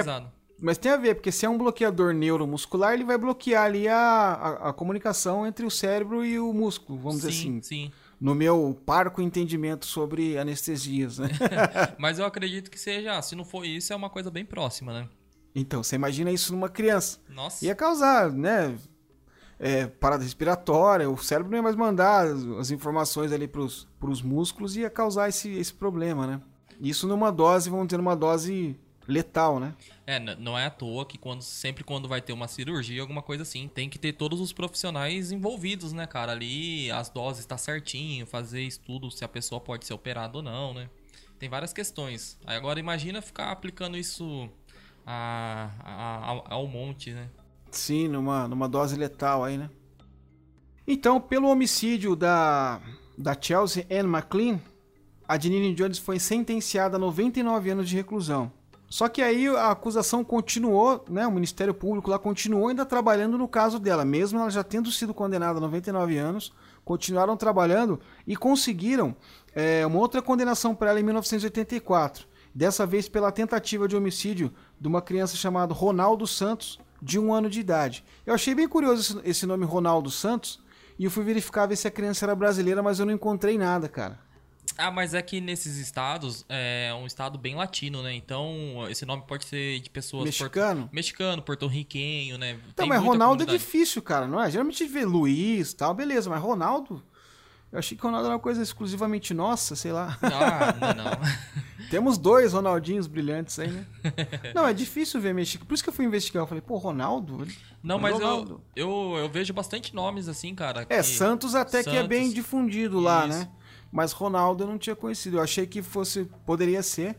Mas 0.58 0.78
tem 0.78 0.92
a 0.92 0.96
ver, 0.96 1.16
porque 1.16 1.32
se 1.32 1.44
é 1.44 1.48
um 1.48 1.58
bloqueador 1.58 2.14
neuromuscular, 2.14 2.94
ele 2.94 3.04
vai 3.04 3.18
bloquear 3.18 3.64
ali 3.64 3.88
a, 3.88 3.96
a, 3.96 4.68
a 4.68 4.72
comunicação 4.72 5.46
entre 5.46 5.66
o 5.66 5.70
cérebro 5.70 6.24
e 6.24 6.38
o 6.38 6.52
músculo, 6.52 6.98
vamos 6.98 7.16
dizer 7.16 7.32
sim, 7.32 7.58
assim. 7.58 7.62
sim. 7.62 7.92
No 8.20 8.34
meu 8.34 8.80
parco 8.86 9.20
entendimento 9.20 9.84
sobre 9.84 10.38
anestesias, 10.38 11.18
né? 11.18 11.28
Mas 11.98 12.20
eu 12.20 12.24
acredito 12.24 12.70
que 12.70 12.78
seja, 12.78 13.20
se 13.20 13.34
não 13.34 13.44
for 13.44 13.66
isso, 13.66 13.92
é 13.92 13.96
uma 13.96 14.08
coisa 14.08 14.30
bem 14.30 14.44
próxima, 14.44 14.92
né? 14.92 15.08
então, 15.54 15.82
você 15.82 15.96
imagina 15.96 16.30
isso 16.30 16.52
numa 16.52 16.68
criança. 16.68 17.18
Nossa. 17.28 17.64
Ia 17.66 17.74
causar, 17.74 18.30
né? 18.30 18.78
é, 19.62 19.86
parada 19.86 20.24
respiratória, 20.24 21.08
o 21.08 21.16
cérebro 21.16 21.48
não 21.48 21.58
ia 21.58 21.62
mais 21.62 21.76
mandar 21.76 22.26
as, 22.26 22.44
as 22.58 22.70
informações 22.72 23.30
ali 23.30 23.46
pros, 23.46 23.88
pros 24.00 24.20
músculos 24.20 24.74
e 24.76 24.80
ia 24.80 24.90
causar 24.90 25.28
esse, 25.28 25.48
esse 25.52 25.72
problema, 25.72 26.26
né? 26.26 26.40
Isso 26.80 27.06
numa 27.06 27.30
dose, 27.30 27.70
vamos 27.70 27.86
ter 27.86 28.00
uma 28.00 28.16
dose 28.16 28.76
letal, 29.06 29.58
né? 29.60 29.74
É, 30.06 30.18
não 30.18 30.58
é 30.58 30.66
à 30.66 30.70
toa 30.70 31.04
que 31.06 31.16
quando, 31.18 31.42
sempre 31.42 31.84
quando 31.84 32.08
vai 32.08 32.20
ter 32.20 32.32
uma 32.32 32.48
cirurgia, 32.48 33.00
alguma 33.00 33.22
coisa 33.22 33.42
assim, 33.42 33.68
tem 33.68 33.88
que 33.88 33.98
ter 33.98 34.12
todos 34.12 34.40
os 34.40 34.52
profissionais 34.52 35.30
envolvidos, 35.32 35.92
né, 35.92 36.06
cara? 36.06 36.32
Ali 36.32 36.90
as 36.90 37.08
doses 37.08 37.44
tá 37.46 37.56
certinho, 37.56 38.26
fazer 38.26 38.62
estudo 38.62 39.10
se 39.10 39.24
a 39.24 39.28
pessoa 39.28 39.60
pode 39.60 39.84
ser 39.86 39.94
operada 39.94 40.36
ou 40.38 40.42
não, 40.42 40.74
né? 40.74 40.88
Tem 41.38 41.48
várias 41.48 41.72
questões. 41.72 42.38
Aí 42.46 42.56
agora 42.56 42.78
imagina 42.78 43.20
ficar 43.20 43.50
aplicando 43.50 43.96
isso 43.96 44.48
a, 45.06 45.70
a- 45.80 46.24
ao- 46.26 46.44
ao 46.48 46.66
monte, 46.66 47.10
né? 47.12 47.28
Sim, 47.70 48.08
numa, 48.08 48.46
numa 48.46 48.68
dose 48.68 48.96
letal 48.96 49.42
aí, 49.44 49.56
né? 49.58 49.68
Então, 50.86 51.20
pelo 51.20 51.48
homicídio 51.48 52.14
da, 52.16 52.80
da 53.16 53.36
Chelsea 53.40 53.86
Ann 53.90 54.06
McLean, 54.08 54.60
a 55.26 55.38
Janine 55.38 55.74
Jones 55.74 55.98
foi 55.98 56.18
sentenciada 56.18 56.96
a 56.96 56.98
99 57.00 57.70
anos 57.70 57.88
de 57.88 57.96
reclusão. 57.96 58.52
Só 58.92 59.08
que 59.08 59.22
aí 59.22 59.48
a 59.48 59.70
acusação 59.70 60.22
continuou, 60.22 61.02
né? 61.08 61.26
O 61.26 61.32
Ministério 61.32 61.72
Público 61.72 62.10
lá 62.10 62.18
continuou 62.18 62.68
ainda 62.68 62.84
trabalhando 62.84 63.38
no 63.38 63.48
caso 63.48 63.78
dela, 63.78 64.04
mesmo 64.04 64.38
ela 64.38 64.50
já 64.50 64.62
tendo 64.62 64.92
sido 64.92 65.14
condenada 65.14 65.56
a 65.56 65.60
99 65.62 66.18
anos, 66.18 66.52
continuaram 66.84 67.34
trabalhando 67.34 67.98
e 68.26 68.36
conseguiram 68.36 69.16
é, 69.54 69.86
uma 69.86 69.98
outra 69.98 70.20
condenação 70.20 70.74
para 70.74 70.90
ela 70.90 71.00
em 71.00 71.02
1984. 71.04 72.26
dessa 72.54 72.84
vez 72.84 73.08
pela 73.08 73.32
tentativa 73.32 73.88
de 73.88 73.96
homicídio 73.96 74.52
de 74.78 74.88
uma 74.88 75.00
criança 75.00 75.38
chamada 75.38 75.72
Ronaldo 75.72 76.26
Santos, 76.26 76.78
de 77.00 77.18
um 77.18 77.32
ano 77.32 77.48
de 77.48 77.60
idade. 77.60 78.04
Eu 78.26 78.34
achei 78.34 78.54
bem 78.54 78.68
curioso 78.68 79.22
esse 79.24 79.46
nome 79.46 79.64
Ronaldo 79.64 80.10
Santos, 80.10 80.60
e 80.98 81.06
eu 81.06 81.10
fui 81.10 81.24
verificar 81.24 81.64
ver 81.64 81.76
se 81.76 81.88
a 81.88 81.90
criança 81.90 82.26
era 82.26 82.34
brasileira, 82.34 82.82
mas 82.82 82.98
eu 82.98 83.06
não 83.06 83.14
encontrei 83.14 83.56
nada, 83.56 83.88
cara. 83.88 84.20
Ah, 84.76 84.90
mas 84.90 85.14
é 85.14 85.22
que 85.22 85.40
nesses 85.40 85.76
estados 85.76 86.44
é 86.48 86.92
um 86.94 87.06
estado 87.06 87.38
bem 87.38 87.54
latino, 87.54 88.02
né? 88.02 88.14
Então 88.14 88.86
esse 88.88 89.04
nome 89.04 89.22
pode 89.26 89.44
ser 89.44 89.80
de 89.80 89.90
pessoas. 89.90 90.24
Mexicano? 90.24 90.82
Porto... 90.82 90.94
Mexicano, 90.94 91.42
porto-riquenho, 91.42 92.38
né? 92.38 92.58
Então, 92.68 92.86
mas 92.86 93.02
Ronaldo 93.02 93.42
é 93.42 93.46
difícil, 93.46 94.02
cara, 94.02 94.26
não 94.26 94.40
é? 94.42 94.50
Geralmente 94.50 94.84
vê 94.86 95.04
Luiz 95.04 95.74
tal, 95.74 95.94
beleza, 95.94 96.28
mas 96.30 96.42
Ronaldo. 96.42 97.02
Eu 97.72 97.78
achei 97.78 97.96
que 97.96 98.02
Ronaldo 98.02 98.26
era 98.26 98.34
uma 98.34 98.40
coisa 98.40 98.62
exclusivamente 98.62 99.32
nossa, 99.32 99.74
sei 99.74 99.92
lá. 99.92 100.18
Ah, 100.20 100.74
não, 100.78 101.04
não. 101.04 101.10
Temos 101.88 102.18
dois 102.18 102.52
Ronaldinhos 102.52 103.06
brilhantes 103.06 103.58
aí, 103.58 103.68
né? 103.68 103.86
não, 104.54 104.66
é 104.66 104.74
difícil 104.74 105.20
ver 105.20 105.34
mexicano. 105.34 105.66
Por 105.66 105.74
isso 105.74 105.82
que 105.82 105.88
eu 105.88 105.92
fui 105.92 106.04
investigar. 106.04 106.42
Eu 106.42 106.46
falei, 106.46 106.60
pô, 106.60 106.76
Ronaldo? 106.76 107.46
Não, 107.82 107.98
mas 107.98 108.18
eu, 108.20 108.60
eu, 108.76 109.14
eu 109.18 109.28
vejo 109.28 109.54
bastante 109.54 109.94
nomes 109.94 110.28
assim, 110.28 110.54
cara. 110.54 110.86
É, 110.88 111.02
Santos 111.02 111.54
até 111.54 111.82
Santos, 111.82 111.92
que 111.92 111.98
é 111.98 112.06
bem 112.06 112.30
difundido 112.30 113.00
lá, 113.00 113.26
né? 113.26 113.48
Mas 113.92 114.12
Ronaldo 114.12 114.64
eu 114.64 114.68
não 114.68 114.78
tinha 114.78 114.96
conhecido. 114.96 115.36
Eu 115.36 115.42
achei 115.42 115.66
que 115.66 115.82
fosse 115.82 116.24
poderia 116.46 116.82
ser 116.82 117.14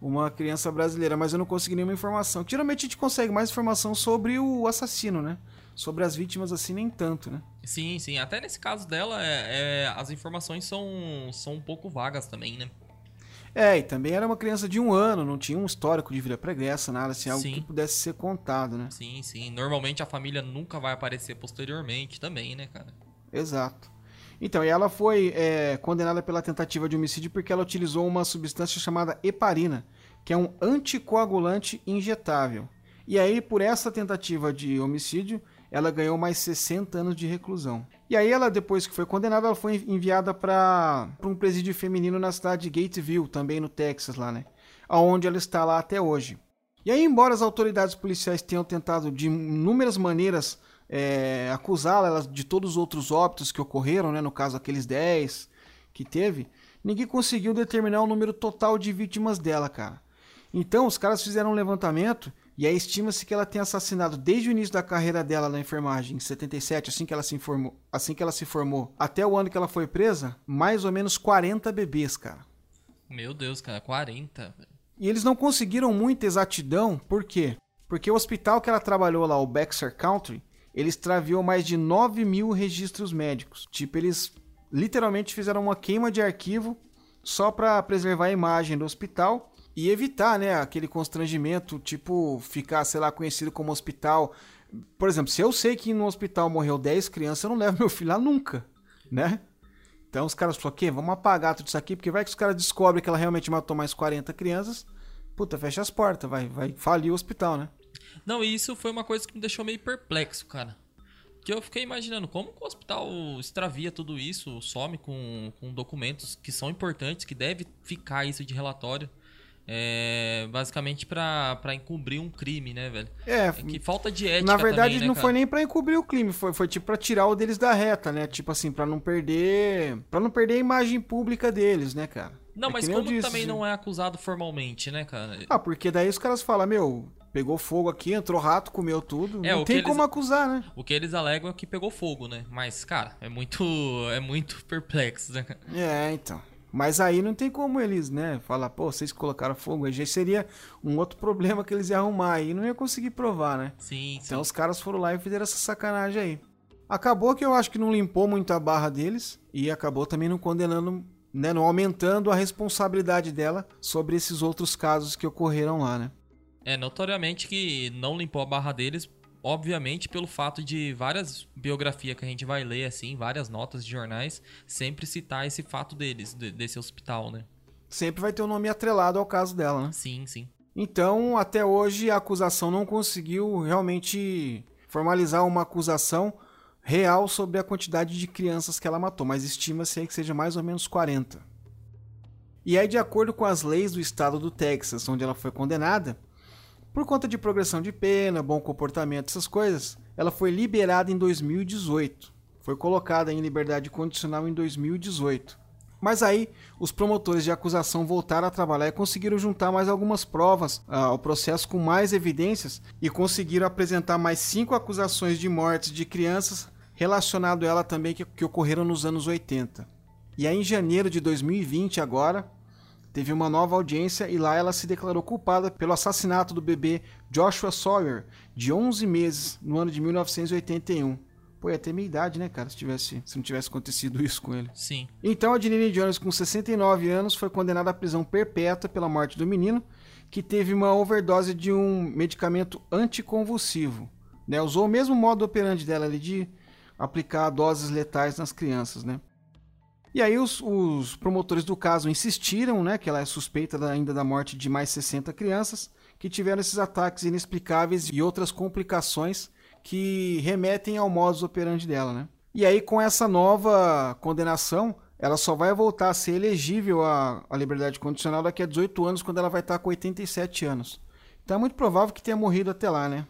uma 0.00 0.30
criança 0.30 0.70
brasileira, 0.70 1.16
mas 1.16 1.32
eu 1.32 1.38
não 1.38 1.46
consegui 1.46 1.74
nenhuma 1.74 1.92
informação. 1.92 2.44
Geralmente 2.46 2.80
a 2.80 2.82
gente 2.82 2.96
consegue 2.96 3.32
mais 3.32 3.50
informação 3.50 3.94
sobre 3.94 4.38
o 4.38 4.66
assassino, 4.66 5.20
né? 5.20 5.38
Sobre 5.74 6.04
as 6.04 6.14
vítimas, 6.14 6.52
assim, 6.52 6.72
nem 6.72 6.88
tanto, 6.88 7.30
né? 7.30 7.42
Sim, 7.64 7.98
sim. 7.98 8.18
Até 8.18 8.40
nesse 8.40 8.60
caso 8.60 8.86
dela, 8.86 9.20
é, 9.20 9.86
é, 9.86 9.94
as 9.96 10.10
informações 10.10 10.64
são, 10.64 10.86
são 11.32 11.54
um 11.54 11.60
pouco 11.60 11.90
vagas 11.90 12.28
também, 12.28 12.56
né? 12.56 12.70
É, 13.54 13.78
e 13.78 13.82
também 13.82 14.12
era 14.12 14.26
uma 14.26 14.36
criança 14.36 14.68
de 14.68 14.78
um 14.78 14.92
ano, 14.92 15.24
não 15.24 15.38
tinha 15.38 15.56
um 15.56 15.64
histórico 15.64 16.12
de 16.12 16.20
vida 16.20 16.36
pregressa, 16.36 16.92
nada 16.92 17.12
assim, 17.12 17.30
algo 17.30 17.42
sim. 17.42 17.54
que 17.54 17.60
pudesse 17.60 17.94
ser 17.94 18.14
contado, 18.14 18.76
né? 18.76 18.88
Sim, 18.90 19.22
sim. 19.22 19.50
Normalmente 19.50 20.02
a 20.02 20.06
família 20.06 20.42
nunca 20.42 20.78
vai 20.78 20.92
aparecer 20.92 21.36
posteriormente 21.36 22.20
também, 22.20 22.54
né, 22.54 22.66
cara? 22.66 22.92
Exato. 23.32 23.93
Então, 24.40 24.64
e 24.64 24.68
ela 24.68 24.88
foi 24.88 25.32
é, 25.34 25.76
condenada 25.76 26.22
pela 26.22 26.42
tentativa 26.42 26.88
de 26.88 26.96
homicídio 26.96 27.30
porque 27.30 27.52
ela 27.52 27.62
utilizou 27.62 28.06
uma 28.06 28.24
substância 28.24 28.80
chamada 28.80 29.18
heparina, 29.22 29.86
que 30.24 30.32
é 30.32 30.36
um 30.36 30.52
anticoagulante 30.60 31.80
injetável. 31.86 32.68
E 33.06 33.18
aí, 33.18 33.40
por 33.40 33.60
essa 33.60 33.90
tentativa 33.90 34.52
de 34.52 34.80
homicídio, 34.80 35.40
ela 35.70 35.90
ganhou 35.90 36.16
mais 36.16 36.38
60 36.38 36.96
anos 36.98 37.16
de 37.16 37.26
reclusão. 37.26 37.86
E 38.08 38.16
aí 38.16 38.30
ela, 38.30 38.48
depois 38.48 38.86
que 38.86 38.94
foi 38.94 39.04
condenada, 39.04 39.48
ela 39.48 39.56
foi 39.56 39.84
enviada 39.86 40.32
para 40.32 41.08
um 41.22 41.34
presídio 41.34 41.74
feminino 41.74 42.18
na 42.18 42.32
cidade 42.32 42.70
de 42.70 42.82
Gateville, 42.82 43.28
também 43.28 43.60
no 43.60 43.68
Texas 43.68 44.16
lá, 44.16 44.32
né? 44.32 44.44
Aonde 44.88 45.26
ela 45.26 45.36
está 45.36 45.64
lá 45.64 45.78
até 45.78 46.00
hoje. 46.00 46.38
E 46.84 46.90
aí, 46.90 47.02
embora 47.02 47.34
as 47.34 47.42
autoridades 47.42 47.94
policiais 47.94 48.40
tenham 48.40 48.62
tentado 48.62 49.10
de 49.10 49.26
inúmeras 49.26 49.96
maneiras 49.96 50.58
é, 50.88 51.50
acusá-la 51.52 52.20
de 52.20 52.44
todos 52.44 52.72
os 52.72 52.76
outros 52.76 53.10
óbitos 53.10 53.50
que 53.50 53.60
ocorreram, 53.60 54.12
né? 54.12 54.20
No 54.20 54.30
caso, 54.30 54.56
aqueles 54.56 54.86
10 54.86 55.48
que 55.92 56.04
teve, 56.04 56.48
ninguém 56.82 57.06
conseguiu 57.06 57.54
determinar 57.54 58.02
o 58.02 58.06
número 58.06 58.32
total 58.32 58.78
de 58.78 58.92
vítimas 58.92 59.38
dela, 59.38 59.68
cara. 59.68 60.02
Então, 60.52 60.86
os 60.86 60.96
caras 60.96 61.22
fizeram 61.22 61.50
um 61.50 61.54
levantamento 61.54 62.32
e 62.56 62.64
aí 62.64 62.76
estima-se 62.76 63.26
que 63.26 63.34
ela 63.34 63.44
tenha 63.44 63.62
assassinado 63.62 64.16
desde 64.16 64.48
o 64.48 64.52
início 64.52 64.72
da 64.72 64.84
carreira 64.84 65.24
dela 65.24 65.48
na 65.48 65.58
enfermagem, 65.58 66.16
em 66.16 66.20
77, 66.20 66.90
assim 66.90 67.04
que 67.04 67.12
ela 67.12 67.24
se 67.24 67.34
informou, 67.34 67.76
assim 67.90 68.14
que 68.14 68.22
ela 68.22 68.30
se 68.30 68.44
formou, 68.44 68.94
até 68.96 69.26
o 69.26 69.36
ano 69.36 69.50
que 69.50 69.56
ela 69.56 69.66
foi 69.66 69.88
presa, 69.88 70.36
mais 70.46 70.84
ou 70.84 70.92
menos 70.92 71.18
40 71.18 71.72
bebês, 71.72 72.16
cara. 72.16 72.46
Meu 73.10 73.34
Deus, 73.34 73.60
cara, 73.60 73.80
40. 73.80 74.54
E 74.96 75.08
eles 75.08 75.24
não 75.24 75.34
conseguiram 75.34 75.92
muita 75.92 76.24
exatidão, 76.24 76.98
por 76.98 77.24
quê? 77.24 77.56
Porque 77.88 78.08
o 78.08 78.14
hospital 78.14 78.60
que 78.60 78.70
ela 78.70 78.78
trabalhou 78.78 79.26
lá, 79.26 79.36
o 79.36 79.46
Baxter 79.46 79.94
Country, 79.96 80.40
eles 80.74 80.94
extraviou 80.94 81.42
mais 81.42 81.64
de 81.64 81.76
9 81.76 82.24
mil 82.24 82.50
registros 82.50 83.12
médicos. 83.12 83.66
Tipo, 83.70 83.98
eles 83.98 84.32
literalmente 84.72 85.34
fizeram 85.34 85.62
uma 85.62 85.76
queima 85.76 86.10
de 86.10 86.20
arquivo 86.20 86.76
só 87.22 87.50
para 87.50 87.82
preservar 87.82 88.26
a 88.26 88.32
imagem 88.32 88.76
do 88.76 88.84
hospital 88.84 89.52
e 89.76 89.88
evitar, 89.88 90.38
né, 90.38 90.54
aquele 90.54 90.88
constrangimento, 90.88 91.78
tipo, 91.78 92.38
ficar, 92.40 92.84
sei 92.84 93.00
lá, 93.00 93.10
conhecido 93.10 93.50
como 93.50 93.72
hospital. 93.72 94.32
Por 94.98 95.08
exemplo, 95.08 95.30
se 95.30 95.40
eu 95.40 95.52
sei 95.52 95.76
que 95.76 95.94
no 95.94 96.06
hospital 96.06 96.50
morreu 96.50 96.76
10 96.76 97.08
crianças, 97.08 97.44
eu 97.44 97.50
não 97.50 97.56
levo 97.56 97.78
meu 97.78 97.88
filho 97.88 98.10
lá 98.10 98.18
nunca, 98.18 98.66
né? 99.10 99.40
Então 100.08 100.26
os 100.26 100.34
caras 100.34 100.56
falaram, 100.56 100.74
ok, 100.74 100.90
vamos 100.90 101.10
apagar 101.10 101.54
tudo 101.56 101.66
isso 101.66 101.78
aqui, 101.78 101.96
porque 101.96 102.10
vai 102.10 102.24
que 102.24 102.30
os 102.30 102.36
caras 102.36 102.54
descobrem 102.54 103.02
que 103.02 103.08
ela 103.08 103.18
realmente 103.18 103.50
matou 103.50 103.76
mais 103.76 103.92
40 103.92 104.32
crianças, 104.32 104.86
puta, 105.34 105.58
fecha 105.58 105.80
as 105.80 105.90
portas, 105.90 106.30
vai, 106.30 106.46
vai 106.48 106.72
falir 106.76 107.10
o 107.10 107.14
hospital, 107.14 107.56
né? 107.56 107.68
Não, 108.24 108.42
e 108.42 108.54
isso 108.54 108.74
foi 108.76 108.90
uma 108.90 109.04
coisa 109.04 109.26
que 109.26 109.34
me 109.34 109.40
deixou 109.40 109.64
meio 109.64 109.78
perplexo, 109.78 110.46
cara. 110.46 110.76
Que 111.44 111.52
eu 111.52 111.60
fiquei 111.60 111.82
imaginando 111.82 112.26
como 112.26 112.54
o 112.58 112.66
hospital 112.66 113.08
extravia 113.38 113.92
tudo 113.92 114.18
isso, 114.18 114.60
some 114.62 114.96
com, 114.96 115.52
com 115.60 115.72
documentos 115.72 116.38
que 116.42 116.50
são 116.50 116.70
importantes, 116.70 117.24
que 117.24 117.34
deve 117.34 117.66
ficar 117.82 118.24
isso 118.24 118.44
de 118.44 118.54
relatório. 118.54 119.08
É, 119.66 120.46
basicamente 120.50 121.06
para 121.06 121.74
encobrir 121.74 122.20
um 122.20 122.28
crime, 122.28 122.74
né, 122.74 122.90
velho? 122.90 123.08
É, 123.26 123.46
é, 123.46 123.52
que 123.52 123.80
falta 123.80 124.10
de 124.10 124.28
ética 124.28 124.44
Na 124.44 124.58
verdade, 124.58 124.94
também, 124.94 125.00
né, 125.00 125.06
não 125.06 125.14
cara? 125.14 125.22
foi 125.22 125.32
nem 125.32 125.46
para 125.46 125.62
encobrir 125.62 125.96
o 125.96 126.02
crime, 126.02 126.32
foi, 126.34 126.52
foi 126.52 126.68
tipo 126.68 126.84
para 126.84 126.98
tirar 126.98 127.26
o 127.26 127.34
deles 127.34 127.56
da 127.56 127.72
reta, 127.72 128.12
né? 128.12 128.26
Tipo 128.26 128.52
assim, 128.52 128.70
para 128.70 128.84
não 128.84 129.00
perder, 129.00 129.96
para 130.10 130.20
não 130.20 130.28
perder 130.28 130.54
a 130.54 130.58
imagem 130.58 131.00
pública 131.00 131.50
deles, 131.50 131.94
né, 131.94 132.06
cara? 132.06 132.43
Não, 132.54 132.68
é 132.68 132.72
mas 132.72 132.88
como 132.88 133.02
disse, 133.02 133.26
também 133.26 133.46
não 133.46 133.64
é 133.64 133.72
acusado 133.72 134.18
formalmente, 134.18 134.90
né, 134.90 135.04
cara? 135.04 135.38
Ah, 135.48 135.58
porque 135.58 135.90
daí 135.90 136.08
os 136.08 136.18
caras 136.18 136.42
falam, 136.42 136.66
meu, 136.66 137.08
pegou 137.32 137.58
fogo 137.58 137.88
aqui, 137.88 138.12
entrou 138.12 138.40
rato, 138.40 138.70
comeu 138.70 139.02
tudo. 139.02 139.44
É, 139.44 139.52
não 139.52 139.64
tem 139.64 139.82
como 139.82 139.96
eles, 139.96 140.04
acusar, 140.06 140.48
né? 140.48 140.64
O 140.76 140.84
que 140.84 140.94
eles 140.94 141.14
alegam 141.14 141.50
é 141.50 141.52
que 141.52 141.66
pegou 141.66 141.90
fogo, 141.90 142.28
né? 142.28 142.44
Mas, 142.50 142.84
cara, 142.84 143.16
é 143.20 143.28
muito 143.28 143.64
é 144.12 144.20
muito 144.20 144.64
perplexo, 144.66 145.32
né? 145.32 145.44
É, 145.74 146.12
então. 146.12 146.40
Mas 146.72 146.98
aí 146.98 147.22
não 147.22 147.34
tem 147.34 147.48
como 147.48 147.80
eles, 147.80 148.10
né, 148.10 148.40
falar, 148.44 148.68
pô, 148.68 148.90
vocês 148.90 149.12
colocaram 149.12 149.54
fogo, 149.54 149.86
aí 149.86 149.92
já 149.92 150.04
seria 150.04 150.44
um 150.82 150.98
outro 150.98 151.16
problema 151.16 151.62
que 151.62 151.72
eles 151.72 151.88
iam 151.88 152.00
arrumar 152.00 152.32
aí, 152.32 152.52
não 152.52 152.64
ia 152.64 152.74
conseguir 152.74 153.10
provar, 153.10 153.56
né? 153.56 153.72
Sim, 153.78 154.14
Então 154.16 154.38
sim. 154.38 154.42
os 154.42 154.50
caras 154.50 154.80
foram 154.80 154.98
lá 154.98 155.14
e 155.14 155.18
fizeram 155.20 155.44
essa 155.44 155.56
sacanagem 155.56 156.20
aí. 156.20 156.40
Acabou 156.88 157.32
que 157.36 157.44
eu 157.44 157.54
acho 157.54 157.70
que 157.70 157.78
não 157.78 157.92
limpou 157.92 158.26
muito 158.26 158.52
a 158.52 158.58
barra 158.58 158.88
deles 158.88 159.38
e 159.52 159.70
acabou 159.70 160.04
também 160.04 160.28
não 160.28 160.36
condenando, 160.36 161.04
né, 161.34 161.52
não 161.52 161.64
aumentando 161.64 162.30
a 162.30 162.34
responsabilidade 162.34 163.32
dela 163.32 163.66
sobre 163.80 164.14
esses 164.14 164.40
outros 164.40 164.76
casos 164.76 165.16
que 165.16 165.26
ocorreram 165.26 165.78
lá, 165.78 165.98
né? 165.98 166.10
É, 166.64 166.76
notoriamente 166.76 167.46
que 167.48 167.90
não 167.90 168.16
limpou 168.16 168.40
a 168.40 168.46
barra 168.46 168.72
deles 168.72 169.10
obviamente 169.44 170.08
pelo 170.08 170.26
fato 170.26 170.64
de 170.64 170.94
várias 170.94 171.46
biografias 171.54 172.16
que 172.16 172.24
a 172.24 172.28
gente 172.28 172.46
vai 172.46 172.64
ler 172.64 172.86
assim, 172.86 173.14
várias 173.14 173.50
notas 173.50 173.84
de 173.84 173.90
jornais, 173.90 174.40
sempre 174.66 175.04
citar 175.04 175.46
esse 175.46 175.62
fato 175.62 175.94
deles, 175.94 176.32
desse 176.32 176.78
hospital, 176.78 177.30
né? 177.30 177.44
Sempre 177.86 178.22
vai 178.22 178.32
ter 178.32 178.40
um 178.40 178.46
nome 178.46 178.70
atrelado 178.70 179.18
ao 179.18 179.26
caso 179.26 179.54
dela, 179.54 179.82
né? 179.82 179.92
Sim, 179.92 180.24
sim. 180.26 180.48
Então, 180.74 181.36
até 181.36 181.62
hoje 181.62 182.10
a 182.10 182.16
acusação 182.16 182.70
não 182.70 182.86
conseguiu 182.86 183.60
realmente 183.60 184.64
formalizar 184.88 185.46
uma 185.46 185.62
acusação 185.62 186.32
real 186.84 187.26
sobre 187.26 187.58
a 187.58 187.64
quantidade 187.64 188.16
de 188.16 188.26
crianças 188.26 188.78
que 188.78 188.86
ela 188.86 188.98
matou, 188.98 189.26
mas 189.26 189.42
estima-se 189.42 190.06
que 190.06 190.12
seja 190.12 190.34
mais 190.34 190.54
ou 190.54 190.62
menos 190.62 190.86
40. 190.86 191.40
E 192.64 192.78
aí, 192.78 192.86
de 192.86 192.98
acordo 192.98 193.32
com 193.32 193.46
as 193.46 193.62
leis 193.62 193.92
do 193.92 194.00
estado 194.00 194.38
do 194.38 194.50
Texas, 194.50 195.08
onde 195.08 195.24
ela 195.24 195.34
foi 195.34 195.50
condenada, 195.50 196.18
por 196.92 197.06
conta 197.06 197.26
de 197.26 197.38
progressão 197.38 197.80
de 197.80 197.90
pena, 197.90 198.42
bom 198.42 198.60
comportamento, 198.60 199.30
essas 199.30 199.46
coisas, 199.46 199.98
ela 200.16 200.30
foi 200.30 200.50
liberada 200.50 201.10
em 201.10 201.16
2018. 201.16 202.32
Foi 202.60 202.76
colocada 202.76 203.32
em 203.32 203.40
liberdade 203.40 203.90
condicional 203.90 204.46
em 204.46 204.52
2018. 204.52 205.58
Mas 206.00 206.22
aí, 206.22 206.50
os 206.78 206.92
promotores 206.92 207.44
de 207.44 207.50
acusação 207.50 208.06
voltaram 208.06 208.46
a 208.46 208.50
trabalhar 208.50 208.88
e 208.88 208.92
conseguiram 208.92 209.38
juntar 209.38 209.72
mais 209.72 209.88
algumas 209.88 210.22
provas 210.22 210.82
ah, 210.86 211.06
ao 211.06 211.18
processo 211.18 211.66
com 211.66 211.78
mais 211.78 212.12
evidências 212.12 212.82
e 213.00 213.08
conseguiram 213.08 213.66
apresentar 213.66 214.18
mais 214.18 214.38
cinco 214.38 214.74
acusações 214.74 215.38
de 215.38 215.48
mortes 215.48 215.90
de 215.90 216.04
crianças 216.04 216.68
relacionado 216.94 217.64
a 217.64 217.68
ela 217.68 217.84
também 217.84 218.14
que, 218.14 218.24
que 218.24 218.44
ocorreram 218.44 218.84
nos 218.84 219.04
anos 219.04 219.26
80. 219.26 219.86
E 220.36 220.46
aí, 220.46 220.56
em 220.56 220.64
janeiro 220.64 221.10
de 221.10 221.20
2020, 221.20 222.00
agora, 222.00 222.50
teve 223.12 223.32
uma 223.32 223.48
nova 223.48 223.76
audiência 223.76 224.28
e 224.28 224.38
lá 224.38 224.56
ela 224.56 224.72
se 224.72 224.86
declarou 224.86 225.22
culpada 225.22 225.70
pelo 225.70 225.92
assassinato 225.92 226.52
do 226.52 226.60
bebê 226.60 227.02
Joshua 227.30 227.70
Sawyer, 227.70 228.24
de 228.56 228.72
11 228.72 229.06
meses, 229.06 229.58
no 229.62 229.78
ano 229.78 229.90
de 229.90 230.00
1981. 230.00 231.16
Pô, 231.60 231.70
ia 231.70 231.78
ter 231.78 231.92
minha 231.92 232.04
idade, 232.04 232.38
né, 232.38 232.48
cara, 232.48 232.68
se, 232.68 232.76
tivesse, 232.76 233.22
se 233.24 233.36
não 233.36 233.42
tivesse 233.42 233.68
acontecido 233.68 234.22
isso 234.22 234.42
com 234.42 234.54
ele. 234.54 234.68
Sim. 234.74 235.08
Então 235.22 235.54
a 235.54 235.60
Janine 235.60 235.90
Jones, 235.90 236.18
com 236.18 236.30
69 236.30 237.08
anos, 237.08 237.34
foi 237.34 237.48
condenada 237.48 237.90
à 237.90 237.94
prisão 237.94 238.22
perpétua 238.22 238.90
pela 238.90 239.08
morte 239.08 239.38
do 239.38 239.46
menino, 239.46 239.82
que 240.30 240.42
teve 240.42 240.74
uma 240.74 240.92
overdose 240.92 241.54
de 241.54 241.72
um 241.72 242.02
medicamento 242.02 242.82
anticonvulsivo. 242.90 244.10
Né? 244.46 244.60
Usou 244.60 244.84
o 244.84 244.88
mesmo 244.88 245.14
modo 245.14 245.44
operante 245.44 245.86
dela 245.86 246.04
ali 246.04 246.18
de 246.18 246.48
aplicar 246.98 247.50
doses 247.50 247.90
letais 247.90 248.38
nas 248.38 248.52
crianças, 248.52 249.04
né? 249.04 249.20
E 250.14 250.22
aí 250.22 250.38
os, 250.38 250.60
os 250.60 251.16
promotores 251.16 251.64
do 251.64 251.76
caso 251.76 252.08
insistiram, 252.08 252.84
né, 252.84 252.96
que 252.96 253.08
ela 253.08 253.20
é 253.20 253.24
suspeita 253.24 253.76
da, 253.76 253.90
ainda 253.90 254.14
da 254.14 254.22
morte 254.22 254.56
de 254.56 254.68
mais 254.68 254.88
60 254.90 255.32
crianças 255.32 255.90
que 256.20 256.30
tiveram 256.30 256.60
esses 256.60 256.78
ataques 256.78 257.24
inexplicáveis 257.24 258.08
e 258.12 258.22
outras 258.22 258.52
complicações 258.52 259.50
que 259.82 260.38
remetem 260.38 260.96
ao 260.96 261.10
modus 261.10 261.42
operandi 261.42 261.86
dela, 261.86 262.12
né? 262.12 262.28
E 262.54 262.64
aí 262.64 262.80
com 262.80 263.00
essa 263.00 263.26
nova 263.26 264.16
condenação, 264.20 264.94
ela 265.18 265.36
só 265.36 265.56
vai 265.56 265.74
voltar 265.74 266.10
a 266.10 266.14
ser 266.14 266.32
elegível 266.32 267.04
à, 267.04 267.44
à 267.50 267.56
liberdade 267.56 267.98
condicional 267.98 268.42
daqui 268.42 268.62
a 268.62 268.66
18 268.66 269.04
anos, 269.04 269.22
quando 269.22 269.38
ela 269.38 269.50
vai 269.50 269.62
estar 269.62 269.80
com 269.80 269.88
87 269.88 270.64
anos. 270.64 271.00
Então 271.44 271.56
é 271.56 271.60
muito 271.60 271.74
provável 271.74 272.14
que 272.14 272.22
tenha 272.22 272.36
morrido 272.36 272.70
até 272.70 272.88
lá, 272.88 273.08
né? 273.08 273.26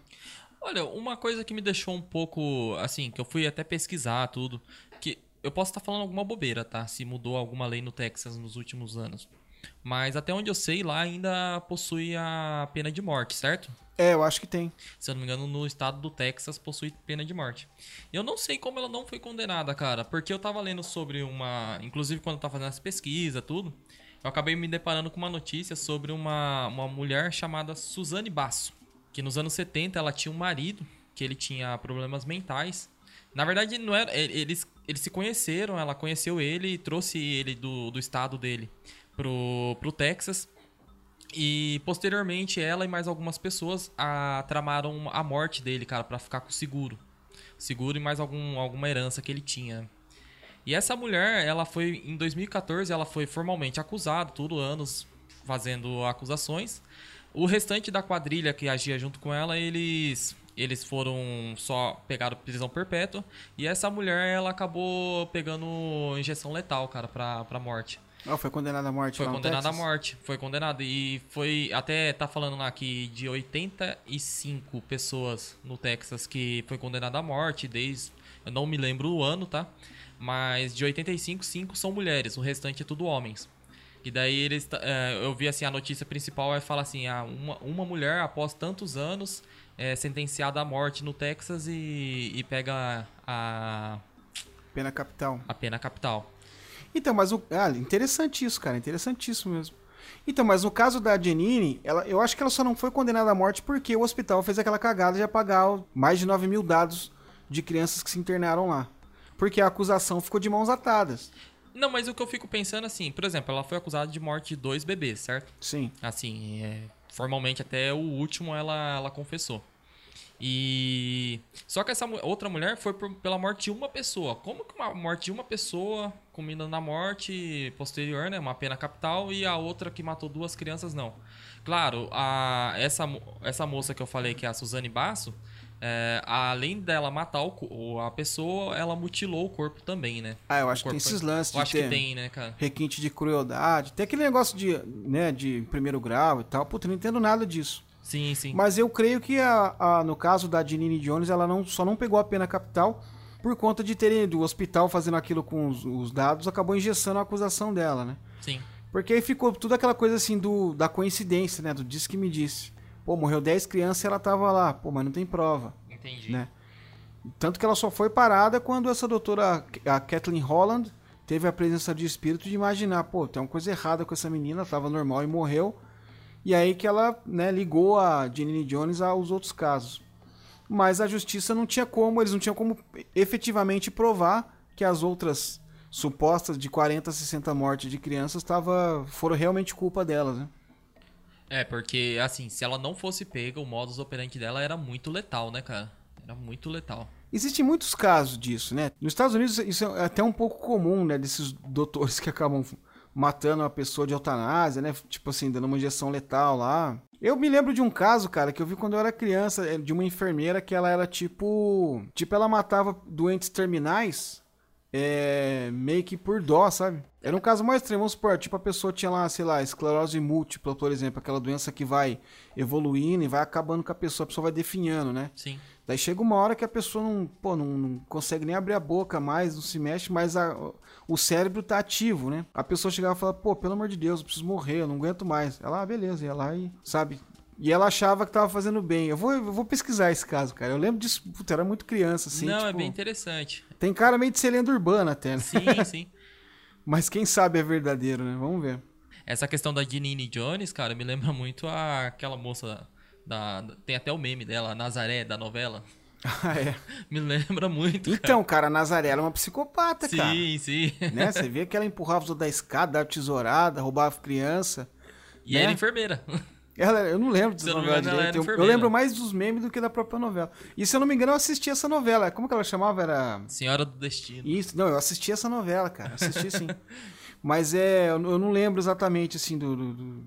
Olha, 0.67 0.83
uma 0.83 1.15
coisa 1.15 1.45
que 1.45 1.53
me 1.53 1.61
deixou 1.61 1.95
um 1.95 2.01
pouco, 2.01 2.75
assim, 2.79 3.11
que 3.11 3.21
eu 3.21 3.25
fui 3.25 3.47
até 3.47 3.63
pesquisar 3.63 4.27
tudo, 4.29 4.59
que 4.99 5.19
eu 5.43 5.51
posso 5.51 5.71
estar 5.71 5.81
falando 5.81 6.01
alguma 6.01 6.25
bobeira, 6.25 6.65
tá? 6.65 6.87
Se 6.87 7.05
mudou 7.05 7.37
alguma 7.37 7.67
lei 7.67 7.83
no 7.83 7.93
Texas 7.93 8.39
nos 8.39 8.57
últimos 8.57 8.97
anos. 8.97 9.29
Mas 9.83 10.17
até 10.17 10.33
onde 10.33 10.51
eu 10.51 10.55
sei, 10.55 10.83
lá 10.83 11.01
ainda 11.01 11.61
possui 11.69 12.17
a 12.17 12.67
pena 12.73 12.91
de 12.91 13.03
morte, 13.03 13.35
certo? 13.35 13.71
É, 13.99 14.15
eu 14.15 14.23
acho 14.23 14.41
que 14.41 14.47
tem. 14.47 14.73
Se 14.99 15.11
eu 15.11 15.15
não 15.15 15.21
me 15.21 15.27
engano, 15.27 15.47
no 15.47 15.67
estado 15.67 16.01
do 16.01 16.09
Texas 16.09 16.57
possui 16.57 16.95
pena 17.07 17.23
de 17.27 17.35
morte. 17.35 17.69
Eu 18.11 18.23
não 18.23 18.39
sei 18.39 18.57
como 18.57 18.79
ela 18.79 18.89
não 18.89 19.07
foi 19.07 19.19
condenada, 19.19 19.75
cara, 19.75 20.03
porque 20.03 20.33
eu 20.33 20.39
tava 20.39 20.63
lendo 20.63 20.83
sobre 20.83 21.23
uma. 21.23 21.79
Inclusive, 21.83 22.23
quando 22.23 22.37
eu 22.37 22.41
tava 22.41 22.53
fazendo 22.53 22.69
as 22.69 22.79
pesquisas, 22.79 23.43
tudo, 23.47 23.71
eu 24.23 24.31
acabei 24.31 24.57
me 24.57 24.67
deparando 24.67 25.11
com 25.11 25.19
uma 25.19 25.29
notícia 25.29 25.77
sobre 25.77 26.11
uma, 26.11 26.69
uma 26.69 26.89
mulher 26.89 27.31
chamada 27.31 27.75
Suzane 27.75 28.31
Basso. 28.31 28.73
Que 29.15 29.23
nos 29.23 29.39
anos 29.39 29.55
70 29.55 29.99
ela 29.99 30.13
tinha 30.13 30.31
um 30.31 30.37
marido, 30.37 30.85
que 31.15 31.25
ele 31.25 31.35
tinha 31.35 31.79
problemas 31.79 32.27
mentais. 32.27 32.91
Na 33.33 33.45
verdade, 33.45 33.79
não 33.79 33.95
era. 33.95 34.15
Eles, 34.15 34.67
eles 34.87 35.01
se 35.01 35.09
conheceram, 35.09 35.79
ela 35.79 35.95
conheceu 35.95 36.41
ele 36.41 36.75
e 36.75 36.79
trouxe 36.79 37.19
ele 37.19 37.55
do, 37.55 37.93
do 37.93 37.99
estado 37.99 38.37
dele 38.37 38.69
pro, 39.17 39.77
pro 39.79 39.93
Texas. 39.93 40.49
E 41.33 41.81
posteriormente 41.85 42.61
ela 42.61 42.85
e 42.85 42.89
mais 42.89 43.09
algumas 43.09 43.39
pessoas 43.39 43.91
a, 43.97 44.45
tramaram 44.47 45.09
a 45.13 45.23
morte 45.23 45.63
dele, 45.63 45.87
cara, 45.87 46.05
para 46.05 46.19
ficar 46.19 46.41
com 46.41 46.51
seguro. 46.51 46.99
Seguro 47.57 47.97
e 47.97 48.01
mais 48.01 48.19
algum, 48.19 48.59
alguma 48.59 48.89
herança 48.89 49.23
que 49.23 49.31
ele 49.31 49.41
tinha. 49.41 49.89
E 50.67 50.75
essa 50.75 50.97
mulher, 50.97 51.47
ela 51.47 51.65
foi 51.65 52.03
em 52.05 52.17
2014, 52.17 52.93
ela 52.93 53.05
foi 53.07 53.27
formalmente 53.27 53.79
acusada, 53.79 54.33
tudo 54.33 54.59
anos 54.59 55.07
fazendo 55.45 56.05
acusações. 56.05 56.83
O 57.35 57.47
restante 57.47 57.91
da 57.91 58.01
quadrilha 58.01 58.55
que 58.55 58.69
agia 58.69 58.99
junto 58.99 59.19
com 59.19 59.35
ela, 59.35 59.59
eles 59.59 60.37
eles 60.57 60.85
foram 60.85 61.19
só 61.57 62.01
pegaram 62.07 62.37
prisão 62.37 62.69
perpétua 62.69 63.25
e 63.59 63.67
essa 63.67 63.91
mulher 63.91 64.29
ela 64.29 64.51
acabou 64.51 65.27
pegando 65.27 65.67
injeção 66.17 66.53
letal, 66.53 66.87
cara, 66.87 67.09
pra, 67.09 67.45
pra 67.45 67.59
morte. 67.59 68.01
Oh, 68.27 68.39
foi 68.39 68.51
condenada 68.51 68.89
à 68.89 68.93
morte. 68.93 69.19
Foi 69.19 69.27
condenada 69.27 69.69
à 69.69 69.73
morte. 69.73 70.17
Foi 70.23 70.39
condenada. 70.39 70.83
E 70.83 71.21
foi. 71.29 71.71
Até 71.75 72.13
tá 72.13 72.27
falando 72.27 72.57
lá 72.57 72.71
que 72.71 73.09
de 73.09 73.29
85 73.29 74.81
pessoas 74.83 75.59
no 75.63 75.77
Texas 75.77 76.27
que 76.27 76.65
foi 76.67 76.79
condenada 76.79 77.19
à 77.19 77.23
morte, 77.23 77.69
desde. 77.69 78.13
Eu 78.47 78.53
não 78.53 78.65
me 78.65 78.79
lembro 78.79 79.11
o 79.11 79.23
ano, 79.23 79.45
tá? 79.45 79.67
Mas 80.19 80.75
de 80.75 80.85
85, 80.85 81.45
5 81.45 81.77
são 81.77 81.93
mulheres, 81.93 82.37
o 82.39 82.41
restante 82.41 82.83
é 82.83 82.85
tudo 82.85 83.05
homens. 83.05 83.49
E 84.05 84.11
daí 84.11 84.37
eles. 84.37 84.69
É, 84.83 85.19
eu 85.23 85.35
vi 85.35 85.49
assim, 85.49 85.65
a 85.65 85.71
notícia 85.71 86.05
principal 86.05 86.55
é 86.55 86.61
falar 86.61 86.83
assim: 86.83 87.07
ah, 87.07 87.25
uma, 87.25 87.57
uma 87.59 87.85
mulher 87.87 88.21
após 88.21 88.53
tantos 88.53 88.97
anos 88.97 89.43
é 89.79 89.97
sentenciada 89.97 90.61
à 90.61 90.65
morte 90.65 91.03
no 91.03 91.15
Texas 91.15 91.67
e, 91.67 92.31
e 92.35 92.45
pega 92.45 93.09
a. 93.27 93.99
Pena 94.75 94.93
capital. 94.93 95.41
A 95.49 95.55
pena 95.55 95.79
capital. 95.79 96.31
Então, 96.95 97.15
mas 97.15 97.33
o. 97.33 97.43
Ah, 97.51 97.71
interessante 97.71 98.45
isso, 98.45 98.61
cara. 98.61 98.77
Interessantíssimo 98.77 99.55
mesmo. 99.55 99.75
Então, 100.27 100.45
mas 100.45 100.65
no 100.65 100.71
caso 100.71 101.01
da 101.01 101.21
Janine, 101.21 101.81
ela, 101.83 102.07
eu 102.07 102.21
acho 102.21 102.37
que 102.37 102.43
ela 102.43 102.51
só 102.51 102.63
não 102.63 102.77
foi 102.77 102.91
condenada 102.91 103.31
à 103.31 103.35
morte 103.35 103.63
porque 103.63 103.97
o 103.97 104.03
hospital 104.03 104.43
fez 104.43 104.59
aquela 104.59 104.79
cagada 104.79 105.17
de 105.17 105.23
apagar 105.23 105.83
mais 105.95 106.19
de 106.19 106.27
9 106.27 106.47
mil 106.47 106.63
dados 106.63 107.11
de 107.49 107.63
crianças 107.63 108.03
que 108.03 108.11
se 108.11 108.19
internaram 108.19 108.69
lá. 108.69 108.89
Porque 109.39 109.61
a 109.61 109.67
acusação 109.67 110.21
ficou 110.21 110.39
de 110.39 110.51
mãos 110.51 110.69
atadas. 110.69 111.33
Não, 111.75 111.91
mas 111.91 112.07
o 112.07 112.15
que 112.15 112.23
eu 112.23 112.27
fico 112.27 112.47
pensando 112.47 112.85
assim, 112.85 113.11
por 113.11 113.25
exemplo, 113.25 113.53
ela 113.53 113.65
foi 113.65 113.77
acusada 113.77 114.11
de 114.11 114.21
morte 114.21 114.51
de 114.51 114.57
dois 114.57 114.85
bebês, 114.85 115.19
certo? 115.19 115.53
Sim. 115.61 115.91
Assim, 116.01 116.63
é, 116.63 116.83
formalmente 117.13 117.61
até 117.61 117.93
o 117.93 117.99
último 117.99 118.55
ela, 118.55 118.97
ela 118.97 119.11
confessou. 119.11 119.63
E 120.41 121.41
só 121.67 121.85
que 121.85 121.91
essa 121.91 122.07
outra 122.23 122.49
mulher 122.49 122.77
foi 122.77 122.93
por, 122.93 123.13
pela 123.15 123.39
morte 123.39 123.65
de 123.65 123.71
uma 123.71 123.89
pessoa. 123.89 124.35
Como 124.35 124.65
que 124.65 124.75
uma 124.75 124.93
morte 124.93 125.27
de 125.27 125.33
uma 125.33 125.45
pessoa 125.45 126.13
combina 126.33 126.67
na 126.69 126.81
morte 126.81 127.73
posterior, 127.79 128.31
né, 128.31 128.39
uma 128.39 128.55
pena 128.55 128.77
capital 128.77 129.33
e 129.33 129.47
a 129.47 129.57
outra 129.57 129.91
que 129.91 130.03
matou 130.03 130.29
duas 130.29 130.57
crianças 130.57 130.93
não? 130.93 131.15
Claro, 131.65 132.09
a 132.13 132.75
essa 132.77 133.05
essa 133.43 133.67
moça 133.67 133.95
que 133.95 134.03
eu 134.03 134.07
falei 134.07 134.35
que 134.35 134.45
é 134.45 134.49
a 134.49 134.55
Suzane 134.55 134.89
Basso, 134.89 135.33
é, 135.87 136.23
além 136.25 136.81
dela 136.81 137.11
matar 137.11 137.43
o, 137.43 138.01
a 138.01 138.11
pessoa, 138.11 138.75
ela 138.75 138.97
mutilou 138.97 139.45
o 139.45 139.51
corpo 139.51 139.83
também, 139.83 140.23
né? 140.23 140.35
Ah, 140.49 140.61
eu 140.61 140.71
acho 140.71 140.83
que 140.83 140.89
tem 140.89 140.97
esses 140.97 141.21
lances 141.21 141.53
eu 141.53 141.59
de 141.59 141.63
acho 141.63 141.73
ter 141.73 141.83
que 141.83 141.89
tem, 141.91 142.15
né, 142.15 142.31
cara? 142.31 142.55
requinte 142.57 143.03
de 143.03 143.11
crueldade, 143.11 143.93
tem 143.93 144.05
aquele 144.05 144.23
negócio 144.23 144.57
de, 144.57 144.79
né, 144.87 145.31
de 145.31 145.61
primeiro 145.71 146.01
grau 146.01 146.41
e 146.41 146.45
tal. 146.45 146.65
Puta, 146.65 146.89
não 146.89 146.95
entendo 146.95 147.21
nada 147.21 147.47
disso. 147.47 147.85
Sim, 148.01 148.35
sim. 148.35 148.55
Mas 148.55 148.79
eu 148.79 148.89
creio 148.89 149.21
que 149.21 149.39
a, 149.39 149.77
a, 149.79 150.05
no 150.05 150.17
caso 150.17 150.49
da 150.49 150.65
Janine 150.67 150.99
Jones, 150.99 151.29
ela 151.29 151.47
não, 151.47 151.63
só 151.67 151.85
não 151.85 151.97
pegou 151.97 152.19
a 152.19 152.25
pena 152.25 152.47
capital 152.47 153.05
por 153.43 153.55
conta 153.55 153.85
de 153.85 153.95
terem 153.95 154.27
do 154.27 154.41
hospital 154.41 154.89
fazendo 154.89 155.19
aquilo 155.19 155.43
com 155.43 155.69
os, 155.69 155.85
os 155.85 156.11
dados, 156.11 156.49
acabou 156.49 156.75
engessando 156.75 157.19
a 157.19 157.23
acusação 157.23 157.75
dela, 157.75 158.07
né? 158.07 158.17
Sim. 158.41 158.59
Porque 158.91 159.13
aí 159.13 159.21
ficou 159.21 159.53
tudo 159.53 159.75
aquela 159.75 159.93
coisa 159.93 160.15
assim 160.15 160.39
do, 160.39 160.73
da 160.73 160.89
coincidência, 160.89 161.63
né? 161.63 161.75
Do 161.75 161.85
disse 161.85 162.09
que 162.09 162.17
me 162.17 162.31
disse. 162.31 162.73
Pô, 163.05 163.17
morreu 163.17 163.41
10 163.41 163.67
crianças 163.67 164.03
e 164.03 164.07
ela 164.07 164.19
tava 164.19 164.51
lá. 164.51 164.73
Pô, 164.73 164.91
mas 164.91 165.05
não 165.05 165.13
tem 165.13 165.27
prova. 165.27 165.75
Entendi. 165.91 166.33
Né? 166.33 166.49
Tanto 167.39 167.59
que 167.59 167.65
ela 167.65 167.75
só 167.75 167.91
foi 167.91 168.11
parada 168.11 168.61
quando 168.61 168.91
essa 168.91 169.09
doutora, 169.09 169.65
a 169.87 170.01
Kathleen 170.01 170.43
Holland, 170.43 170.93
teve 171.27 171.49
a 171.49 171.53
presença 171.53 171.95
de 171.95 172.05
espírito 172.05 172.45
de 172.45 172.55
imaginar, 172.55 173.05
pô, 173.05 173.27
tem 173.27 173.41
uma 173.41 173.49
coisa 173.49 173.71
errada 173.71 174.05
com 174.05 174.13
essa 174.13 174.29
menina, 174.29 174.65
tava 174.65 174.91
normal 174.91 175.23
e 175.23 175.27
morreu. 175.27 175.75
E 176.45 176.55
aí 176.55 176.75
que 176.75 176.87
ela 176.87 177.19
né, 177.25 177.51
ligou 177.51 177.99
a 177.99 178.29
Janine 178.29 178.65
Jones 178.65 179.01
aos 179.01 179.31
outros 179.31 179.53
casos. 179.53 180.03
Mas 180.69 181.01
a 181.01 181.07
justiça 181.07 181.55
não 181.55 181.67
tinha 181.67 181.87
como, 181.87 182.21
eles 182.21 182.33
não 182.33 182.39
tinham 182.39 182.55
como 182.55 182.77
efetivamente 183.15 183.91
provar 183.91 184.55
que 184.77 184.85
as 184.85 185.03
outras 185.03 185.61
supostas 185.91 186.59
de 186.59 186.69
40 186.69 187.09
a 187.09 187.13
60 187.13 187.55
mortes 187.55 187.91
de 187.91 187.99
crianças 187.99 188.43
tava, 188.43 189.07
foram 189.09 189.37
realmente 189.37 189.75
culpa 189.75 190.05
delas, 190.05 190.39
né? 190.39 190.49
É, 191.49 191.63
porque, 191.65 192.19
assim, 192.23 192.49
se 192.49 192.65
ela 192.65 192.79
não 192.79 192.95
fosse 192.95 193.25
pega, 193.25 193.61
o 193.61 193.67
modus 193.67 193.99
operandi 193.99 194.39
dela 194.39 194.63
era 194.63 194.77
muito 194.77 195.11
letal, 195.11 195.51
né, 195.51 195.61
cara? 195.61 195.91
Era 196.23 196.35
muito 196.35 196.71
letal. 196.71 197.09
Existem 197.33 197.65
muitos 197.65 197.95
casos 197.95 198.39
disso, 198.39 198.75
né? 198.75 198.91
Nos 199.01 199.13
Estados 199.13 199.35
Unidos 199.35 199.59
isso 199.59 199.85
é 199.85 200.05
até 200.05 200.23
um 200.23 200.33
pouco 200.33 200.59
comum, 200.59 201.05
né? 201.05 201.19
Desses 201.19 201.53
doutores 201.53 202.19
que 202.21 202.31
acabam 202.31 202.65
matando 203.15 203.63
uma 203.63 203.71
pessoa 203.71 204.07
de 204.07 204.15
eutanásia, 204.15 204.81
né? 204.81 204.95
Tipo 205.09 205.31
assim, 205.31 205.51
dando 205.51 205.65
uma 205.65 205.77
injeção 205.77 206.11
letal 206.11 206.57
lá. 206.57 206.99
Eu 207.21 207.37
me 207.37 207.49
lembro 207.49 207.73
de 207.73 207.81
um 207.81 207.91
caso, 207.91 208.29
cara, 208.29 208.53
que 208.53 208.61
eu 208.61 208.67
vi 208.67 208.77
quando 208.77 208.95
eu 208.95 209.01
era 209.01 209.13
criança, 209.13 209.67
é, 209.67 209.79
de 209.79 209.93
uma 209.93 210.05
enfermeira 210.05 210.61
que 210.61 210.75
ela 210.75 210.89
era 210.89 211.07
tipo. 211.07 212.05
Tipo, 212.15 212.35
ela 212.35 212.49
matava 212.49 212.97
doentes 213.07 213.49
terminais 213.49 214.44
é, 214.97 215.73
meio 215.73 216.05
que 216.05 216.17
por 216.17 216.41
dó, 216.41 216.71
sabe? 216.71 217.03
Era 217.21 217.37
um 217.37 217.41
caso 217.41 217.65
mais 217.65 217.83
extremo, 217.83 218.03
vamos 218.03 218.13
supor, 218.13 218.39
tipo 218.39 218.55
a 218.55 218.61
pessoa 218.61 218.93
tinha 218.93 219.11
lá, 219.11 219.29
sei 219.29 219.45
lá, 219.45 219.61
esclerose 219.61 220.21
múltipla, 220.21 220.73
por 220.73 220.93
exemplo, 220.93 221.19
aquela 221.19 221.41
doença 221.41 221.73
que 221.73 221.85
vai 221.85 222.21
evoluindo 222.57 223.25
e 223.25 223.27
vai 223.27 223.41
acabando 223.41 223.83
com 223.83 223.91
a 223.91 223.95
pessoa, 223.95 224.23
a 224.23 224.29
pessoa 224.29 224.45
vai 224.45 224.53
definhando, 224.53 225.13
né? 225.13 225.33
Sim. 225.35 225.59
Daí 225.85 225.99
chega 225.99 226.23
uma 226.23 226.37
hora 226.37 226.55
que 226.55 226.65
a 226.65 226.69
pessoa 226.69 227.03
não, 227.03 227.27
pô, 227.27 227.57
não, 227.57 227.77
não 227.77 227.99
consegue 228.09 228.45
nem 228.45 228.55
abrir 228.55 228.75
a 228.75 228.79
boca 228.79 229.19
mais, 229.19 229.57
não 229.57 229.63
se 229.63 229.81
mexe, 229.81 230.13
mas 230.13 230.37
a, 230.37 230.57
o 231.09 231.17
cérebro 231.17 231.61
tá 231.61 231.79
ativo, 231.81 232.31
né? 232.31 232.47
A 232.55 232.63
pessoa 232.63 232.93
chegava 232.93 233.17
e 233.17 233.19
falava, 233.19 233.39
pô, 233.39 233.57
pelo 233.57 233.73
amor 233.73 233.89
de 233.89 233.97
Deus, 233.97 234.21
eu 234.21 234.25
preciso 234.25 234.47
morrer, 234.47 234.83
eu 234.83 234.87
não 234.87 234.95
aguento 234.95 235.25
mais. 235.25 235.61
Ela, 235.61 235.83
ah, 235.83 235.87
beleza, 235.87 236.25
ia 236.25 236.33
lá 236.33 236.55
e, 236.55 236.71
sabe? 236.85 237.19
E 237.59 237.73
ela 237.73 237.87
achava 237.87 238.27
que 238.27 238.33
tava 238.33 238.49
fazendo 238.49 238.83
bem. 238.83 239.07
Eu 239.09 239.17
vou, 239.17 239.33
eu 239.33 239.53
vou 239.53 239.65
pesquisar 239.65 240.11
esse 240.11 240.27
caso, 240.27 240.55
cara. 240.55 240.73
Eu 240.73 240.77
lembro 240.79 240.99
disso, 241.01 241.23
puta, 241.33 241.53
era 241.55 241.65
muito 241.65 241.85
criança, 241.85 242.29
assim. 242.29 242.47
Não, 242.47 242.59
é 242.65 242.67
tipo, 242.67 242.79
bem 242.79 242.87
interessante. 242.89 243.65
Tem 243.79 243.93
cara 243.95 244.19
meio 244.19 244.33
de 244.33 244.39
ser 244.41 244.51
lenda 244.51 244.73
urbana 244.73 245.13
até, 245.13 245.31
né? 245.37 245.39
Sim, 245.39 245.61
sim. 245.85 246.07
Mas 246.85 247.09
quem 247.09 247.25
sabe 247.25 247.59
é 247.59 247.63
verdadeiro, 247.63 248.25
né? 248.25 248.37
Vamos 248.39 248.61
ver. 248.63 248.81
Essa 249.25 249.47
questão 249.49 249.73
da 249.73 249.83
Janine 249.85 250.27
Jones, 250.29 250.73
cara, 250.73 250.95
me 250.95 251.05
lembra 251.05 251.33
muito 251.33 251.67
a, 251.67 252.09
aquela 252.09 252.37
moça 252.37 252.87
da, 253.27 253.61
da- 253.63 253.77
Tem 253.87 253.97
até 253.97 254.13
o 254.13 254.19
meme 254.19 254.45
dela, 254.45 254.73
a 254.73 254.75
Nazaré, 254.75 255.25
da 255.25 255.39
novela. 255.39 255.83
Ah, 256.43 256.59
é. 256.59 256.75
Me 257.11 257.21
lembra 257.21 257.69
muito. 257.69 258.09
Então, 258.11 258.43
cara, 258.43 258.69
a 258.69 258.71
Nazaré 258.71 259.09
era 259.09 259.21
uma 259.21 259.31
psicopata, 259.31 260.09
cara. 260.09 260.31
Sim, 260.33 260.57
sim. 260.59 260.93
Né? 261.13 261.31
Você 261.31 261.49
vê 261.51 261.67
que 261.67 261.77
ela 261.77 261.85
empurrava 261.85 262.25
os 262.25 262.31
outros 262.31 262.47
da 262.47 262.49
escada, 262.49 262.93
dava 262.93 263.05
tesourada, 263.05 263.83
roubava 263.83 264.19
criança. 264.21 264.89
E 265.45 265.53
Né? 265.55 265.63
era 265.65 265.73
enfermeira. 265.73 266.25
Ela, 266.77 267.01
eu 267.03 267.19
não 267.19 267.31
lembro 267.31 267.57
me 267.57 267.73
novela 267.73 267.99
engano, 267.99 268.17
direito. 268.17 268.39
era 268.39 268.53
Eu, 268.53 268.59
eu 268.59 268.65
lembro 268.65 268.91
mais 268.91 269.13
dos 269.15 269.33
memes 269.33 269.63
do 269.63 269.71
que 269.71 269.81
da 269.81 269.89
própria 269.89 270.19
novela. 270.19 270.51
E 270.77 270.85
se 270.85 270.97
eu 270.97 271.01
não 271.01 271.07
me 271.07 271.15
engano, 271.15 271.31
eu 271.33 271.37
assisti 271.37 271.71
essa 271.71 271.89
novela. 271.89 272.31
Como 272.33 272.49
que 272.49 272.55
ela 272.55 272.65
chamava? 272.65 273.03
Era. 273.03 273.43
Senhora 273.47 273.85
do 273.85 273.97
Destino. 273.97 274.47
Isso, 274.49 274.77
não, 274.77 274.89
eu 274.89 274.97
assisti 274.97 275.31
essa 275.31 275.49
novela, 275.49 275.89
cara. 275.89 276.15
Assisti 276.15 276.51
sim. 276.51 276.67
Mas 277.43 277.75
é. 277.75 278.11
Eu 278.11 278.21
eu 278.23 278.39
não 278.39 278.51
lembro 278.51 278.81
exatamente, 278.81 279.37
assim, 279.37 279.57
do, 279.57 279.77
do- 279.77 279.93
do- 279.95 280.25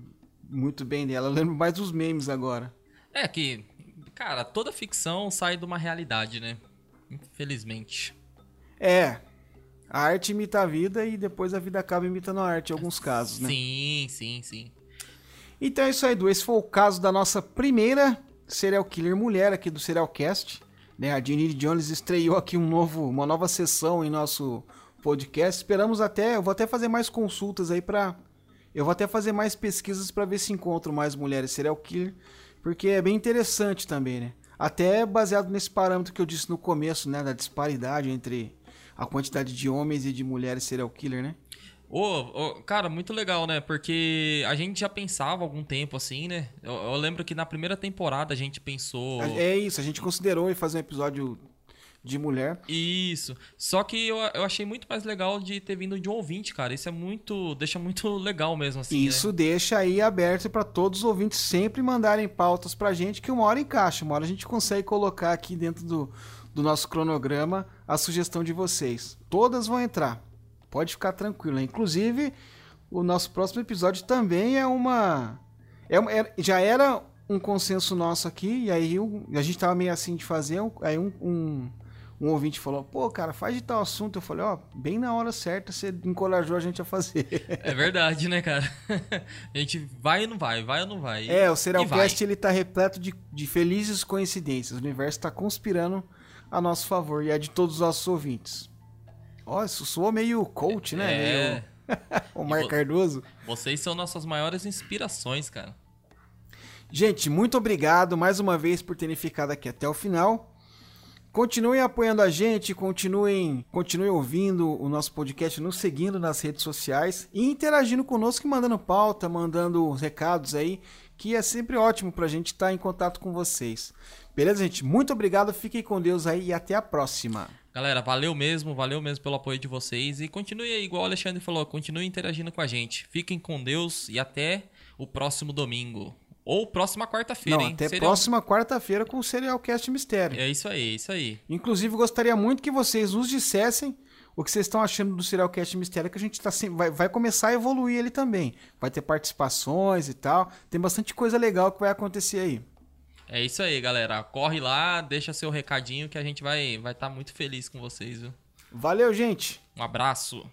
muito 0.48 0.84
bem 0.84 1.06
dela. 1.06 1.28
Eu 1.28 1.32
lembro 1.32 1.54
mais 1.54 1.74
dos 1.74 1.92
memes 1.92 2.28
agora. 2.30 2.74
É 3.12 3.28
que, 3.28 3.62
cara, 4.14 4.42
toda 4.42 4.72
ficção 4.72 5.30
sai 5.30 5.56
de 5.58 5.64
uma 5.66 5.76
realidade, 5.76 6.40
né? 6.40 6.56
Infelizmente. 7.10 8.14
É. 8.80 9.20
A 9.90 10.00
arte 10.00 10.32
imita 10.32 10.60
a 10.62 10.66
vida 10.66 11.04
e 11.04 11.16
depois 11.16 11.52
a 11.54 11.58
vida 11.58 11.78
acaba 11.78 12.06
imitando 12.06 12.40
a 12.40 12.46
arte 12.46 12.70
em 12.70 12.72
alguns 12.74 12.98
casos, 13.00 13.38
né? 13.40 13.48
Sim, 13.48 14.06
sim, 14.10 14.40
sim. 14.42 14.70
Então 15.60 15.84
é 15.84 15.90
isso 15.90 16.06
aí, 16.06 16.12
Edu. 16.12 16.28
Esse 16.28 16.44
foi 16.44 16.56
o 16.56 16.62
caso 16.62 17.00
da 17.00 17.10
nossa 17.10 17.42
primeira 17.42 18.16
serial 18.46 18.84
killer 18.84 19.16
mulher 19.16 19.52
aqui 19.52 19.70
do 19.70 19.80
Serialcast. 19.80 20.62
Né? 20.98 21.12
A 21.12 21.22
Jenny 21.22 21.52
Jones 21.54 21.90
estreou 21.90 22.36
aqui 22.36 22.56
um 22.56 22.68
novo, 22.68 23.08
uma 23.08 23.26
nova 23.26 23.48
sessão 23.48 24.04
em 24.04 24.10
nosso 24.10 24.62
podcast. 25.02 25.58
Esperamos 25.58 26.00
até, 26.00 26.36
eu 26.36 26.42
vou 26.42 26.52
até 26.52 26.66
fazer 26.66 26.88
mais 26.88 27.08
consultas 27.08 27.70
aí 27.70 27.82
pra. 27.82 28.16
Eu 28.74 28.84
vou 28.84 28.92
até 28.92 29.06
fazer 29.06 29.32
mais 29.32 29.56
pesquisas 29.56 30.10
pra 30.10 30.24
ver 30.24 30.38
se 30.38 30.52
encontro 30.52 30.92
mais 30.92 31.16
mulheres 31.16 31.50
serial 31.50 31.74
killer, 31.74 32.14
porque 32.62 32.88
é 32.88 33.02
bem 33.02 33.16
interessante 33.16 33.86
também, 33.86 34.20
né? 34.20 34.32
Até 34.58 35.06
baseado 35.06 35.50
nesse 35.50 35.70
parâmetro 35.70 36.12
que 36.12 36.20
eu 36.20 36.26
disse 36.26 36.50
no 36.50 36.58
começo, 36.58 37.08
né, 37.08 37.22
da 37.22 37.32
disparidade 37.32 38.10
entre 38.10 38.56
a 38.96 39.06
quantidade 39.06 39.54
de 39.54 39.68
homens 39.68 40.04
e 40.04 40.12
de 40.12 40.22
mulheres 40.22 40.64
serial 40.64 40.90
killer, 40.90 41.22
né? 41.22 41.34
Ô, 41.90 42.02
ô, 42.02 42.54
cara, 42.62 42.88
muito 42.88 43.12
legal, 43.12 43.46
né? 43.46 43.60
Porque 43.60 44.44
a 44.46 44.54
gente 44.54 44.80
já 44.80 44.88
pensava 44.88 45.42
algum 45.42 45.64
tempo 45.64 45.96
assim, 45.96 46.28
né? 46.28 46.48
Eu, 46.62 46.72
eu 46.72 46.96
lembro 46.96 47.24
que 47.24 47.34
na 47.34 47.46
primeira 47.46 47.76
temporada 47.76 48.34
a 48.34 48.36
gente 48.36 48.60
pensou. 48.60 49.22
É 49.22 49.56
isso, 49.56 49.80
a 49.80 49.84
gente 49.84 50.00
considerou 50.00 50.50
em 50.50 50.54
fazer 50.54 50.78
um 50.78 50.80
episódio 50.80 51.38
de 52.04 52.18
mulher. 52.18 52.60
Isso. 52.68 53.34
Só 53.56 53.82
que 53.82 54.08
eu, 54.08 54.16
eu 54.34 54.44
achei 54.44 54.64
muito 54.64 54.86
mais 54.88 55.04
legal 55.04 55.40
de 55.40 55.60
ter 55.60 55.76
vindo 55.76 55.98
de 55.98 56.08
um 56.08 56.12
ouvinte, 56.12 56.54
cara. 56.54 56.74
Isso 56.74 56.88
é 56.88 56.92
muito. 56.92 57.54
Deixa 57.54 57.78
muito 57.78 58.16
legal 58.18 58.56
mesmo, 58.56 58.80
assim. 58.80 58.98
Isso 58.98 59.28
Né? 59.28 59.32
deixa 59.32 59.78
aí 59.78 60.00
aberto 60.00 60.48
para 60.50 60.64
todos 60.64 61.00
os 61.00 61.04
ouvintes 61.04 61.38
sempre 61.38 61.82
mandarem 61.82 62.28
pautas 62.28 62.74
pra 62.74 62.92
gente, 62.92 63.22
que 63.22 63.30
uma 63.30 63.44
hora 63.44 63.60
encaixa, 63.60 64.04
uma 64.04 64.14
hora 64.14 64.24
a 64.24 64.28
gente 64.28 64.46
consegue 64.46 64.82
colocar 64.82 65.32
aqui 65.32 65.56
dentro 65.56 65.84
do, 65.84 66.10
do 66.54 66.62
nosso 66.62 66.88
cronograma 66.88 67.66
a 67.86 67.96
sugestão 67.96 68.44
de 68.44 68.52
vocês. 68.52 69.18
Todas 69.28 69.66
vão 69.66 69.80
entrar. 69.80 70.27
Pode 70.70 70.92
ficar 70.92 71.12
tranquilo. 71.12 71.56
né? 71.56 71.62
Inclusive, 71.62 72.32
o 72.90 73.02
nosso 73.02 73.30
próximo 73.30 73.60
episódio 73.60 74.04
também 74.04 74.58
é 74.58 74.66
uma. 74.66 75.40
É, 75.88 75.98
uma- 75.98 76.12
é- 76.12 76.32
já 76.38 76.60
era 76.60 77.02
um 77.28 77.38
consenso 77.38 77.94
nosso 77.94 78.26
aqui, 78.28 78.64
e 78.64 78.70
aí 78.70 78.98
o- 78.98 79.24
a 79.34 79.42
gente 79.42 79.58
tava 79.58 79.74
meio 79.74 79.92
assim 79.92 80.16
de 80.16 80.24
fazer, 80.24 80.60
aí 80.82 80.98
um, 80.98 81.12
um, 81.20 81.70
um 82.20 82.28
ouvinte 82.30 82.58
falou, 82.58 82.82
pô, 82.82 83.08
cara, 83.10 83.32
faz 83.32 83.54
de 83.54 83.62
tal 83.62 83.80
assunto. 83.82 84.16
Eu 84.16 84.22
falei, 84.22 84.44
ó, 84.44 84.58
bem 84.74 84.98
na 84.98 85.14
hora 85.14 85.30
certa, 85.30 85.70
você 85.70 85.94
encorajou 86.04 86.56
a 86.56 86.60
gente 86.60 86.80
a 86.82 86.84
fazer. 86.84 87.26
É 87.62 87.74
verdade, 87.74 88.28
né, 88.28 88.40
cara? 88.42 88.70
a 89.54 89.58
gente 89.58 89.78
vai 90.00 90.22
ou 90.22 90.28
não 90.28 90.38
vai, 90.38 90.62
vai 90.64 90.80
ou 90.82 90.86
não 90.86 91.00
vai. 91.00 91.28
É, 91.28 91.50
o 91.50 91.56
Serialcast 91.56 92.18
vai. 92.18 92.26
ele 92.26 92.36
tá 92.36 92.50
repleto 92.50 92.98
de, 92.98 93.14
de 93.32 93.46
felizes 93.46 94.02
coincidências. 94.04 94.78
O 94.78 94.82
universo 94.82 95.20
tá 95.20 95.30
conspirando 95.30 96.02
a 96.50 96.60
nosso 96.60 96.86
favor 96.86 97.22
e 97.22 97.30
é 97.30 97.38
de 97.38 97.50
todos 97.50 97.76
os 97.76 97.80
nossos 97.80 98.06
ouvintes. 98.08 98.70
Ó, 99.48 99.64
isso 99.64 99.84
soou 99.86 100.12
meio 100.12 100.44
coach, 100.44 100.94
né? 100.94 101.12
É. 101.12 101.50
Meio 101.50 101.64
o 102.34 102.44
Mar 102.44 102.62
vo- 102.62 102.68
Cardoso. 102.68 103.22
Vocês 103.46 103.80
são 103.80 103.94
nossas 103.94 104.24
maiores 104.26 104.66
inspirações, 104.66 105.48
cara. 105.48 105.74
Gente, 106.90 107.28
muito 107.28 107.56
obrigado 107.56 108.16
mais 108.16 108.40
uma 108.40 108.56
vez 108.56 108.80
por 108.82 108.96
terem 108.96 109.16
ficado 109.16 109.50
aqui 109.50 109.68
até 109.68 109.88
o 109.88 109.94
final. 109.94 110.54
Continuem 111.30 111.80
apoiando 111.82 112.22
a 112.22 112.30
gente, 112.30 112.74
continuem, 112.74 113.64
continuem 113.70 114.10
ouvindo 114.10 114.80
o 114.82 114.88
nosso 114.88 115.12
podcast, 115.12 115.60
nos 115.60 115.76
seguindo 115.76 116.18
nas 116.18 116.40
redes 116.40 116.62
sociais 116.62 117.28
e 117.32 117.44
interagindo 117.44 118.02
conosco 118.02 118.48
mandando 118.48 118.78
pauta, 118.78 119.28
mandando 119.28 119.90
recados 119.92 120.54
aí, 120.54 120.80
que 121.16 121.36
é 121.36 121.42
sempre 121.42 121.76
ótimo 121.76 122.10
pra 122.10 122.26
gente 122.26 122.48
estar 122.48 122.72
em 122.72 122.78
contato 122.78 123.20
com 123.20 123.32
vocês. 123.32 123.92
Beleza, 124.34 124.62
gente? 124.62 124.82
Muito 124.84 125.12
obrigado, 125.12 125.52
fiquem 125.52 125.82
com 125.82 126.00
Deus 126.00 126.26
aí 126.26 126.46
e 126.46 126.52
até 126.52 126.74
a 126.74 126.82
próxima. 126.82 127.48
Galera, 127.74 128.00
valeu 128.00 128.34
mesmo, 128.34 128.74
valeu 128.74 129.00
mesmo 129.00 129.22
pelo 129.22 129.36
apoio 129.36 129.58
de 129.58 129.68
vocês. 129.68 130.20
E 130.20 130.28
continue 130.28 130.72
aí, 130.72 130.84
igual 130.84 131.02
o 131.02 131.04
Alexandre 131.06 131.40
falou, 131.40 131.64
continue 131.66 132.04
interagindo 132.06 132.50
com 132.50 132.60
a 132.60 132.66
gente. 132.66 133.06
Fiquem 133.08 133.38
com 133.38 133.62
Deus 133.62 134.08
e 134.08 134.18
até 134.18 134.64
o 134.96 135.06
próximo 135.06 135.52
domingo. 135.52 136.14
Ou 136.44 136.66
próxima 136.66 137.06
quarta-feira, 137.06 137.62
hein? 137.62 137.72
até 137.74 137.88
Seria 137.88 138.02
um- 138.02 138.08
próxima 138.08 138.40
quarta-feira 138.42 139.04
com 139.04 139.18
o 139.18 139.22
Serialcast 139.22 139.90
Mistério. 139.90 140.40
É 140.40 140.48
isso 140.48 140.66
aí, 140.66 140.80
é 140.92 140.94
isso 140.94 141.12
aí. 141.12 141.38
Inclusive, 141.48 141.94
gostaria 141.94 142.34
muito 142.34 142.62
que 142.62 142.70
vocês 142.70 143.12
nos 143.12 143.28
dissessem 143.28 143.94
o 144.34 144.42
que 144.42 144.50
vocês 144.50 144.64
estão 144.66 144.80
achando 144.80 145.14
do 145.14 145.22
Serialcast 145.22 145.76
Mistério, 145.76 146.08
que 146.08 146.16
a 146.16 146.20
gente 146.20 146.40
tá 146.40 146.50
sem- 146.50 146.70
vai, 146.74 146.90
vai 146.90 147.08
começar 147.08 147.48
a 147.48 147.52
evoluir 147.52 147.98
ele 147.98 148.08
também. 148.10 148.54
Vai 148.80 148.90
ter 148.90 149.02
participações 149.02 150.08
e 150.08 150.14
tal. 150.14 150.50
Tem 150.70 150.80
bastante 150.80 151.12
coisa 151.14 151.36
legal 151.36 151.70
que 151.70 151.80
vai 151.80 151.90
acontecer 151.90 152.38
aí. 152.40 152.60
É 153.28 153.42
isso 153.42 153.62
aí, 153.62 153.80
galera. 153.80 154.22
Corre 154.22 154.58
lá, 154.58 155.00
deixa 155.00 155.32
seu 155.32 155.50
recadinho 155.50 156.08
que 156.08 156.16
a 156.16 156.22
gente 156.22 156.42
vai 156.42 156.78
vai 156.78 156.92
estar 156.92 157.10
muito 157.10 157.32
feliz 157.34 157.68
com 157.68 157.78
vocês, 157.78 158.22
viu? 158.22 158.32
Valeu, 158.72 159.12
gente! 159.12 159.60
Um 159.76 159.82
abraço. 159.82 160.50